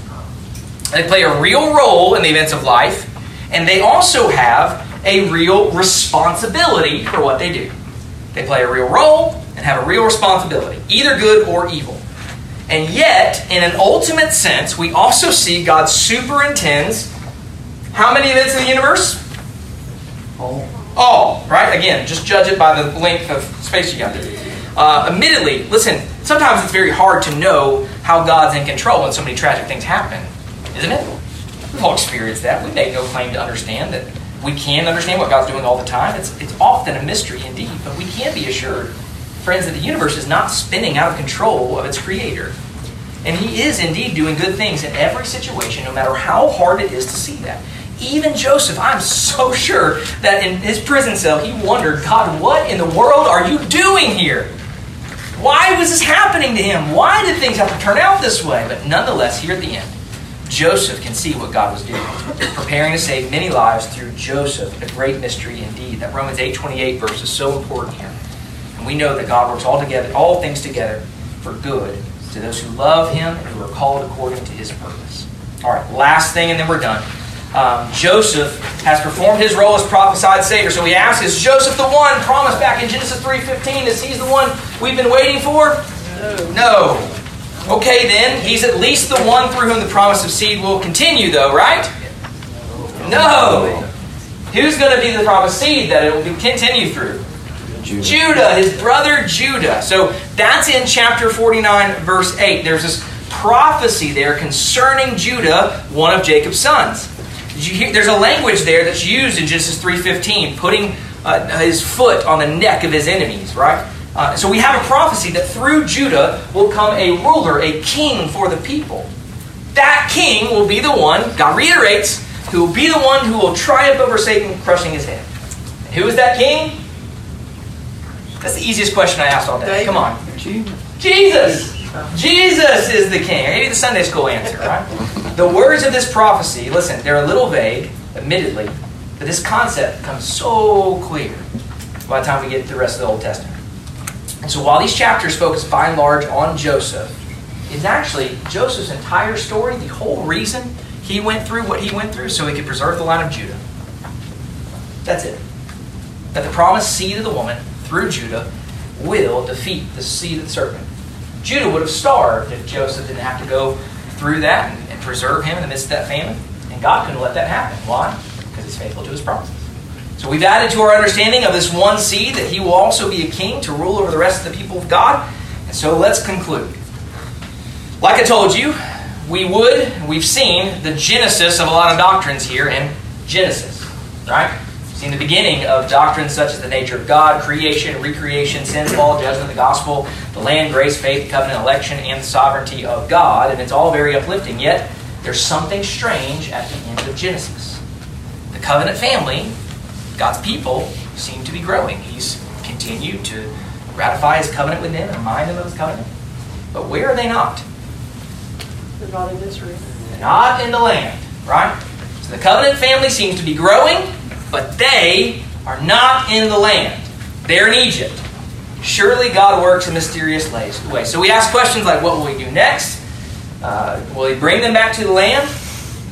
They 0.93 1.03
play 1.09 1.23
a 1.23 1.41
real 1.41 1.75
role 1.75 2.15
in 2.15 2.23
the 2.23 2.29
events 2.29 2.53
of 2.53 2.63
life, 2.63 3.11
and 3.53 3.67
they 3.67 3.81
also 3.81 4.29
have 4.29 4.87
a 5.05 5.29
real 5.33 5.73
responsibility 5.73 7.05
for 7.05 7.21
what 7.21 7.41
they 7.41 7.53
do. 7.53 7.73
They 8.33 8.47
play 8.47 8.63
a 8.63 8.71
real 8.71 8.89
role 8.89 9.35
and 9.57 9.67
have 9.67 9.83
a 9.83 9.87
real 9.87 10.05
responsibility, 10.05 10.81
either 10.89 11.19
good 11.19 11.49
or 11.49 11.69
evil. 11.69 12.01
And 12.69 12.89
yet, 12.95 13.51
in 13.51 13.65
an 13.65 13.75
ultimate 13.81 14.31
sense, 14.31 14.79
we 14.79 14.93
also 14.93 15.33
see 15.33 15.65
God 15.65 15.87
superintends 15.87 17.13
how 17.95 18.15
many 18.15 18.31
events 18.31 18.55
in 18.55 18.63
the 18.63 18.69
universe? 18.69 19.30
All. 20.41 20.69
All, 20.97 21.47
right? 21.49 21.77
Again, 21.79 22.07
just 22.07 22.25
judge 22.25 22.49
it 22.49 22.59
by 22.59 22.81
the 22.81 22.99
length 22.99 23.31
of 23.31 23.43
space 23.63 23.93
you 23.93 23.99
got. 23.99 24.17
Uh, 24.77 25.11
admittedly, 25.13 25.65
listen, 25.65 26.01
sometimes 26.25 26.63
it's 26.63 26.73
very 26.73 26.91
hard 26.91 27.23
to 27.25 27.37
know 27.37 27.85
how 28.03 28.25
God's 28.25 28.57
in 28.57 28.67
control 28.67 29.03
when 29.03 29.13
so 29.13 29.23
many 29.23 29.37
tragic 29.37 29.67
things 29.67 29.85
happen, 29.85 30.25
isn't 30.79 30.91
it? 30.91 31.07
We've 31.73 31.85
all 31.85 31.93
experienced 31.93 32.43
that. 32.45 32.65
We 32.67 32.73
make 32.73 32.95
no 32.95 33.03
claim 33.05 33.35
to 33.35 33.41
understand 33.41 33.93
that 33.93 34.05
we 34.43 34.55
can 34.55 34.89
understand 34.89 35.21
what 35.21 35.29
God's 35.29 35.51
doing 35.51 35.65
all 35.65 35.77
the 35.77 35.85
time. 35.85 36.19
It's, 36.19 36.41
it's 36.41 36.59
often 36.59 36.97
a 36.97 37.03
mystery 37.03 37.45
indeed, 37.45 37.71
but 37.85 37.97
we 37.99 38.07
can 38.07 38.35
be 38.35 38.47
assured, 38.47 38.89
friends, 39.45 39.67
that 39.67 39.73
the 39.73 39.81
universe 39.81 40.17
is 40.17 40.27
not 40.27 40.51
spinning 40.51 40.97
out 40.97 41.13
of 41.13 41.19
control 41.19 41.79
of 41.79 41.85
its 41.85 41.99
creator. 41.99 42.55
And 43.27 43.37
He 43.37 43.63
is 43.63 43.85
indeed 43.85 44.15
doing 44.15 44.37
good 44.37 44.55
things 44.55 44.83
in 44.85 44.93
every 44.97 45.27
situation, 45.27 45.85
no 45.85 45.93
matter 45.93 46.15
how 46.15 46.49
hard 46.49 46.81
it 46.81 46.93
is 46.93 47.05
to 47.05 47.13
see 47.13 47.37
that. 47.43 47.63
Even 48.01 48.35
Joseph, 48.35 48.79
I'm 48.79 49.01
so 49.01 49.53
sure 49.53 50.01
that 50.23 50.43
in 50.43 50.57
his 50.57 50.81
prison 50.81 51.17
cell, 51.17 51.39
he 51.39 51.53
wondered, 51.67 52.03
God, 52.03 52.41
what 52.41 52.71
in 52.71 52.79
the 52.79 52.87
world 52.87 53.27
are 53.27 53.49
you 53.49 53.59
doing 53.67 54.11
here? 54.11 54.49
Why 55.41 55.79
was 55.79 55.91
this 55.91 56.03
happening 56.03 56.55
to 56.57 56.63
him? 56.63 56.93
Why 56.93 57.25
did 57.25 57.39
things 57.39 57.57
have 57.57 57.73
to 57.73 57.85
turn 57.85 57.99
out 57.99 58.21
this 58.21 58.45
way? 58.45 58.67
But 58.69 58.87
nonetheless, 58.87 59.41
here 59.41 59.55
at 59.55 59.61
the 59.61 59.77
end, 59.77 59.91
Joseph 60.49 61.01
can 61.01 61.15
see 61.15 61.33
what 61.35 61.53
God 61.53 61.73
was 61.73 61.83
doing, 61.85 62.03
preparing 62.55 62.93
to 62.93 62.99
save 62.99 63.31
many 63.31 63.51
lives 63.51 63.87
through 63.87 64.11
Joseph, 64.13 64.83
a 64.83 64.95
great 64.95 65.21
mystery 65.21 65.63
indeed. 65.63 66.01
That 66.01 66.13
Romans 66.13 66.39
8:28 66.39 66.99
verse 66.99 67.23
is 67.23 67.31
so 67.31 67.59
important 67.59 67.97
here. 67.97 68.11
And 68.77 68.87
we 68.87 68.95
know 68.95 69.15
that 69.17 69.29
God 69.29 69.51
works 69.53 69.65
all 69.65 69.79
together, 69.81 70.13
all 70.15 70.41
things 70.41 70.61
together 70.61 71.01
for 71.41 71.53
good 71.53 71.97
to 72.33 72.41
those 72.41 72.61
who 72.61 72.69
love 72.77 73.15
him 73.15 73.37
and 73.37 73.47
who 73.49 73.65
are 73.65 73.69
called 73.69 74.05
according 74.11 74.45
to 74.45 74.53
his 74.53 74.73
purpose. 74.73 75.27
All 75.65 75.73
right, 75.73 75.91
last 75.93 76.35
thing 76.35 76.51
and 76.51 76.59
then 76.59 76.69
we're 76.69 76.81
done. 76.81 77.03
Um, 77.55 77.91
Joseph 77.93 78.61
has 78.83 79.01
performed 79.01 79.43
his 79.43 79.55
role 79.55 79.75
as 79.75 79.85
prophesied 79.87 80.45
Savior. 80.45 80.71
So 80.71 80.85
we 80.85 80.95
ask, 80.95 81.23
is 81.25 81.41
Joseph 81.41 81.77
the 81.77 81.89
one 81.89 82.15
promised 82.21 82.61
back 82.61 82.83
in 82.83 82.89
Genesis 82.89 83.21
3.15? 83.23 83.87
Is 83.87 84.03
he 84.03 84.15
the 84.15 84.25
one 84.25 84.51
we've 84.81 84.97
been 84.97 85.11
waiting 85.11 85.41
for? 85.41 85.83
No. 86.17 86.53
No. 86.53 87.77
Okay, 87.77 88.07
then, 88.07 88.41
he's 88.47 88.63
at 88.63 88.79
least 88.79 89.09
the 89.09 89.21
one 89.23 89.49
through 89.51 89.69
whom 89.69 89.81
the 89.81 89.91
promise 89.91 90.25
of 90.25 90.31
seed 90.31 90.63
will 90.63 90.79
continue, 90.81 91.31
though, 91.31 91.55
right? 91.55 91.85
No. 93.09 93.83
Who's 94.53 94.79
going 94.79 94.95
to 94.95 95.01
be 95.01 95.17
the 95.17 95.25
promised 95.25 95.59
seed 95.59 95.91
that 95.91 96.05
it 96.05 96.15
will 96.15 96.23
continue 96.23 96.91
through? 96.91 97.23
Judah. 97.83 98.03
Judah, 98.03 98.55
his 98.55 98.81
brother 98.81 99.25
Judah. 99.27 99.83
So 99.83 100.13
that's 100.37 100.69
in 100.69 100.87
chapter 100.87 101.31
49, 101.31 102.05
verse 102.05 102.39
8. 102.39 102.63
There's 102.63 102.83
this 102.83 103.05
prophecy 103.29 104.13
there 104.13 104.39
concerning 104.39 105.17
Judah, 105.17 105.85
one 105.93 106.19
of 106.19 106.25
Jacob's 106.25 106.59
sons. 106.59 107.09
Hear, 107.55 107.93
there's 107.93 108.07
a 108.07 108.17
language 108.17 108.63
there 108.63 108.85
that's 108.85 109.05
used 109.05 109.39
in 109.39 109.47
Genesis 109.47 109.83
3.15, 109.83 110.57
putting 110.57 110.95
uh, 111.25 111.59
his 111.59 111.83
foot 111.83 112.25
on 112.25 112.39
the 112.39 112.47
neck 112.47 112.85
of 112.85 112.93
his 112.93 113.09
enemies, 113.09 113.55
right? 113.55 113.87
Uh, 114.15 114.37
so 114.37 114.51
we 114.51 114.59
have 114.59 114.83
a 114.83 114.87
prophecy 114.87 115.31
that 115.33 115.49
through 115.49 115.87
Judah 115.87 116.47
will 116.55 116.71
come 116.71 116.95
a 116.97 117.11
ruler, 117.23 117.61
a 117.61 117.81
king 117.83 118.29
for 118.29 118.49
the 118.49 118.57
people. 118.59 119.09
That 119.75 120.11
king 120.13 120.51
will 120.51 120.67
be 120.67 120.81
the 120.81 120.91
one, 120.91 121.37
God 121.37 121.57
reiterates, 121.57 122.27
who 122.51 122.67
will 122.67 122.75
be 122.75 122.89
the 122.89 122.99
one 122.99 123.25
who 123.27 123.39
will 123.39 123.55
triumph 123.55 124.01
over 124.01 124.19
Satan, 124.19 124.61
crushing 124.63 124.93
his 124.93 125.05
head. 125.05 125.25
And 125.87 125.95
who 125.95 126.09
is 126.09 126.17
that 126.17 126.39
king? 126.39 126.81
That's 128.41 128.55
the 128.55 128.63
easiest 128.63 128.95
question 128.95 129.21
I 129.21 129.27
asked 129.27 129.49
all 129.49 129.61
day. 129.61 129.85
Come 129.85 129.97
on. 129.97 130.19
Jesus. 130.37 131.77
Jesus 132.17 132.93
is 132.93 133.11
the 133.11 133.19
king. 133.19 133.47
I 133.47 133.51
gave 133.51 133.65
you 133.65 133.69
the 133.71 133.75
Sunday 133.75 134.03
school 134.03 134.29
answer, 134.29 134.59
right? 134.59 135.30
The 135.41 135.49
words 135.49 135.85
of 135.85 135.95
this 135.95 136.13
prophecy, 136.13 136.69
listen, 136.69 137.03
they're 137.03 137.25
a 137.25 137.27
little 137.27 137.49
vague, 137.49 137.91
admittedly, 138.15 138.69
but 139.19 139.27
this 139.27 139.43
concept 139.43 140.01
becomes 140.01 140.23
so 140.23 141.01
clear 141.05 141.35
by 142.07 142.21
the 142.21 142.27
time 142.27 142.45
we 142.45 142.51
get 142.51 142.67
to 142.67 142.75
the 142.75 142.79
rest 142.79 142.97
of 142.97 143.01
the 143.01 143.07
Old 143.07 143.23
Testament. 143.23 143.57
And 144.43 144.51
so 144.51 144.63
while 144.63 144.79
these 144.79 144.95
chapters 144.95 145.35
focus 145.35 145.65
by 145.65 145.89
and 145.89 145.97
large 145.97 146.27
on 146.27 146.59
Joseph, 146.59 147.11
it's 147.73 147.87
actually 147.87 148.37
Joseph's 148.51 148.91
entire 148.91 149.39
story, 149.39 149.77
the 149.77 149.87
whole 149.87 150.25
reason 150.25 150.75
he 151.05 151.21
went 151.21 151.49
through 151.49 151.63
what 151.63 151.81
he 151.81 151.97
went 151.97 152.15
through 152.15 152.29
so 152.29 152.47
he 152.47 152.55
could 152.55 152.67
preserve 152.67 152.99
the 152.99 153.05
line 153.05 153.25
of 153.25 153.33
Judah. 153.33 153.59
That's 155.05 155.25
it. 155.25 155.41
That 156.35 156.45
the 156.45 156.51
promised 156.51 156.95
seed 156.95 157.17
of 157.17 157.25
the 157.25 157.33
woman 157.33 157.57
through 157.85 158.11
Judah 158.11 158.53
will 159.01 159.47
defeat 159.47 159.85
the 159.97 160.03
seed 160.03 160.41
of 160.41 160.45
the 160.45 160.51
serpent. 160.51 160.87
Judah 161.43 161.71
would 161.71 161.81
have 161.81 161.91
starved 161.91 162.53
if 162.53 162.67
Joseph 162.67 163.07
didn't 163.07 163.23
have 163.23 163.43
to 163.43 163.49
go 163.49 163.79
through 164.21 164.41
that 164.41 164.71
and, 164.71 164.89
and 164.91 165.01
preserve 165.01 165.45
him 165.45 165.57
in 165.57 165.63
the 165.63 165.69
midst 165.69 165.87
of 165.87 165.91
that 165.91 166.07
famine. 166.07 166.39
And 166.71 166.81
God 166.83 167.07
couldn't 167.07 167.23
let 167.23 167.33
that 167.35 167.49
happen. 167.49 167.77
Why? 167.89 168.15
Because 168.51 168.67
he's 168.67 168.79
faithful 168.79 169.03
to 169.03 169.11
his 169.11 169.23
promises. 169.23 169.57
So 170.19 170.29
we've 170.29 170.43
added 170.43 170.71
to 170.73 170.83
our 170.83 170.95
understanding 170.95 171.45
of 171.45 171.55
this 171.55 171.73
one 171.73 171.99
seed 171.99 172.35
that 172.35 172.47
he 172.47 172.61
will 172.61 172.75
also 172.75 173.11
be 173.11 173.27
a 173.27 173.31
king 173.31 173.63
to 173.63 173.73
rule 173.73 173.97
over 173.97 174.11
the 174.11 174.19
rest 174.19 174.47
of 174.47 174.53
the 174.53 174.59
people 174.59 174.77
of 174.77 174.89
God. 174.91 175.33
And 175.67 175.75
so 175.75 175.97
let's 175.97 176.25
conclude. 176.25 176.69
Like 178.03 178.21
I 178.21 178.25
told 178.25 178.55
you, 178.55 178.75
we 179.31 179.47
would, 179.47 179.91
we've 180.07 180.25
seen 180.25 180.83
the 180.83 180.93
genesis 180.95 181.59
of 181.59 181.69
a 181.69 181.71
lot 181.71 181.93
of 181.93 181.99
doctrines 181.99 182.45
here 182.45 182.69
in 182.69 182.93
Genesis, 183.27 183.83
right? 184.29 184.51
We've 185.03 185.13
the 185.13 185.19
beginning 185.19 185.65
of 185.67 185.89
doctrines 185.89 186.33
such 186.33 186.53
as 186.53 186.61
the 186.61 186.69
nature 186.69 186.97
of 186.97 187.07
God, 187.07 187.43
creation, 187.43 188.03
recreation, 188.03 188.65
sin, 188.65 188.87
fall, 188.89 189.21
judgment, 189.21 189.49
the 189.49 189.55
gospel, 189.55 190.07
the 190.35 190.41
land, 190.41 190.75
grace, 190.75 191.01
faith, 191.01 191.31
covenant, 191.31 191.63
election, 191.63 191.99
and 191.99 192.21
the 192.21 192.25
sovereignty 192.25 192.85
of 192.85 193.09
God. 193.09 193.51
And 193.51 193.61
it's 193.61 193.73
all 193.73 193.93
very 193.93 194.15
uplifting. 194.15 194.61
Yet, 194.61 194.91
there's 195.23 195.41
something 195.41 195.83
strange 195.83 196.51
at 196.51 196.69
the 196.71 196.77
end 196.77 197.01
of 197.09 197.17
Genesis. 197.17 197.81
The 198.53 198.59
covenant 198.59 198.99
family 198.99 199.51
God's 200.21 200.39
people 200.43 200.83
seem 201.17 201.43
to 201.45 201.53
be 201.53 201.63
growing. 201.63 201.97
He's 201.97 202.45
continued 202.63 203.25
to 203.25 203.51
ratify 203.95 204.37
his 204.37 204.51
covenant 204.51 204.83
with 204.83 204.93
them 204.93 205.09
and 205.09 205.17
remind 205.17 205.49
them 205.49 205.57
of 205.57 205.65
his 205.65 205.75
covenant. 205.75 206.07
But 206.75 206.91
where 206.91 207.09
are 207.09 207.17
they 207.17 207.27
not? 207.27 207.65
They're 208.99 209.09
not 209.09 209.33
in 209.33 209.39
Israel. 209.39 209.79
They're 210.11 210.21
not 210.21 210.61
in 210.61 210.71
the 210.73 210.79
land, 210.79 211.19
right? 211.47 211.75
So 212.21 212.37
the 212.37 212.43
covenant 212.43 212.79
family 212.79 213.09
seems 213.09 213.41
to 213.41 213.47
be 213.47 213.55
growing, 213.55 214.13
but 214.51 214.79
they 214.79 215.43
are 215.67 215.81
not 215.83 216.31
in 216.31 216.49
the 216.49 216.59
land. 216.59 217.01
They're 217.47 217.69
in 217.69 217.75
Egypt. 217.87 218.15
Surely 218.83 219.29
God 219.31 219.63
works 219.63 219.89
in 219.89 219.95
mysterious 219.95 220.51
ways. 220.53 220.81
So 221.11 221.21
we 221.21 221.31
ask 221.31 221.51
questions 221.51 221.85
like, 221.85 222.03
what 222.03 222.17
will 222.17 222.27
he 222.27 222.43
do 222.43 222.51
next? 222.51 223.01
Uh, 223.63 224.03
will 224.15 224.27
he 224.27 224.39
bring 224.39 224.61
them 224.63 224.73
back 224.73 224.95
to 224.97 225.05
the 225.05 225.13
land, 225.13 225.47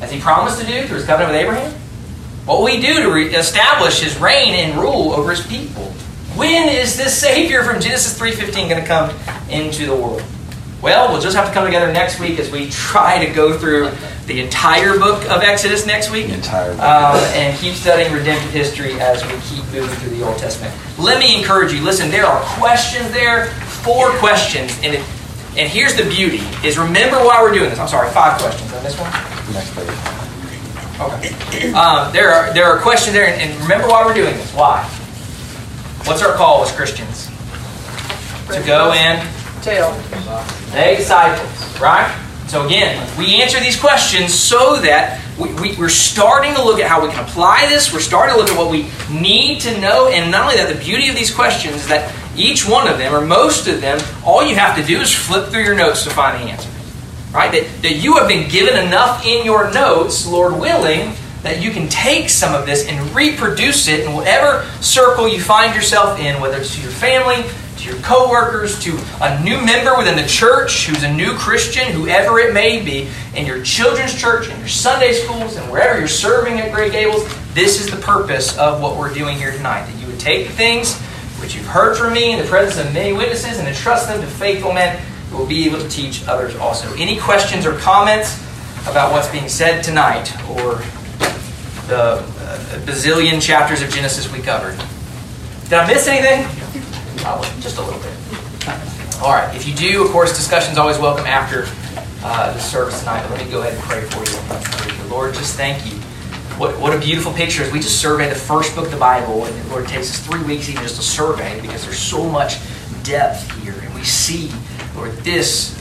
as 0.01 0.11
he 0.11 0.19
promised 0.19 0.59
to 0.61 0.67
do 0.67 0.85
through 0.85 0.97
his 0.97 1.05
covenant 1.05 1.33
with 1.33 1.41
Abraham? 1.41 1.73
What 2.45 2.59
will 2.59 2.67
he 2.67 2.81
do 2.81 3.01
to 3.01 3.11
re- 3.11 3.33
establish 3.35 4.01
his 4.01 4.17
reign 4.19 4.53
and 4.53 4.79
rule 4.79 5.13
over 5.13 5.31
his 5.31 5.45
people? 5.45 5.85
When 6.35 6.69
is 6.69 6.95
this 6.95 7.19
Savior 7.19 7.63
from 7.63 7.81
Genesis 7.81 8.17
3.15 8.17 8.69
going 8.69 8.81
to 8.81 8.87
come 8.87 9.15
into 9.49 9.87
the 9.87 9.95
world? 9.95 10.23
Well, 10.81 11.11
we'll 11.11 11.21
just 11.21 11.35
have 11.35 11.47
to 11.47 11.53
come 11.53 11.65
together 11.65 11.91
next 11.91 12.19
week 12.19 12.39
as 12.39 12.49
we 12.51 12.69
try 12.69 13.25
to 13.25 13.33
go 13.33 13.57
through 13.57 13.91
the 14.29 14.39
entire 14.39 14.97
book 14.97 15.23
of 15.29 15.41
Exodus 15.41 15.85
next 15.85 16.11
week. 16.11 16.29
entire 16.29 16.71
book. 16.71 16.81
Um, 16.81 17.17
and 17.33 17.57
keep 17.57 17.73
studying 17.73 18.13
redemptive 18.13 18.51
history 18.51 18.93
as 19.01 19.25
we 19.25 19.33
keep 19.41 19.65
moving 19.73 19.89
through 19.97 20.15
the 20.15 20.23
Old 20.23 20.37
Testament. 20.37 20.73
Let 20.99 21.19
me 21.19 21.35
encourage 21.37 21.73
you. 21.73 21.81
Listen, 21.83 22.11
there 22.11 22.25
are 22.25 22.39
questions 22.57 23.11
there, 23.11 23.47
four 23.83 24.11
questions, 24.19 24.71
and 24.83 24.93
it, 24.93 25.05
and 25.57 25.67
here's 25.67 25.95
the 25.95 26.03
beauty: 26.03 26.43
is 26.63 26.77
remember 26.77 27.17
why 27.17 27.41
we're 27.41 27.53
doing 27.53 27.71
this. 27.71 27.79
I'm 27.79 27.87
sorry, 27.87 28.09
five 28.11 28.39
questions 28.39 28.71
on 28.71 28.83
this 28.83 28.97
one. 28.99 29.11
Next 29.51 29.75
page. 29.75 29.89
Okay. 31.01 31.73
Um, 31.73 32.13
there 32.13 32.29
are 32.31 32.53
there 32.53 32.65
are 32.65 32.79
questions 32.79 33.13
there, 33.13 33.27
and, 33.27 33.41
and 33.41 33.61
remember 33.63 33.87
why 33.87 34.05
we're 34.05 34.13
doing 34.13 34.35
this. 34.37 34.53
Why? 34.53 34.83
What's 36.05 36.21
our 36.21 36.35
call 36.35 36.63
as 36.63 36.71
Christians? 36.71 37.27
To 38.53 38.61
go 38.65 38.91
and 38.93 39.27
Tell. 39.63 39.91
make 40.73 40.99
disciples, 40.99 41.79
right? 41.81 42.09
So 42.49 42.65
again, 42.65 43.07
we 43.15 43.43
answer 43.43 43.59
these 43.59 43.79
questions 43.79 44.33
so 44.33 44.77
that 44.77 45.21
we, 45.37 45.53
we, 45.61 45.77
we're 45.77 45.87
starting 45.87 46.55
to 46.55 46.63
look 46.63 46.79
at 46.79 46.89
how 46.89 47.05
we 47.05 47.13
can 47.13 47.23
apply 47.23 47.67
this. 47.69 47.93
We're 47.93 47.99
starting 47.99 48.33
to 48.33 48.41
look 48.41 48.49
at 48.49 48.57
what 48.57 48.71
we 48.71 48.89
need 49.15 49.61
to 49.61 49.79
know, 49.79 50.07
and 50.07 50.31
not 50.31 50.45
only 50.45 50.55
that, 50.55 50.73
the 50.73 50.83
beauty 50.83 51.09
of 51.09 51.15
these 51.15 51.31
questions 51.31 51.75
is 51.75 51.87
that 51.89 52.11
each 52.35 52.67
one 52.67 52.87
of 52.87 52.97
them, 52.97 53.13
or 53.13 53.21
most 53.21 53.67
of 53.67 53.81
them, 53.81 53.99
all 54.25 54.43
you 54.43 54.55
have 54.55 54.75
to 54.77 54.83
do 54.83 54.99
is 54.99 55.13
flip 55.13 55.49
through 55.49 55.61
your 55.61 55.75
notes 55.75 56.03
to 56.05 56.09
find 56.09 56.41
the 56.41 56.51
answer. 56.51 56.69
Right? 57.31 57.51
That, 57.51 57.83
that 57.83 57.97
you 57.97 58.15
have 58.15 58.27
been 58.27 58.49
given 58.49 58.83
enough 58.83 59.23
in 59.27 59.45
your 59.45 59.71
notes, 59.71 60.25
Lord 60.25 60.59
willing, 60.59 61.13
that 61.43 61.61
you 61.61 61.69
can 61.69 61.87
take 61.87 62.29
some 62.29 62.59
of 62.59 62.65
this 62.65 62.87
and 62.87 63.15
reproduce 63.15 63.87
it 63.87 63.99
in 63.99 64.13
whatever 64.13 64.67
circle 64.81 65.27
you 65.27 65.39
find 65.39 65.75
yourself 65.75 66.19
in, 66.19 66.41
whether 66.41 66.57
it's 66.57 66.73
to 66.73 66.81
your 66.81 66.89
family, 66.89 67.47
your 67.89 67.99
coworkers, 68.01 68.79
to 68.83 68.97
a 69.21 69.43
new 69.43 69.63
member 69.65 69.97
within 69.97 70.15
the 70.15 70.27
church 70.27 70.85
who's 70.87 71.03
a 71.03 71.11
new 71.11 71.33
Christian, 71.33 71.91
whoever 71.91 72.39
it 72.39 72.53
may 72.53 72.83
be, 72.83 73.09
in 73.35 73.45
your 73.45 73.63
children's 73.63 74.13
church, 74.15 74.49
in 74.49 74.57
your 74.59 74.67
Sunday 74.67 75.13
schools, 75.13 75.55
and 75.55 75.69
wherever 75.71 75.97
you're 75.97 76.07
serving 76.07 76.59
at 76.59 76.73
Great 76.73 76.91
Gables. 76.91 77.27
This 77.53 77.81
is 77.81 77.89
the 77.89 78.01
purpose 78.01 78.57
of 78.57 78.81
what 78.81 78.97
we're 78.97 79.13
doing 79.13 79.37
here 79.37 79.51
tonight. 79.51 79.85
That 79.85 79.99
you 79.99 80.07
would 80.07 80.19
take 80.19 80.47
the 80.47 80.53
things 80.53 80.95
which 81.41 81.55
you've 81.55 81.65
heard 81.65 81.97
from 81.97 82.13
me 82.13 82.33
in 82.33 82.39
the 82.39 82.45
presence 82.45 82.85
of 82.85 82.93
many 82.93 83.13
witnesses 83.13 83.59
and 83.59 83.67
entrust 83.67 84.07
them 84.07 84.21
to 84.21 84.27
faithful 84.27 84.73
men 84.73 85.01
who 85.29 85.37
will 85.37 85.47
be 85.47 85.65
able 85.65 85.79
to 85.79 85.89
teach 85.89 86.27
others 86.27 86.55
also. 86.55 86.93
Any 86.95 87.19
questions 87.19 87.65
or 87.65 87.77
comments 87.77 88.37
about 88.87 89.11
what's 89.11 89.29
being 89.29 89.49
said 89.49 89.83
tonight 89.83 90.31
or 90.49 90.75
the 91.87 92.21
uh, 92.21 92.79
bazillion 92.85 93.41
chapters 93.41 93.81
of 93.81 93.89
Genesis 93.89 94.31
we 94.31 94.39
covered? 94.39 94.77
Did 95.63 95.73
I 95.73 95.87
miss 95.87 96.07
anything? 96.07 96.45
Probably, 97.29 97.61
just 97.61 97.77
a 97.77 97.83
little 97.83 97.99
bit. 97.99 98.11
All 99.21 99.33
right, 99.33 99.55
if 99.55 99.67
you 99.67 99.75
do, 99.75 100.03
of 100.03 100.09
course, 100.09 100.35
discussion's 100.35 100.79
always 100.79 100.97
welcome 100.97 101.27
after 101.27 101.67
uh, 102.23 102.51
the 102.53 102.59
service 102.59 102.97
tonight. 103.01 103.21
But 103.21 103.37
let 103.37 103.45
me 103.45 103.51
go 103.51 103.61
ahead 103.61 103.75
and 103.75 103.83
pray 103.83 104.01
for 104.01 104.25
you. 104.25 105.09
Lord, 105.11 105.35
just 105.35 105.55
thank 105.55 105.85
you 105.85 105.99
what, 106.57 106.79
what 106.79 106.91
a 106.91 106.97
beautiful 106.97 107.31
picture 107.31 107.61
as 107.61 107.71
we 107.71 107.81
just 107.81 108.01
survey 108.01 108.29
the 108.29 108.33
first 108.33 108.75
book 108.75 108.85
of 108.85 108.91
the 108.91 108.97
Bible, 108.97 109.45
and 109.45 109.69
Lord, 109.69 109.85
it 109.85 109.89
takes 109.89 110.09
us 110.09 110.25
three 110.25 110.41
weeks 110.41 110.69
even 110.69 110.81
just 110.81 110.95
to 110.95 111.03
survey 111.03 111.61
because 111.61 111.85
there's 111.85 111.99
so 111.99 112.27
much 112.27 112.57
depth 113.03 113.47
here, 113.61 113.75
and 113.79 113.93
we 113.93 114.03
see, 114.03 114.51
Lord, 114.95 115.11
this 115.17 115.79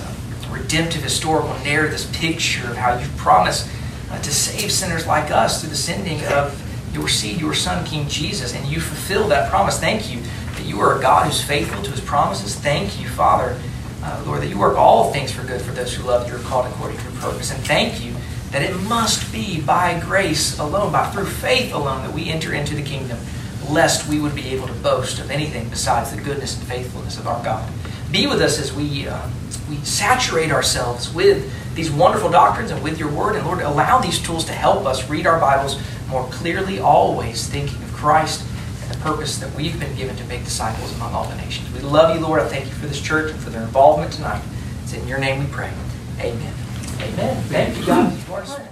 redemptive 0.51 1.03
historical 1.03 1.55
narrative, 1.64 1.92
this 1.92 2.20
picture 2.20 2.68
of 2.68 2.76
how 2.76 2.99
you've 2.99 3.16
promised 3.16 3.70
uh, 4.11 4.20
to 4.20 4.30
save 4.30 4.70
sinners 4.70 5.07
like 5.07 5.30
us 5.30 5.62
through 5.62 5.70
the 5.70 5.76
sending 5.76 6.22
of 6.26 6.62
your 6.92 7.09
seed, 7.09 7.40
your 7.40 7.55
Son, 7.55 7.86
King 7.86 8.07
Jesus, 8.07 8.55
and 8.55 8.66
you 8.66 8.80
fulfill 8.80 9.28
that 9.28 9.49
promise. 9.51 9.80
Thank 9.80 10.12
you 10.12 10.20
you 10.79 10.85
are 10.85 10.97
a 10.97 11.03
God 11.03 11.26
who's 11.26 11.43
faithful 11.43 11.83
to 11.83 11.91
His 11.91 12.01
promises. 12.01 12.55
Thank 12.55 13.01
you, 13.01 13.09
Father, 13.09 13.61
uh, 14.05 14.22
Lord, 14.24 14.43
that 14.43 14.47
you 14.47 14.57
work 14.57 14.76
all 14.79 15.12
things 15.12 15.33
for 15.33 15.45
good 15.45 15.61
for 15.61 15.72
those 15.72 15.93
who 15.93 16.05
love 16.05 16.29
you 16.29 16.37
are 16.37 16.43
called 16.43 16.66
according 16.66 16.99
to 16.99 17.03
your 17.03 17.12
purpose. 17.14 17.51
And 17.53 17.61
thank 17.64 18.05
you 18.05 18.14
that 18.53 18.62
it 18.62 18.74
must 18.83 19.33
be 19.33 19.61
by 19.61 19.99
grace 19.99 20.57
alone, 20.61 20.93
by 20.93 21.11
through 21.11 21.26
faith 21.26 21.74
alone, 21.74 22.03
that 22.03 22.14
we 22.14 22.29
enter 22.29 22.55
into 22.55 22.76
the 22.76 22.83
kingdom, 22.83 23.18
lest 23.68 24.09
we 24.09 24.20
would 24.20 24.37
be 24.37 24.51
able 24.51 24.68
to 24.68 24.72
boast 24.74 25.18
of 25.18 25.33
anything 25.33 25.68
besides 25.68 26.14
the 26.14 26.22
goodness 26.22 26.57
and 26.57 26.64
faithfulness 26.68 27.18
of 27.18 27.26
our 27.26 27.43
God. 27.43 27.68
Be 28.12 28.29
with 28.29 28.41
us 28.41 28.61
as 28.61 28.72
we 28.72 29.09
uh, 29.09 29.29
we 29.68 29.79
saturate 29.79 30.53
ourselves 30.53 31.12
with 31.12 31.53
these 31.74 31.91
wonderful 31.91 32.31
doctrines 32.31 32.70
and 32.70 32.83
with 32.85 33.01
your 33.01 33.11
word. 33.11 33.35
And 33.35 33.45
Lord, 33.45 33.61
allow 33.62 33.99
these 33.99 34.22
tools 34.22 34.45
to 34.45 34.53
help 34.53 34.87
us 34.87 35.11
read 35.11 35.26
our 35.26 35.41
Bibles 35.41 35.83
more 36.09 36.24
clearly, 36.29 36.79
always 36.79 37.49
thinking 37.49 37.83
of 37.83 37.93
Christ 37.93 38.47
purpose 39.01 39.38
that 39.38 39.55
we've 39.55 39.78
been 39.78 39.94
given 39.96 40.16
to 40.16 40.24
make 40.24 40.44
disciples 40.44 40.94
among 40.96 41.14
all 41.14 41.28
the 41.28 41.36
nations. 41.36 41.70
We 41.72 41.80
love 41.80 42.14
you, 42.14 42.20
Lord. 42.20 42.40
I 42.40 42.49
thank 42.49 42.66
you 42.66 42.72
for 42.72 42.86
this 42.86 43.01
church 43.01 43.30
and 43.30 43.40
for 43.40 43.51
their 43.51 43.62
involvement 43.62 44.12
tonight. 44.12 44.42
It's 44.82 44.92
in 44.92 45.07
your 45.07 45.18
name 45.18 45.40
we 45.40 45.46
pray. 45.46 45.72
Amen. 46.20 46.55
Amen. 47.01 47.42
Thank 47.44 47.78
you, 47.78 47.86
God. 47.86 48.68